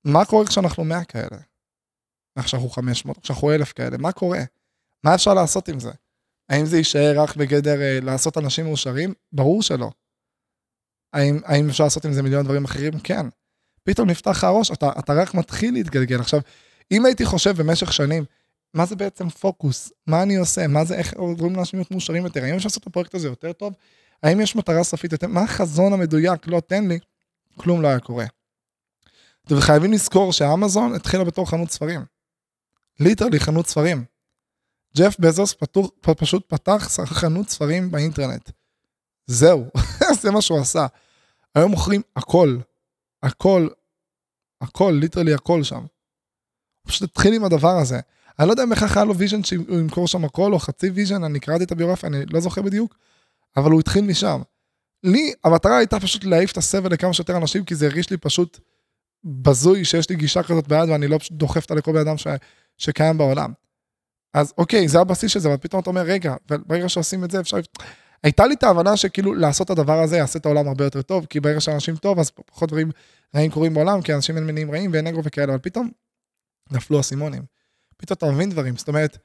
מה 0.05 0.25
קורה 0.25 0.47
כשאנחנו 0.47 0.85
100 0.85 1.05
כאלה? 1.05 1.39
כשאנחנו 2.39 2.69
500, 2.69 3.19
כשאנחנו 3.19 3.53
1,000 3.53 3.73
כאלה, 3.73 3.99
מה 3.99 4.13
קורה? 4.13 4.41
מה 5.05 5.15
אפשר 5.15 5.35
לעשות 5.35 5.69
עם 5.69 5.81
זה? 5.81 5.91
האם 6.49 6.67
זה 6.67 6.77
יישאר 6.77 7.13
רק 7.17 7.37
בגדר 7.37 7.81
אה, 7.81 7.99
לעשות 8.03 8.39
אנשים 8.39 8.65
מאושרים? 8.65 9.15
ברור 9.33 9.63
שלא. 9.63 9.91
האם, 11.13 11.41
האם 11.45 11.69
אפשר 11.69 11.85
לעשות 11.85 12.05
עם 12.05 12.13
זה 12.13 12.23
מיליון 12.23 12.45
דברים 12.45 12.65
אחרים? 12.65 13.01
כן. 13.01 13.27
פתאום 13.85 14.11
נפתח 14.11 14.45
הראש, 14.45 14.71
אתה, 14.71 14.91
אתה 14.99 15.13
רק 15.15 15.35
מתחיל 15.35 15.75
להתגלגל. 15.75 16.21
עכשיו, 16.21 16.41
אם 16.91 17.07
הייתי 17.07 17.25
חושב 17.25 17.63
במשך 17.63 17.93
שנים, 17.93 18.25
מה 18.75 18.87
זה 18.87 18.97
בעצם 18.97 19.29
פוקוס? 19.29 19.93
מה 20.07 20.23
אני 20.23 20.37
עושה? 20.37 20.67
מה 20.67 20.85
זה, 20.85 20.95
איך 20.95 21.15
עוברים 21.17 21.57
לאנשים 21.57 21.79
להיות 21.79 21.91
מאושרים 21.91 22.25
יותר? 22.25 22.45
האם 22.45 22.55
אפשר 22.55 22.67
לעשות 22.67 22.83
את 22.83 22.87
הפרויקט 22.87 23.15
הזה 23.15 23.29
יותר 23.29 23.53
טוב? 23.53 23.75
האם 24.23 24.41
יש 24.41 24.57
מטרה 24.57 24.85
סופית 24.85 25.13
יותר? 25.13 25.27
מה 25.27 25.43
החזון 25.43 25.93
המדויק? 25.93 26.47
לא, 26.47 26.61
תן 26.61 26.89
לי. 26.89 26.99
כלום 27.57 27.83
לא 27.83 27.89
היה 27.89 28.01
קורה. 28.01 28.25
וחייבים 29.51 29.93
לזכור 29.93 30.33
שאמזון 30.33 30.95
התחילה 30.95 31.25
בתור 31.25 31.51
חנות 31.51 31.71
ספרים. 31.71 32.01
ליטרלי 33.01 33.41
חנות 33.41 33.67
ספרים. 33.67 34.05
ג'ף 34.97 35.17
בזוס 35.19 35.55
פתוח, 35.55 35.91
פשוט 36.01 36.49
פתח 36.49 36.89
חנות 37.05 37.49
ספרים 37.49 37.91
באינטרנט. 37.91 38.51
זהו, 39.27 39.67
זה 40.23 40.31
מה 40.31 40.43
שהוא 40.43 40.61
עשה. 40.61 40.87
היום 41.55 41.71
מוכרים 41.71 42.03
הכל, 42.17 42.59
הכל, 43.23 43.69
הכל, 44.61 44.99
literally 45.01 45.35
הכל 45.35 45.63
שם. 45.63 45.81
הוא 45.81 46.89
פשוט 46.89 47.11
התחיל 47.11 47.35
עם 47.35 47.45
הדבר 47.45 47.79
הזה. 47.79 48.01
אני 48.39 48.47
לא 48.47 48.53
יודע 48.53 48.63
אם 48.63 48.71
בכך 48.71 48.97
היה 48.97 49.05
לו 49.05 49.17
vision 49.17 49.45
שהוא 49.45 49.79
ימכור 49.81 50.09
שם 50.09 50.25
הכל, 50.25 50.53
או 50.53 50.59
חצי 50.59 50.91
vision, 50.91 51.25
אני 51.25 51.41
קראתי 51.41 51.65
את 51.65 51.73
הביוגרפיה, 51.73 52.09
אני 52.09 52.27
לא 52.27 52.41
זוכר 52.41 52.63
בדיוק, 52.63 52.95
אבל 53.57 53.71
הוא 53.71 53.81
התחיל 53.81 54.05
משם. 54.05 54.43
לי, 55.05 55.33
המטרה 55.45 55.77
הייתה 55.77 56.01
פשוט 56.01 56.25
להעיף 56.25 56.53
את 56.53 56.57
הסבל 56.57 56.93
לכמה 56.93 57.13
שיותר 57.13 57.37
אנשים, 57.37 57.65
כי 57.65 57.75
זה 57.75 57.87
הרגיש 57.87 58.11
לי 58.11 58.17
פשוט 58.17 58.59
בזוי 59.25 59.85
שיש 59.85 60.11
לי 60.11 60.17
גישה 60.17 60.43
כזאת 60.43 60.69
ביד 60.69 60.89
ואני 60.89 61.09
לא 61.09 61.19
פשוט 61.19 61.33
דוחף 61.33 61.63
אותה 61.63 61.75
לכל 61.75 61.93
בן 61.93 61.99
אדם 61.99 62.19
ש... 62.19 62.27
שקיים 62.79 63.19
בעולם. 63.19 63.53
אז 64.35 64.53
אוקיי, 64.59 64.89
זה 64.89 65.01
הבסיס 65.01 65.33
של 65.33 65.41
זה, 65.41 65.49
אבל 65.49 65.57
פתאום 65.57 65.83
אתה 65.83 65.91
אומר, 65.91 66.03
רגע, 66.03 66.35
וברגע 66.51 66.89
שעושים 66.89 67.25
את 67.25 67.31
זה 67.31 67.41
אפשר... 67.41 67.57
הייתה 68.23 68.47
לי 68.47 68.55
את 68.55 68.63
ההבנה 68.63 68.97
שכאילו 68.97 69.35
לעשות 69.35 69.67
את 69.67 69.79
הדבר 69.79 70.03
הזה 70.03 70.17
יעשה 70.17 70.39
את 70.39 70.47
העולם 70.47 70.69
הרבה 70.69 70.85
יותר 70.85 71.03
טוב, 71.03 71.27
כי 71.31 71.41
ברגע 71.41 71.61
שאנשים 71.61 71.97
טוב, 71.97 72.19
אז 72.19 72.31
פחות 72.31 72.69
דברים 72.69 72.91
רעים 73.37 73.51
קורים 73.51 73.75
בעולם, 73.75 74.03
כי 74.03 74.15
אנשים 74.15 74.37
אין 74.37 74.47
מניעים 74.47 74.71
רעים 74.71 74.91
ואין 74.93 75.07
אגרו 75.07 75.25
וכאלה, 75.25 75.53
אבל 75.53 75.63
פתאום 75.63 75.91
נפלו 76.71 77.01
אסימונים. 77.01 77.43
פתאום 77.97 78.17
אתה 78.17 78.31
מבין 78.31 78.51
דברים, 78.51 78.77
זאת 78.77 78.89
אומרת, 78.89 79.19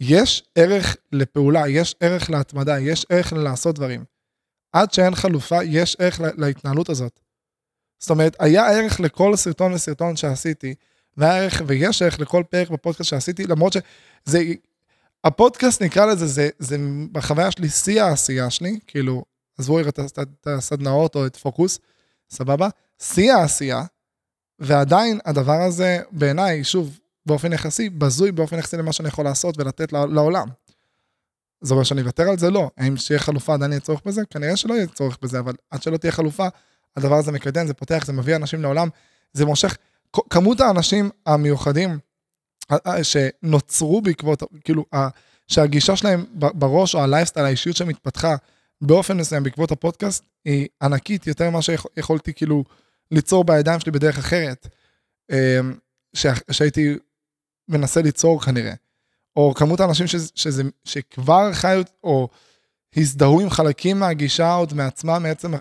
יש 0.00 0.42
ערך 0.54 0.96
לפעולה, 1.12 1.68
יש 1.68 1.96
ערך 2.00 2.30
להתמדה, 2.30 2.80
יש 2.80 3.06
ערך 3.10 3.32
ללעשות 3.32 3.74
דברים. 3.74 4.04
עד 4.72 4.92
שאין 4.92 5.14
חלופה, 5.14 5.64
יש 5.64 5.96
ערך 6.00 6.20
להתנהלות 6.36 6.88
הזאת. 6.88 7.20
זאת 7.98 8.10
אומרת, 8.10 8.36
היה 8.38 8.70
ערך 8.70 9.00
לכל 9.00 9.36
סרטון 9.36 9.72
וסרטון 9.72 10.16
שעשיתי, 10.16 10.74
והיה 11.20 11.42
ערך, 11.42 11.62
ויש 11.66 12.02
ערך 12.02 12.20
לכל 12.20 12.42
פרק 12.50 12.70
בפודקאסט 12.70 13.10
שעשיתי, 13.10 13.46
למרות 13.46 13.72
שזה, 13.72 14.42
הפודקאסט 15.24 15.82
נקרא 15.82 16.06
לזה, 16.06 16.26
זה, 16.26 16.48
זה 16.58 16.76
בחוויה 17.12 17.50
שלי 17.50 17.68
שיא 17.68 18.02
העשייה 18.02 18.50
שלי, 18.50 18.78
כאילו, 18.86 19.24
עזבו 19.58 19.80
את 19.80 20.46
הסדנאות 20.46 21.14
או 21.14 21.26
את 21.26 21.36
פוקוס, 21.36 21.78
סבבה? 22.30 22.68
שיא 23.02 23.32
העשייה, 23.32 23.82
ועדיין 24.58 25.18
הדבר 25.24 25.62
הזה 25.62 25.98
בעיניי, 26.10 26.64
שוב, 26.64 26.98
באופן 27.26 27.52
יחסי, 27.52 27.88
בזוי 27.90 28.32
באופן 28.32 28.58
יחסי 28.58 28.76
למה 28.76 28.92
שאני 28.92 29.08
יכול 29.08 29.24
לעשות 29.24 29.58
ולתת 29.58 29.92
לעולם. 29.92 30.48
זה 31.60 31.74
אומר 31.74 31.84
שאני 31.84 32.00
אוותר 32.00 32.28
על 32.28 32.38
זה? 32.38 32.50
לא. 32.50 32.70
האם 32.78 32.96
שיהיה 32.96 33.20
חלופה 33.20 33.54
עדיין 33.54 33.72
יהיה 33.72 33.80
צורך 33.80 34.00
בזה? 34.06 34.22
כנראה 34.30 34.56
שלא 34.56 34.74
יהיה 34.74 34.86
צורך 34.86 35.18
בזה, 35.22 35.38
אבל 35.38 35.52
עד 35.70 35.82
שלא 35.82 35.96
תהיה 35.96 36.12
חלופה, 36.12 36.46
הדבר 36.96 37.14
הזה 37.14 37.32
מקדם, 37.32 37.66
זה 37.66 37.74
פותח, 37.74 38.04
זה 38.06 38.12
מביא 38.12 38.36
אנשים 38.36 38.62
לעולם, 38.62 38.88
זה 39.32 39.44
מושך. 39.46 39.76
כמות 40.30 40.60
האנשים 40.60 41.10
המיוחדים 41.26 41.98
שנוצרו 43.02 44.02
בעקבות, 44.02 44.42
כאילו, 44.64 44.84
שהגישה 45.48 45.96
שלהם 45.96 46.24
בראש 46.34 46.94
או 46.94 47.02
הלייפסטייל, 47.02 47.46
האישיות 47.46 47.76
שמתפתחה 47.76 48.36
באופן 48.80 49.16
מסוים 49.16 49.42
בעקבות 49.42 49.70
הפודקאסט, 49.70 50.24
היא 50.44 50.68
ענקית 50.82 51.26
יותר 51.26 51.50
ממה 51.50 51.62
שיכולתי 51.62 52.34
כאילו 52.34 52.64
ליצור 53.10 53.44
בידיים 53.44 53.80
שלי 53.80 53.92
בדרך 53.92 54.18
אחרת, 54.18 54.68
אמ, 55.30 55.74
שהייתי 56.50 56.96
מנסה 57.68 58.02
ליצור 58.02 58.42
כנראה. 58.42 58.74
או 59.36 59.54
כמות 59.54 59.80
האנשים 59.80 60.06
שזה, 60.06 60.28
שזה, 60.34 60.62
שכבר 60.84 61.52
חיו 61.52 61.82
או 62.04 62.28
הזדהו 62.96 63.40
עם 63.40 63.50
חלקים 63.50 64.00
מהגישה 64.00 64.52
עוד 64.52 64.74
מעצמם, 64.74 65.22
מעצם 65.22 65.52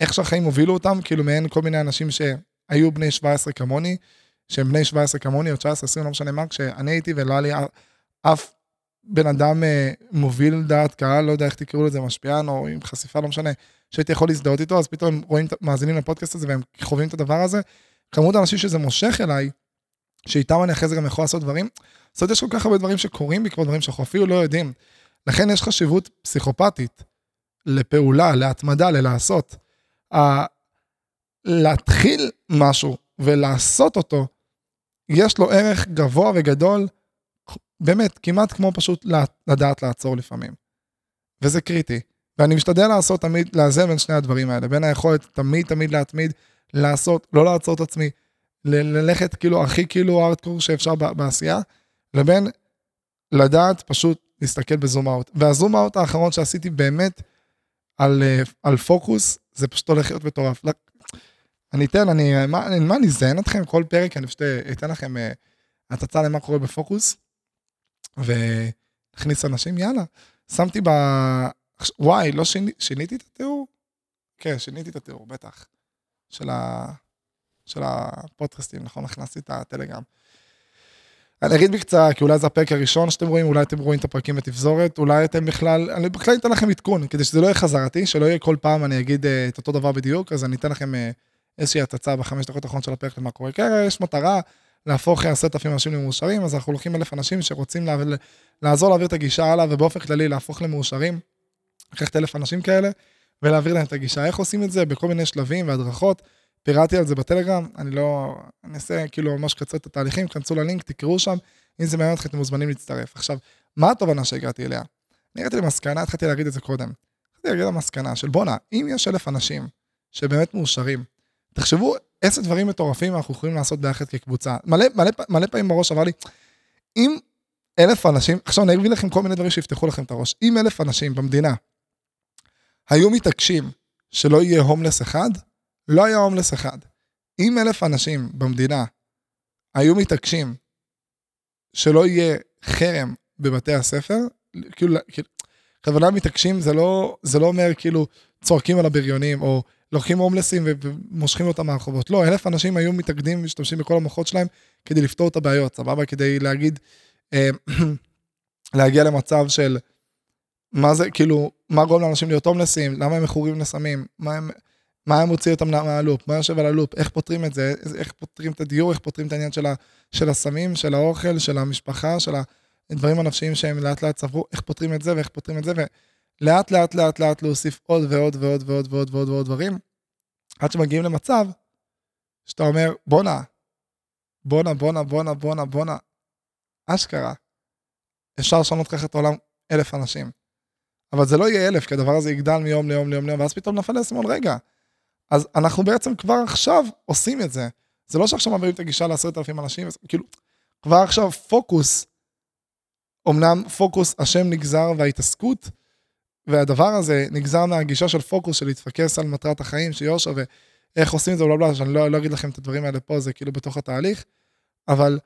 איך 0.00 0.14
שהחיים 0.14 0.44
הובילו 0.44 0.74
אותם, 0.74 0.98
כאילו 1.04 1.24
מעין 1.24 1.48
כל 1.48 1.62
מיני 1.62 1.80
אנשים 1.80 2.10
שהיו 2.70 2.92
בני 2.92 3.10
17 3.10 3.52
כמוני, 3.52 3.96
שהם 4.48 4.68
בני 4.68 4.84
17 4.84 5.18
כמוני, 5.18 5.50
או 5.50 5.56
19, 5.56 5.86
20, 5.86 6.04
לא 6.04 6.10
משנה 6.10 6.32
מה, 6.32 6.46
כשאני 6.46 6.90
הייתי 6.90 7.12
ולא 7.16 7.32
היה 7.32 7.40
לי 7.40 7.52
אף 8.22 8.54
בן 9.04 9.26
אדם 9.26 9.64
אה, 9.64 9.92
מוביל 10.12 10.62
דעת 10.62 10.94
קהל, 10.94 11.24
לא 11.24 11.32
יודע 11.32 11.46
איך 11.46 11.54
תקראו 11.54 11.86
לזה, 11.86 12.00
משפיען 12.00 12.48
או 12.48 12.66
עם 12.68 12.82
חשיפה, 12.82 13.20
לא 13.20 13.28
משנה, 13.28 13.50
שהייתי 13.90 14.12
יכול 14.12 14.28
להזדהות 14.28 14.60
איתו, 14.60 14.78
אז 14.78 14.86
פתאום 14.86 15.22
רואים, 15.28 15.46
מאזינים 15.60 15.96
לפודקאסט 15.96 16.34
הזה 16.34 16.46
והם 16.48 16.60
חווים 16.80 17.08
את 17.08 17.14
הדבר 17.14 17.42
הזה. 17.42 17.60
כמות 18.12 18.34
האנשים 18.34 18.58
שזה 18.58 18.78
מושך 18.78 19.20
אליי, 19.20 19.50
שאיתם 20.28 20.62
אני 20.64 20.72
אחרי 20.72 20.88
זה 20.88 20.96
גם 20.96 21.06
יכול 21.06 21.24
לעשות 21.24 21.42
דברים. 21.42 21.68
זאת 22.12 22.22
אומרת, 22.22 22.30
יש 22.30 22.40
כל 22.40 22.46
כך 22.50 22.66
הרבה 22.66 22.78
דברים 22.78 22.98
שקורים 22.98 23.42
בעקבות 23.42 23.66
דברים 23.66 23.80
שאנחנו 23.80 24.04
אפילו 24.04 24.26
לא 24.26 24.34
יודעים. 24.34 24.72
לכן 25.26 25.50
יש 25.50 25.62
חשיבות 25.62 26.10
פסיכופתית 26.22 27.02
לפעולה, 27.66 28.34
להתמדה, 28.34 28.90
ללעשות. 28.90 29.56
להתחיל 31.46 32.30
משהו 32.50 32.96
ולעשות 33.18 33.96
אותו, 33.96 34.26
יש 35.08 35.38
לו 35.38 35.50
ערך 35.50 35.88
גבוה 35.88 36.32
וגדול, 36.34 36.86
באמת, 37.80 38.18
כמעט 38.22 38.52
כמו 38.52 38.72
פשוט 38.72 39.04
לדעת 39.46 39.82
לעצור 39.82 40.16
לפעמים. 40.16 40.52
וזה 41.42 41.60
קריטי. 41.60 42.00
ואני 42.38 42.54
משתדל 42.54 42.86
לעשות 42.86 43.20
תמיד, 43.20 43.56
לאזן 43.56 43.86
בין 43.86 43.98
שני 43.98 44.14
הדברים 44.14 44.50
האלה, 44.50 44.68
בין 44.68 44.84
היכולת 44.84 45.26
תמיד 45.32 45.66
תמיד 45.66 45.90
להתמיד, 45.90 46.32
לעשות, 46.74 47.26
לא 47.32 47.44
לעצור 47.44 47.74
את 47.74 47.80
עצמי, 47.80 48.10
ללכת 48.64 49.34
כאילו 49.34 49.64
הכי 49.64 49.86
כאילו 49.86 50.22
הארדקור 50.22 50.60
שאפשר 50.60 50.94
בעשייה, 50.94 51.60
לבין 52.14 52.46
לדעת 53.32 53.82
פשוט 53.82 54.18
להסתכל 54.40 54.76
בזום 54.76 55.08
אאוט. 55.08 55.30
והזום 55.34 55.76
אאוט 55.76 55.96
האחרון 55.96 56.32
שעשיתי 56.32 56.70
באמת 56.70 57.22
על, 57.98 58.22
אה, 58.22 58.42
על 58.62 58.76
פוקוס, 58.76 59.38
זה 59.54 59.68
פשוט 59.68 59.88
הולך 59.88 60.10
להיות 60.10 60.24
מטורף. 60.24 60.64
אני 61.72 61.84
אתן, 61.84 62.08
אני, 62.08 62.46
מה, 62.46 62.78
מה 62.80 62.96
אני 62.96 63.06
אזיין 63.06 63.38
אתכם 63.38 63.64
כל 63.64 63.84
פרק, 63.88 64.16
אני 64.16 64.26
פשוט 64.26 64.42
אה, 64.42 64.60
אתן 64.72 64.90
לכם 64.90 65.16
uh, 65.16 65.34
הצצה 65.90 66.22
למה 66.22 66.40
קורה 66.40 66.58
בפוקוס, 66.58 67.16
ונכניס 68.16 69.44
אנשים, 69.44 69.78
יאללה. 69.78 70.04
שמתי 70.52 70.80
ב... 70.80 70.88
וואי, 71.98 72.32
לא 72.32 72.44
שיני, 72.44 72.72
שיניתי 72.78 73.16
את 73.16 73.22
התיאור? 73.32 73.66
כן, 74.38 74.58
שיניתי 74.58 74.90
את 74.90 74.96
התיאור, 74.96 75.26
בטח. 75.26 75.66
של, 76.30 76.50
ה... 76.50 76.86
של 77.66 77.80
הפודקאסטים, 77.84 78.84
נכון? 78.84 79.04
הכנסתי 79.04 79.38
את 79.38 79.50
הטלגרם. 79.50 80.02
אני 81.42 81.54
אגיד 81.54 81.72
בקצרה, 81.72 82.14
כי 82.14 82.24
אולי 82.24 82.38
זה 82.38 82.46
הפרק 82.46 82.72
הראשון 82.72 83.10
שאתם 83.10 83.26
רואים, 83.26 83.46
אולי 83.46 83.62
אתם 83.62 83.78
רואים 83.78 84.00
את 84.00 84.04
הפרקים 84.04 84.36
בתפזורת, 84.36 84.98
אולי 84.98 85.24
אתם 85.24 85.44
בכלל, 85.44 85.90
אני 85.90 86.08
בכלל 86.08 86.36
אתן 86.36 86.50
לכם 86.50 86.70
עדכון, 86.70 87.08
כדי 87.08 87.24
שזה 87.24 87.40
לא 87.40 87.46
יהיה 87.46 87.54
חזרתי, 87.54 88.06
שלא 88.06 88.26
יהיה 88.26 88.38
כל 88.38 88.56
פעם 88.60 88.84
אני 88.84 89.00
אגיד 89.00 89.24
uh, 89.24 89.28
את 89.48 89.58
אותו 89.58 89.72
דבר 89.72 89.92
בדיוק, 89.92 90.32
אז 90.32 90.44
אני 90.44 90.56
אתן 90.56 90.70
לכם 90.70 90.92
איזושהי 91.58 91.80
הצצה 91.80 92.16
בחמש 92.16 92.46
דקות 92.46 92.64
האחרונות 92.64 92.84
של 92.84 92.92
הפרק 92.92 93.18
למה 93.18 93.30
קורה 93.30 93.52
כרגע, 93.52 93.84
יש 93.86 94.00
מטרה 94.00 94.40
להפוך 94.86 95.24
עשרת 95.24 95.54
אלפים 95.54 95.72
אנשים 95.72 95.94
למאושרים, 95.94 96.44
אז 96.44 96.54
אנחנו 96.54 96.72
לוקחים 96.72 96.94
אלף 96.94 97.12
אנשים 97.12 97.42
שרוצים 97.42 97.86
לה, 97.86 97.96
לעזור 98.62 98.88
להעביר 98.88 99.06
את 99.06 99.12
הגישה 99.12 99.44
הלאה, 99.44 99.66
ובאופן 99.70 100.00
כללי 100.00 100.28
להפוך 100.28 100.62
למאושרים, 100.62 101.20
לקחת 101.92 102.16
אלף 102.16 102.36
אנשים 102.36 102.62
כאלה, 102.62 102.90
ולהעביר 103.42 103.74
להם 103.74 103.86
את 103.86 103.92
הגישה. 103.92 104.26
איך 104.26 104.36
עושים 104.36 104.62
את 104.62 104.70
זה? 104.70 104.84
בכל 104.84 105.08
מיני 105.08 105.26
שלבים 105.26 105.68
והדרכות. 105.68 106.22
פירטתי 106.62 106.96
על 106.96 107.06
זה 107.06 107.14
בטלגרם, 107.14 107.68
אני 107.78 107.90
לא... 107.90 108.36
אני 108.64 108.74
אעשה 108.74 109.08
כאילו 109.08 109.38
ממש 109.38 109.54
קצר 109.54 109.76
את 109.76 109.86
התהליכים, 109.86 110.28
כנסו 110.28 110.54
ללינק, 110.54 110.82
תקראו 110.82 111.18
שם, 111.18 111.36
אם 111.80 111.86
זה 111.86 111.96
מעניין 111.96 112.14
אתכם, 112.14 112.28
אתם 112.28 112.38
מוזמנים 112.38 112.68
להצטרף. 112.68 113.12
עכשיו, 113.14 113.38
מה 113.76 113.90
התובנה 113.90 114.24
שהגעתי 114.24 114.66
אליה? 114.66 114.82
אני 115.36 115.42
הגעתי 115.42 115.56
למסקנה, 115.56 116.02
התחלתי 116.02 116.26
להגיד 116.26 116.46
את 116.46 116.52
זה 116.52 116.60
קודם. 116.60 116.90
התחלתי 117.30 117.48
להגיד 117.48 117.64
למסקנה 117.64 118.16
של 118.16 118.28
בואנה, 118.28 118.56
אם 118.72 118.86
יש 118.90 119.08
אלף 119.08 119.28
אנשים 119.28 119.68
שבאמת 120.12 120.54
מאושרים, 120.54 121.04
תחשבו 121.56 121.94
איזה 122.22 122.42
דברים 122.42 122.66
מטורפים 122.66 123.16
אנחנו 123.16 123.34
יכולים 123.34 123.54
לעשות 123.54 123.80
ביחד 123.80 124.04
כקבוצה. 124.04 124.56
מלא, 124.64 124.84
מלא, 124.94 125.10
מלא 125.28 125.46
פעמים 125.46 125.68
בראש 125.68 125.92
עבר 125.92 126.04
לי, 126.04 126.12
אם 126.96 127.16
אלף 127.78 128.06
אנשים, 128.06 128.38
עכשיו 128.44 128.64
אני 128.64 128.76
אביא 128.76 128.90
לכם 128.90 129.08
כל 129.08 129.22
מיני 129.22 129.34
דברים 129.34 129.50
שיפתחו 129.50 129.86
לכם 129.86 130.02
את 130.02 130.10
הראש, 130.10 130.34
אם 130.42 130.58
אלף 130.58 130.80
אנשים 130.80 131.14
במדינה 131.14 131.54
היו 132.90 133.10
מתעקשים 133.10 133.70
שלא 134.10 134.42
יהיה 134.42 134.62
הומלס 134.62 135.02
אחד, 135.02 135.30
לא 135.88 136.04
היה 136.04 136.16
הומלס 136.16 136.54
אחד. 136.54 136.78
אם 137.38 137.58
אלף 137.58 137.82
אנשים 137.82 138.28
במדינה 138.34 138.84
היו 139.74 139.94
מתעקשים 139.94 140.54
שלא 141.72 142.06
יהיה 142.06 142.36
חרם 142.64 143.14
בבתי 143.38 143.74
הספר, 143.74 144.18
כאילו, 144.72 144.96
כאילו 145.08 145.28
בכוונה 145.82 146.10
מתעקשים 146.10 146.60
זה 146.60 146.72
לא, 146.72 147.16
זה 147.22 147.38
לא 147.38 147.46
אומר 147.46 147.70
כאילו 147.76 148.06
צועקים 148.44 148.78
על 148.78 148.86
הבריונים 148.86 149.42
או 149.42 149.62
לוקחים 149.92 150.18
הומלסים 150.18 150.64
ומושכים 150.66 151.46
אותם 151.46 151.66
מהרחובות. 151.66 152.10
לא, 152.10 152.24
אלף 152.24 152.46
אנשים 152.46 152.76
היו 152.76 152.92
מתאגדים 152.92 153.38
ומשתמשים 153.38 153.78
בכל 153.78 153.96
המוחות 153.96 154.26
שלהם 154.26 154.46
כדי 154.84 155.00
לפתור 155.00 155.28
את 155.28 155.36
הבעיות, 155.36 155.74
סבבה? 155.74 156.06
כדי 156.06 156.38
להגיד, 156.38 156.78
אה, 157.32 157.50
להגיע 158.74 159.04
למצב 159.04 159.48
של 159.48 159.78
מה 160.72 160.94
זה, 160.94 161.10
כאילו, 161.10 161.50
מה 161.68 161.84
גורם 161.84 162.00
לאנשים 162.02 162.28
להיות 162.28 162.46
הומלסים, 162.46 162.92
למה 162.92 163.16
הם 163.16 163.22
מכורים 163.22 163.60
לסמים, 163.60 164.06
מה 164.18 164.34
הם, 164.34 164.50
מה 165.06 165.20
הם 165.20 165.28
מוציא 165.28 165.52
אותם 165.52 165.70
מהלופ, 165.70 166.28
מה 166.28 166.34
יושב 166.34 166.58
על 166.58 166.66
הלופ, 166.66 166.94
איך 166.94 167.08
פותרים 167.08 167.44
את 167.44 167.54
זה, 167.54 167.74
איך 167.96 168.12
פותרים 168.12 168.52
את 168.52 168.60
הדיור, 168.60 168.90
איך 168.90 168.98
פותרים 168.98 169.26
את 169.26 169.32
העניין 169.32 169.52
של, 169.52 169.66
ה, 169.66 169.74
של 170.12 170.28
הסמים, 170.28 170.76
של 170.76 170.94
האוכל, 170.94 171.38
של 171.38 171.58
המשפחה, 171.58 172.20
של 172.20 172.32
הדברים 172.90 173.18
הנפשיים 173.18 173.54
שהם 173.54 173.78
לאט 173.78 174.02
לאט 174.02 174.16
צברו, 174.16 174.44
איך 174.52 174.60
פותרים 174.60 174.94
את 174.94 175.02
זה 175.02 175.14
ואיך 175.14 175.28
פותרים 175.28 175.58
את 175.58 175.64
זה, 175.64 175.72
ולאט 176.40 176.70
לאט 176.70 176.94
לאט 176.94 177.18
לאט 177.18 177.42
להוסיף 177.42 177.80
עוד 177.86 178.12
ועוד 178.12 178.36
ועוד 178.40 178.62
ועוד 178.66 178.92
ועוד 178.92 179.14
ועוד 179.14 179.28
ועוד 179.28 179.46
דברים, 179.46 179.78
עד 180.58 180.72
שמגיעים 180.72 181.02
למצב 181.02 181.46
שאתה 182.44 182.62
אומר, 182.62 182.92
בואנה, 183.06 183.42
בואנה, 184.44 184.74
בואנה, 184.74 185.02
בואנה, 185.02 185.34
בואנה, 185.34 185.64
בואנה, 185.64 185.96
אשכרה, 186.86 187.34
אפשר 188.40 188.60
לשנות 188.60 188.88
ככה 188.88 189.06
את 189.06 189.14
העולם 189.14 189.34
אלף 189.72 189.94
אנשים. 189.94 190.30
אבל 191.12 191.24
זה 191.24 191.36
לא 191.36 191.48
יהיה 191.48 191.68
אלף, 191.68 191.86
כי 191.86 191.94
הדבר 191.94 192.16
הזה 192.16 192.30
יגדל 192.30 192.56
מיום 192.56 192.88
ליום 192.88 193.10
ליום 193.10 193.26
ליום, 193.26 193.40
ואז 193.40 193.54
פתאום 193.54 193.78
נפל 193.78 193.96
האסימון, 193.96 194.26
רגע, 194.26 194.56
אז 195.30 195.48
אנחנו 195.54 195.84
בעצם 195.84 196.16
כבר 196.16 196.36
עכשיו 196.44 196.84
עושים 197.04 197.40
את 197.40 197.52
זה. 197.52 197.68
זה 198.06 198.18
לא 198.18 198.26
שעכשיו 198.26 198.52
מעבירים 198.52 198.74
את 198.74 198.80
הגישה 198.80 199.06
לעשרת 199.06 199.38
אלפים 199.38 199.60
אנשים, 199.60 199.88
כאילו, 200.08 200.24
כבר 200.82 200.96
עכשיו 200.96 201.30
פוקוס, 201.30 202.06
אמנם 203.28 203.68
פוקוס 203.68 204.14
השם 204.18 204.50
נגזר 204.50 204.92
וההתעסקות, 204.98 205.70
והדבר 206.46 206.88
הזה 206.88 207.26
נגזר 207.30 207.66
מהגישה 207.66 208.08
של 208.08 208.20
פוקוס, 208.20 208.56
של 208.56 208.66
להתפקס 208.66 209.18
על 209.18 209.26
מטרת 209.26 209.60
החיים, 209.60 209.92
של 209.92 210.04
יושר, 210.04 210.32
ואיך 210.96 211.12
עושים 211.12 211.32
את 211.32 211.38
זה, 211.38 211.44
בלה 211.44 211.56
בלה, 211.56 211.74
שאני 211.74 211.94
לא, 211.94 212.10
לא 212.10 212.18
אגיד 212.18 212.32
לכם 212.32 212.50
את 212.50 212.58
הדברים 212.58 212.84
האלה 212.84 213.00
פה, 213.00 213.20
זה 213.20 213.32
כאילו 213.32 213.52
בתוך 213.52 213.76
התהליך, 213.76 214.24
אבל 214.88 215.18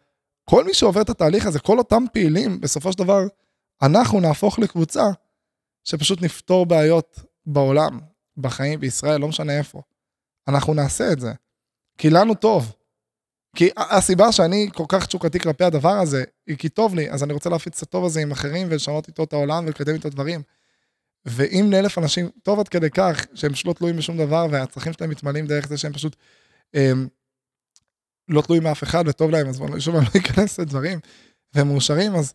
כל 0.44 0.64
מי 0.64 0.74
שעובר 0.74 1.00
את 1.00 1.10
התהליך 1.10 1.46
הזה, 1.46 1.58
כל 1.58 1.78
אותם 1.78 2.04
פעילים, 2.12 2.60
בסופו 2.60 2.92
של 2.92 2.98
דבר, 2.98 3.20
אנחנו 3.82 4.20
נהפוך 4.20 4.58
לקבוצה 4.58 5.04
שפשוט 5.84 6.22
נפתור 6.22 6.66
בעיות 6.66 7.20
בעולם, 7.46 8.00
בחיים, 8.36 8.80
בישראל, 8.80 9.20
לא 9.20 9.28
משנה 9.28 9.58
איפה. 9.58 9.82
אנחנו 10.48 10.74
נעשה 10.74 11.12
את 11.12 11.20
זה. 11.20 11.32
כי 11.98 12.10
לנו 12.10 12.34
טוב. 12.34 12.72
כי 13.56 13.70
הסיבה 13.76 14.32
שאני 14.32 14.70
כל 14.74 14.84
כך 14.88 15.06
תשוקתי 15.06 15.40
כלפי 15.40 15.64
הדבר 15.64 15.92
הזה, 15.92 16.24
היא 16.46 16.56
כי 16.56 16.68
טוב 16.68 16.94
לי, 16.94 17.10
אז 17.10 17.22
אני 17.22 17.32
רוצה 17.32 17.50
להפיץ 17.50 17.76
את 17.76 17.88
הטוב 17.88 18.04
הזה 18.04 18.20
עם 18.20 18.30
אחרים 18.30 18.66
ולשנות 18.70 19.08
איתו 19.08 19.24
את 19.24 19.32
העולם 19.32 19.66
ולקדם 19.66 19.94
איתו 19.94 20.08
דברים. 20.08 20.42
ואם 21.24 21.68
לאלף 21.72 21.98
אנשים 21.98 22.30
טוב 22.42 22.60
עד 22.60 22.68
כדי 22.68 22.90
כך, 22.90 23.26
שהם 23.34 23.54
שלא 23.54 23.72
תלויים 23.72 23.96
בשום 23.96 24.18
דבר 24.18 24.46
והצרכים 24.50 24.92
שלהם 24.92 25.10
מתמלאים 25.10 25.46
דרך 25.46 25.68
זה 25.68 25.78
שהם 25.78 25.92
פשוט 25.92 26.16
הם, 26.74 27.08
לא 28.28 28.42
תלויים 28.42 28.64
מאף 28.64 28.82
אחד 28.82 29.04
וטוב 29.06 29.30
להם, 29.30 29.48
אז 29.48 29.62
שוב 29.78 29.96
אני 29.96 30.04
לא 30.04 30.20
אכנס 30.20 30.60
לדברים, 30.60 30.98
והם 31.54 31.68
מאושרים, 31.68 32.14
אז 32.14 32.34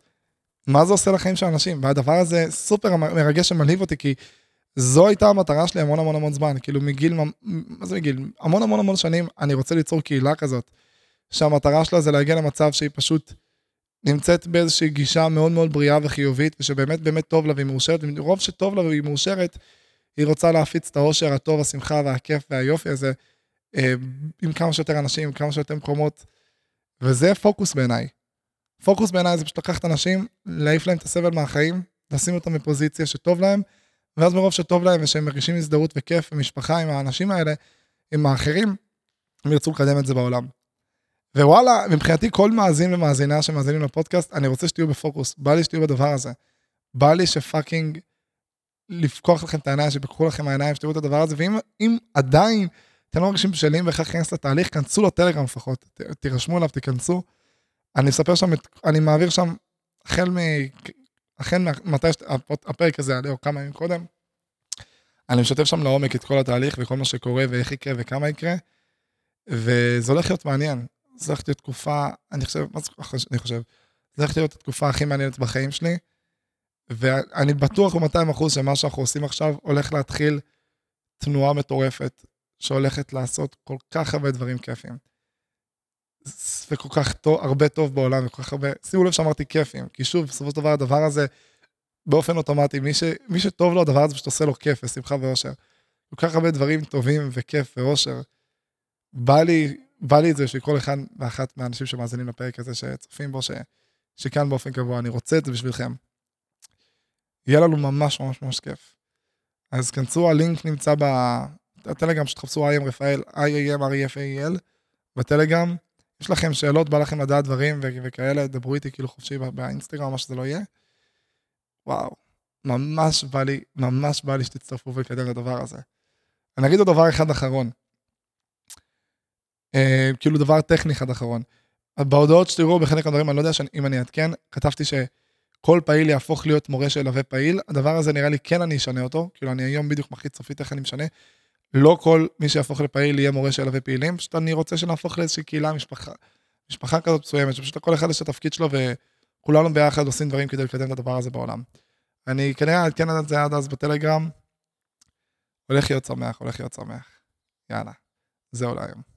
מה 0.68 0.86
זה 0.86 0.94
עושה 0.94 1.12
לחיים 1.12 1.36
של 1.36 1.46
אנשים? 1.46 1.84
והדבר 1.84 2.14
הזה 2.14 2.46
סופר 2.50 2.96
מרגש 2.96 3.52
ומלהיב 3.52 3.82
אותי, 3.82 3.98
כי 3.98 4.14
זו 4.76 5.08
הייתה 5.08 5.30
המטרה 5.30 5.68
שלי 5.68 5.82
המון 5.82 6.00
המון 6.00 6.16
המון 6.16 6.34
זמן, 6.34 6.56
כאילו 6.62 6.82
מגיל, 6.82 7.14
מה 7.42 7.86
זה 7.86 7.96
מגיל? 7.96 8.32
המון 8.42 8.64
המון 8.64 8.80
המון 8.80 8.96
שנים 8.96 9.28
אני 9.40 9.54
רוצה 9.54 9.76
ליצור 9.76 10.02
קהילה 10.02 10.36
כזאת, 10.36 10.72
שהמטרה 11.30 11.86
שלה 11.86 12.02
זה 12.02 12.12
להגיע 12.12 12.36
למצב 12.36 12.72
שהיא 12.72 12.90
פשוט 12.94 13.34
נמצאת 14.06 14.48
באיזושהי 14.48 14.90
גישה 14.90 15.30
מאוד 15.30 15.52
מאוד 15.52 15.74
בריאה 15.74 15.98
וחיובית, 16.04 16.56
ושבאמת 16.60 17.02
באמת 17.02 17.28
טוב 17.28 17.46
לה 17.46 17.54
והיא 17.56 17.66
מאושרת, 17.66 18.00
ומרוב 18.04 18.40
שטוב 18.40 18.76
לה 18.76 18.82
והיא 18.82 19.02
מאושרת, 19.02 19.58
היא 20.18 20.26
רוצה 20.26 20.52
להפיץ 20.52 20.90
את 20.90 20.98
האושר, 20.98 21.34
הטוב, 21.34 21.62
השמחה 21.62 22.02
והכיף 22.06 22.44
והיופי 22.50 22.90
הזה 22.90 23.12
אה, 23.76 23.94
עם 24.42 24.54
כמה 24.54 24.74
שיותר 24.74 25.00
אנשים, 25.00 25.28
עם 25.28 25.34
כמה 25.34 25.52
שיותר 25.52 25.76
מקומות, 25.76 26.26
וזה 27.02 27.36
פוקוס 27.36 27.74
בעיניי. 27.74 28.08
פוקוס 28.84 29.12
בעיניי 29.12 29.38
זה 29.38 29.44
פשוט 29.44 29.58
לקחת 29.58 29.86
אנשים, 29.86 30.28
להעיף 30.46 30.88
להם 30.88 30.98
את 30.98 31.04
הסבל 31.04 31.32
מהחיים, 31.34 31.82
לשים 32.12 32.36
אותם 32.36 32.54
בפוזיציה 32.54 33.06
שטוב 33.06 33.40
להם, 33.42 33.62
ואז 34.18 34.34
מרוב 34.34 34.54
שטוב 34.54 34.84
להם 34.84 35.04
ושהם 35.04 35.26
מרגישים 35.26 35.56
הזדהות 35.56 35.94
וכיף 35.96 36.30
ומשפחה 36.32 36.78
עם 36.78 36.90
האנשים 36.90 37.32
האלה, 37.32 37.54
עם 38.14 38.26
האחרים, 38.26 38.76
הם 39.46 39.52
ירצו 39.52 39.72
לקדם 39.72 40.00
את 40.00 40.06
זה 40.06 40.14
בעולם. 40.14 40.48
ווואלה, 41.38 41.86
מבחינתי 41.92 42.30
כל 42.32 42.52
מאזין 42.52 42.94
ומאזינה 42.94 43.42
שמאזינים 43.42 43.82
לפודקאסט, 43.82 44.34
אני 44.34 44.48
רוצה 44.48 44.68
שתהיו 44.68 44.88
בפוקוס, 44.88 45.36
בא 45.38 45.56
לי 45.56 45.64
שתהיו 45.64 45.82
בדבר 45.82 46.08
הזה. 46.08 46.32
בא 46.94 47.14
לי 47.14 47.28
שפאקינג 47.28 48.00
לפקוח 48.90 49.44
לכם 49.44 49.58
את 49.58 49.68
העיניים, 49.68 49.92
שפקחו 49.92 50.28
לכם 50.28 50.48
העיניים, 50.48 50.76
שתראו 50.76 50.92
את 50.92 50.98
הדבר 50.98 51.22
הזה, 51.22 51.36
ואם 51.38 51.98
עדיין 52.14 52.68
אתם 53.10 53.20
לא 53.20 53.26
מרגישים 53.26 53.52
בשלים 53.52 53.86
ואיך 53.86 54.00
להיכנס 54.00 54.34
לתהליך, 54.34 54.74
כנסו 54.74 55.02
לטלגרם 55.02 55.44
לפחות, 55.44 55.86
תירשמו 56.20 56.58
אליו, 56.58 56.70
תיכנסו. 56.70 57.24
אני 57.96 58.10
אספר 58.10 58.36
שם, 58.36 58.50
אני 58.86 59.00
מעביר 59.00 59.30
שם, 59.30 59.54
החל 60.06 60.30
מ... 60.30 60.38
החל 61.40 61.68
מתי 61.84 62.08
הפרק 62.50 63.00
הזה 63.00 63.18
עלה, 63.18 63.30
או 63.30 63.42
כמה 63.42 63.60
ימים 63.62 63.74
קודם, 63.74 64.06
אני 65.30 65.42
משתף 65.42 65.64
שם 65.64 65.84
לעומק 65.84 66.16
את 66.16 66.24
כל 66.24 66.40
התהליך 66.40 66.76
וכל 66.80 66.98
מה 66.98 67.06
שקורה 67.06 67.46
ואיך 67.50 67.72
יקרה 67.72 67.94
וכמה 67.98 68.30
יקרה, 68.30 68.56
וזה 69.48 70.12
הולך 70.12 70.30
להיות 70.30 70.46
מעניין. 70.46 70.86
זה 71.18 71.32
הולך 71.32 71.44
להיות 71.48 71.58
תקופה, 71.58 72.08
אני 72.32 72.46
חושב, 72.46 72.66
מה 72.74 72.80
זה 72.82 72.90
אני 73.32 73.40
חושב? 73.40 73.62
זה 74.16 74.24
הולך 74.24 74.38
להיות 74.38 74.54
התקופה 74.54 74.90
הכי 74.90 75.06
מעניינת 75.06 75.40
בחיים 75.40 75.72
שלי, 75.72 75.98
ואני 76.90 77.54
בטוח 77.54 77.96
ב-200% 77.96 78.50
שמה 78.50 78.76
שאנחנו 78.76 79.04
עושים 79.04 79.24
עכשיו 79.24 79.56
הולך 79.62 79.94
להתחיל 79.94 80.40
תנועה 81.18 81.54
מטורפת, 81.54 82.26
שהולכת 82.60 83.14
לעשות 83.14 83.56
כל 83.64 83.78
כך 83.92 84.14
הרבה 84.14 84.32
דברים 84.32 84.58
כיפים. 84.58 84.98
וכל 86.72 86.90
כך 86.92 87.14
טוב, 87.14 87.40
הרבה 87.42 87.70
טוב 87.70 87.96
בעולם, 87.96 88.26
וכל 88.26 88.44
כך 88.44 88.54
הרבה, 88.54 88.70
שימו 88.86 89.04
לב 89.04 89.12
שאמרתי 89.12 89.46
כיפים, 89.46 89.88
כי 89.90 90.04
שוב, 90.04 90.26
בסופו 90.26 90.52
של 90.52 90.56
דבר 90.56 90.70
הדבר 90.70 91.04
הזה, 91.04 91.26
באופן 92.06 92.38
אוטומטי, 92.38 92.80
מי, 92.80 92.94
ש, 92.94 93.04
מי 93.30 93.40
שטוב 93.40 93.74
לו 93.74 93.82
הדבר 93.82 94.04
הזה 94.04 94.14
פשוט 94.14 94.26
עושה 94.26 94.46
לו 94.46 94.54
כיף 94.54 94.80
ושמחה 94.84 95.16
ואושר. 95.22 95.52
כל 96.10 96.16
כך 96.16 96.36
הרבה 96.36 96.52
דברים 96.52 96.84
טובים 96.84 97.30
וכיף 97.32 97.74
ואושר. 97.78 98.22
בא 99.14 99.42
לי, 99.42 99.78
בא 100.08 100.20
לי 100.20 100.32
את 100.32 100.38
זה 100.38 100.48
שכל 100.48 100.78
אחד 100.78 100.98
ואחת 101.20 101.58
מהאנשים 101.58 101.88
שמאזינים 101.88 102.28
לפרק 102.28 102.60
הזה, 102.60 102.76
שצופים 102.76 103.32
בו, 103.32 103.42
ש, 103.42 103.52
שכאן 104.16 104.50
באופן 104.50 104.72
קבוע, 104.72 105.00
אני 105.00 105.10
רוצה 105.10 105.38
את 105.38 105.46
זה 105.46 105.52
בשבילכם. 105.52 105.94
יהיה 107.48 107.60
לנו 107.60 107.78
ממש 107.78 108.20
ממש 108.20 108.42
ממש 108.42 108.60
כיף. 108.60 108.96
אז 109.72 109.92
כנסו, 109.92 110.30
הלינק 110.30 110.66
נמצא 110.66 110.96
בטלגרם, 111.86 112.26
שתחפשו 112.26 112.70
IM 112.70 112.84
רפאל, 112.84 113.22
IAM 113.22 113.80
REFAEL, 113.80 114.60
בטלגרם. 115.16 115.76
יש 116.22 116.30
לכם 116.30 116.54
שאלות, 116.54 116.90
בא 116.90 117.00
לכם 117.00 117.22
לדעת 117.22 117.46
דברים 117.46 117.80
וכאלה, 117.82 118.48
דברו 118.48 118.76
איתי 118.76 118.92
כאילו 118.92 119.08
חופשי 119.08 119.38
באינסטגרם, 119.38 120.12
מה 120.12 120.18
שזה 120.18 120.36
לא 120.36 120.46
יהיה. 120.46 120.60
וואו, 121.88 122.16
ממש 122.66 123.24
בא 123.24 123.44
לי, 123.44 123.64
ממש 123.76 124.24
בא 124.24 124.36
לי 124.36 124.44
שתצטרפו 124.44 124.96
ולקדם 124.96 125.26
את 125.26 125.38
הדבר 125.38 125.62
הזה. 125.62 125.78
אני 126.58 126.68
אגיד 126.68 126.80
עוד 126.80 126.88
דבר 126.88 127.10
אחד 127.10 127.30
אחרון. 127.30 127.70
אה, 129.76 130.12
כאילו 130.20 130.38
דבר 130.38 130.62
טכני 130.62 130.94
אחד 130.94 131.10
אחרון. 131.10 131.42
בהודעות 132.00 132.50
שתראו 132.50 132.80
בחלק 132.80 133.06
מהדברים, 133.06 133.30
אני 133.30 133.36
לא 133.36 133.42
יודע 133.42 133.52
אם 133.74 133.86
אני 133.86 134.00
אעדכן, 134.00 134.32
כתבתי 134.52 134.84
שכל 134.86 135.82
פעיל 135.86 136.10
יהפוך 136.10 136.48
להיות 136.48 136.70
מורה 136.70 136.90
שילווה 136.90 137.24
פעיל. 137.24 137.60
הדבר 137.68 137.98
הזה 137.98 138.14
נראה 138.14 138.30
לי 138.30 138.38
כן 138.44 138.62
אני 138.62 138.78
אשנה 138.78 139.02
אותו, 139.02 139.30
כאילו 139.34 139.52
אני 139.52 139.64
היום 139.64 139.90
בדיוק 139.90 140.12
מחליט 140.12 140.36
סופית 140.36 140.60
איך 140.60 140.74
אני 140.74 140.82
משנה. 140.82 141.04
לא 141.74 141.98
כל 142.02 142.28
מי 142.40 142.50
שיהפוך 142.50 142.82
לפעיל 142.82 143.20
יהיה 143.20 143.32
מורה 143.32 143.52
שילווה 143.52 143.82
פעילים, 143.82 144.18
פשוט 144.18 144.36
אני 144.36 144.54
רוצה 144.54 144.78
שנהפוך 144.78 145.18
לאיזושהי 145.18 145.44
קהילה, 145.44 145.74
משפחה, 145.74 146.12
משפחה 146.72 147.02
כזאת 147.02 147.22
מסוימת, 147.22 147.56
שפשוט 147.56 147.78
כל 147.78 147.94
אחד 147.94 148.10
יש 148.10 148.22
את 148.22 148.30
התפקיד 148.30 148.54
שלו 148.54 148.70
וכולנו 148.72 149.74
ביחד 149.74 150.06
עושים 150.06 150.30
דברים 150.30 150.48
כדי 150.48 150.64
לקדם 150.64 150.86
את 150.86 150.92
הדבר 150.92 151.18
הזה 151.18 151.30
בעולם. 151.30 151.64
אני 152.28 152.54
כנראה 152.58 152.84
אעדכן 152.84 153.08
את 153.20 153.30
זה 153.30 153.44
עד 153.44 153.54
אז 153.54 153.68
בטלגרם. 153.68 154.30
הולך 155.68 155.92
להיות 155.92 156.06
שמח, 156.06 156.38
הולך 156.40 156.60
להיות 156.60 156.74
שמח. 156.74 157.08
יאללה, 157.70 157.92
זהו 158.52 158.76
להיום. 158.76 159.15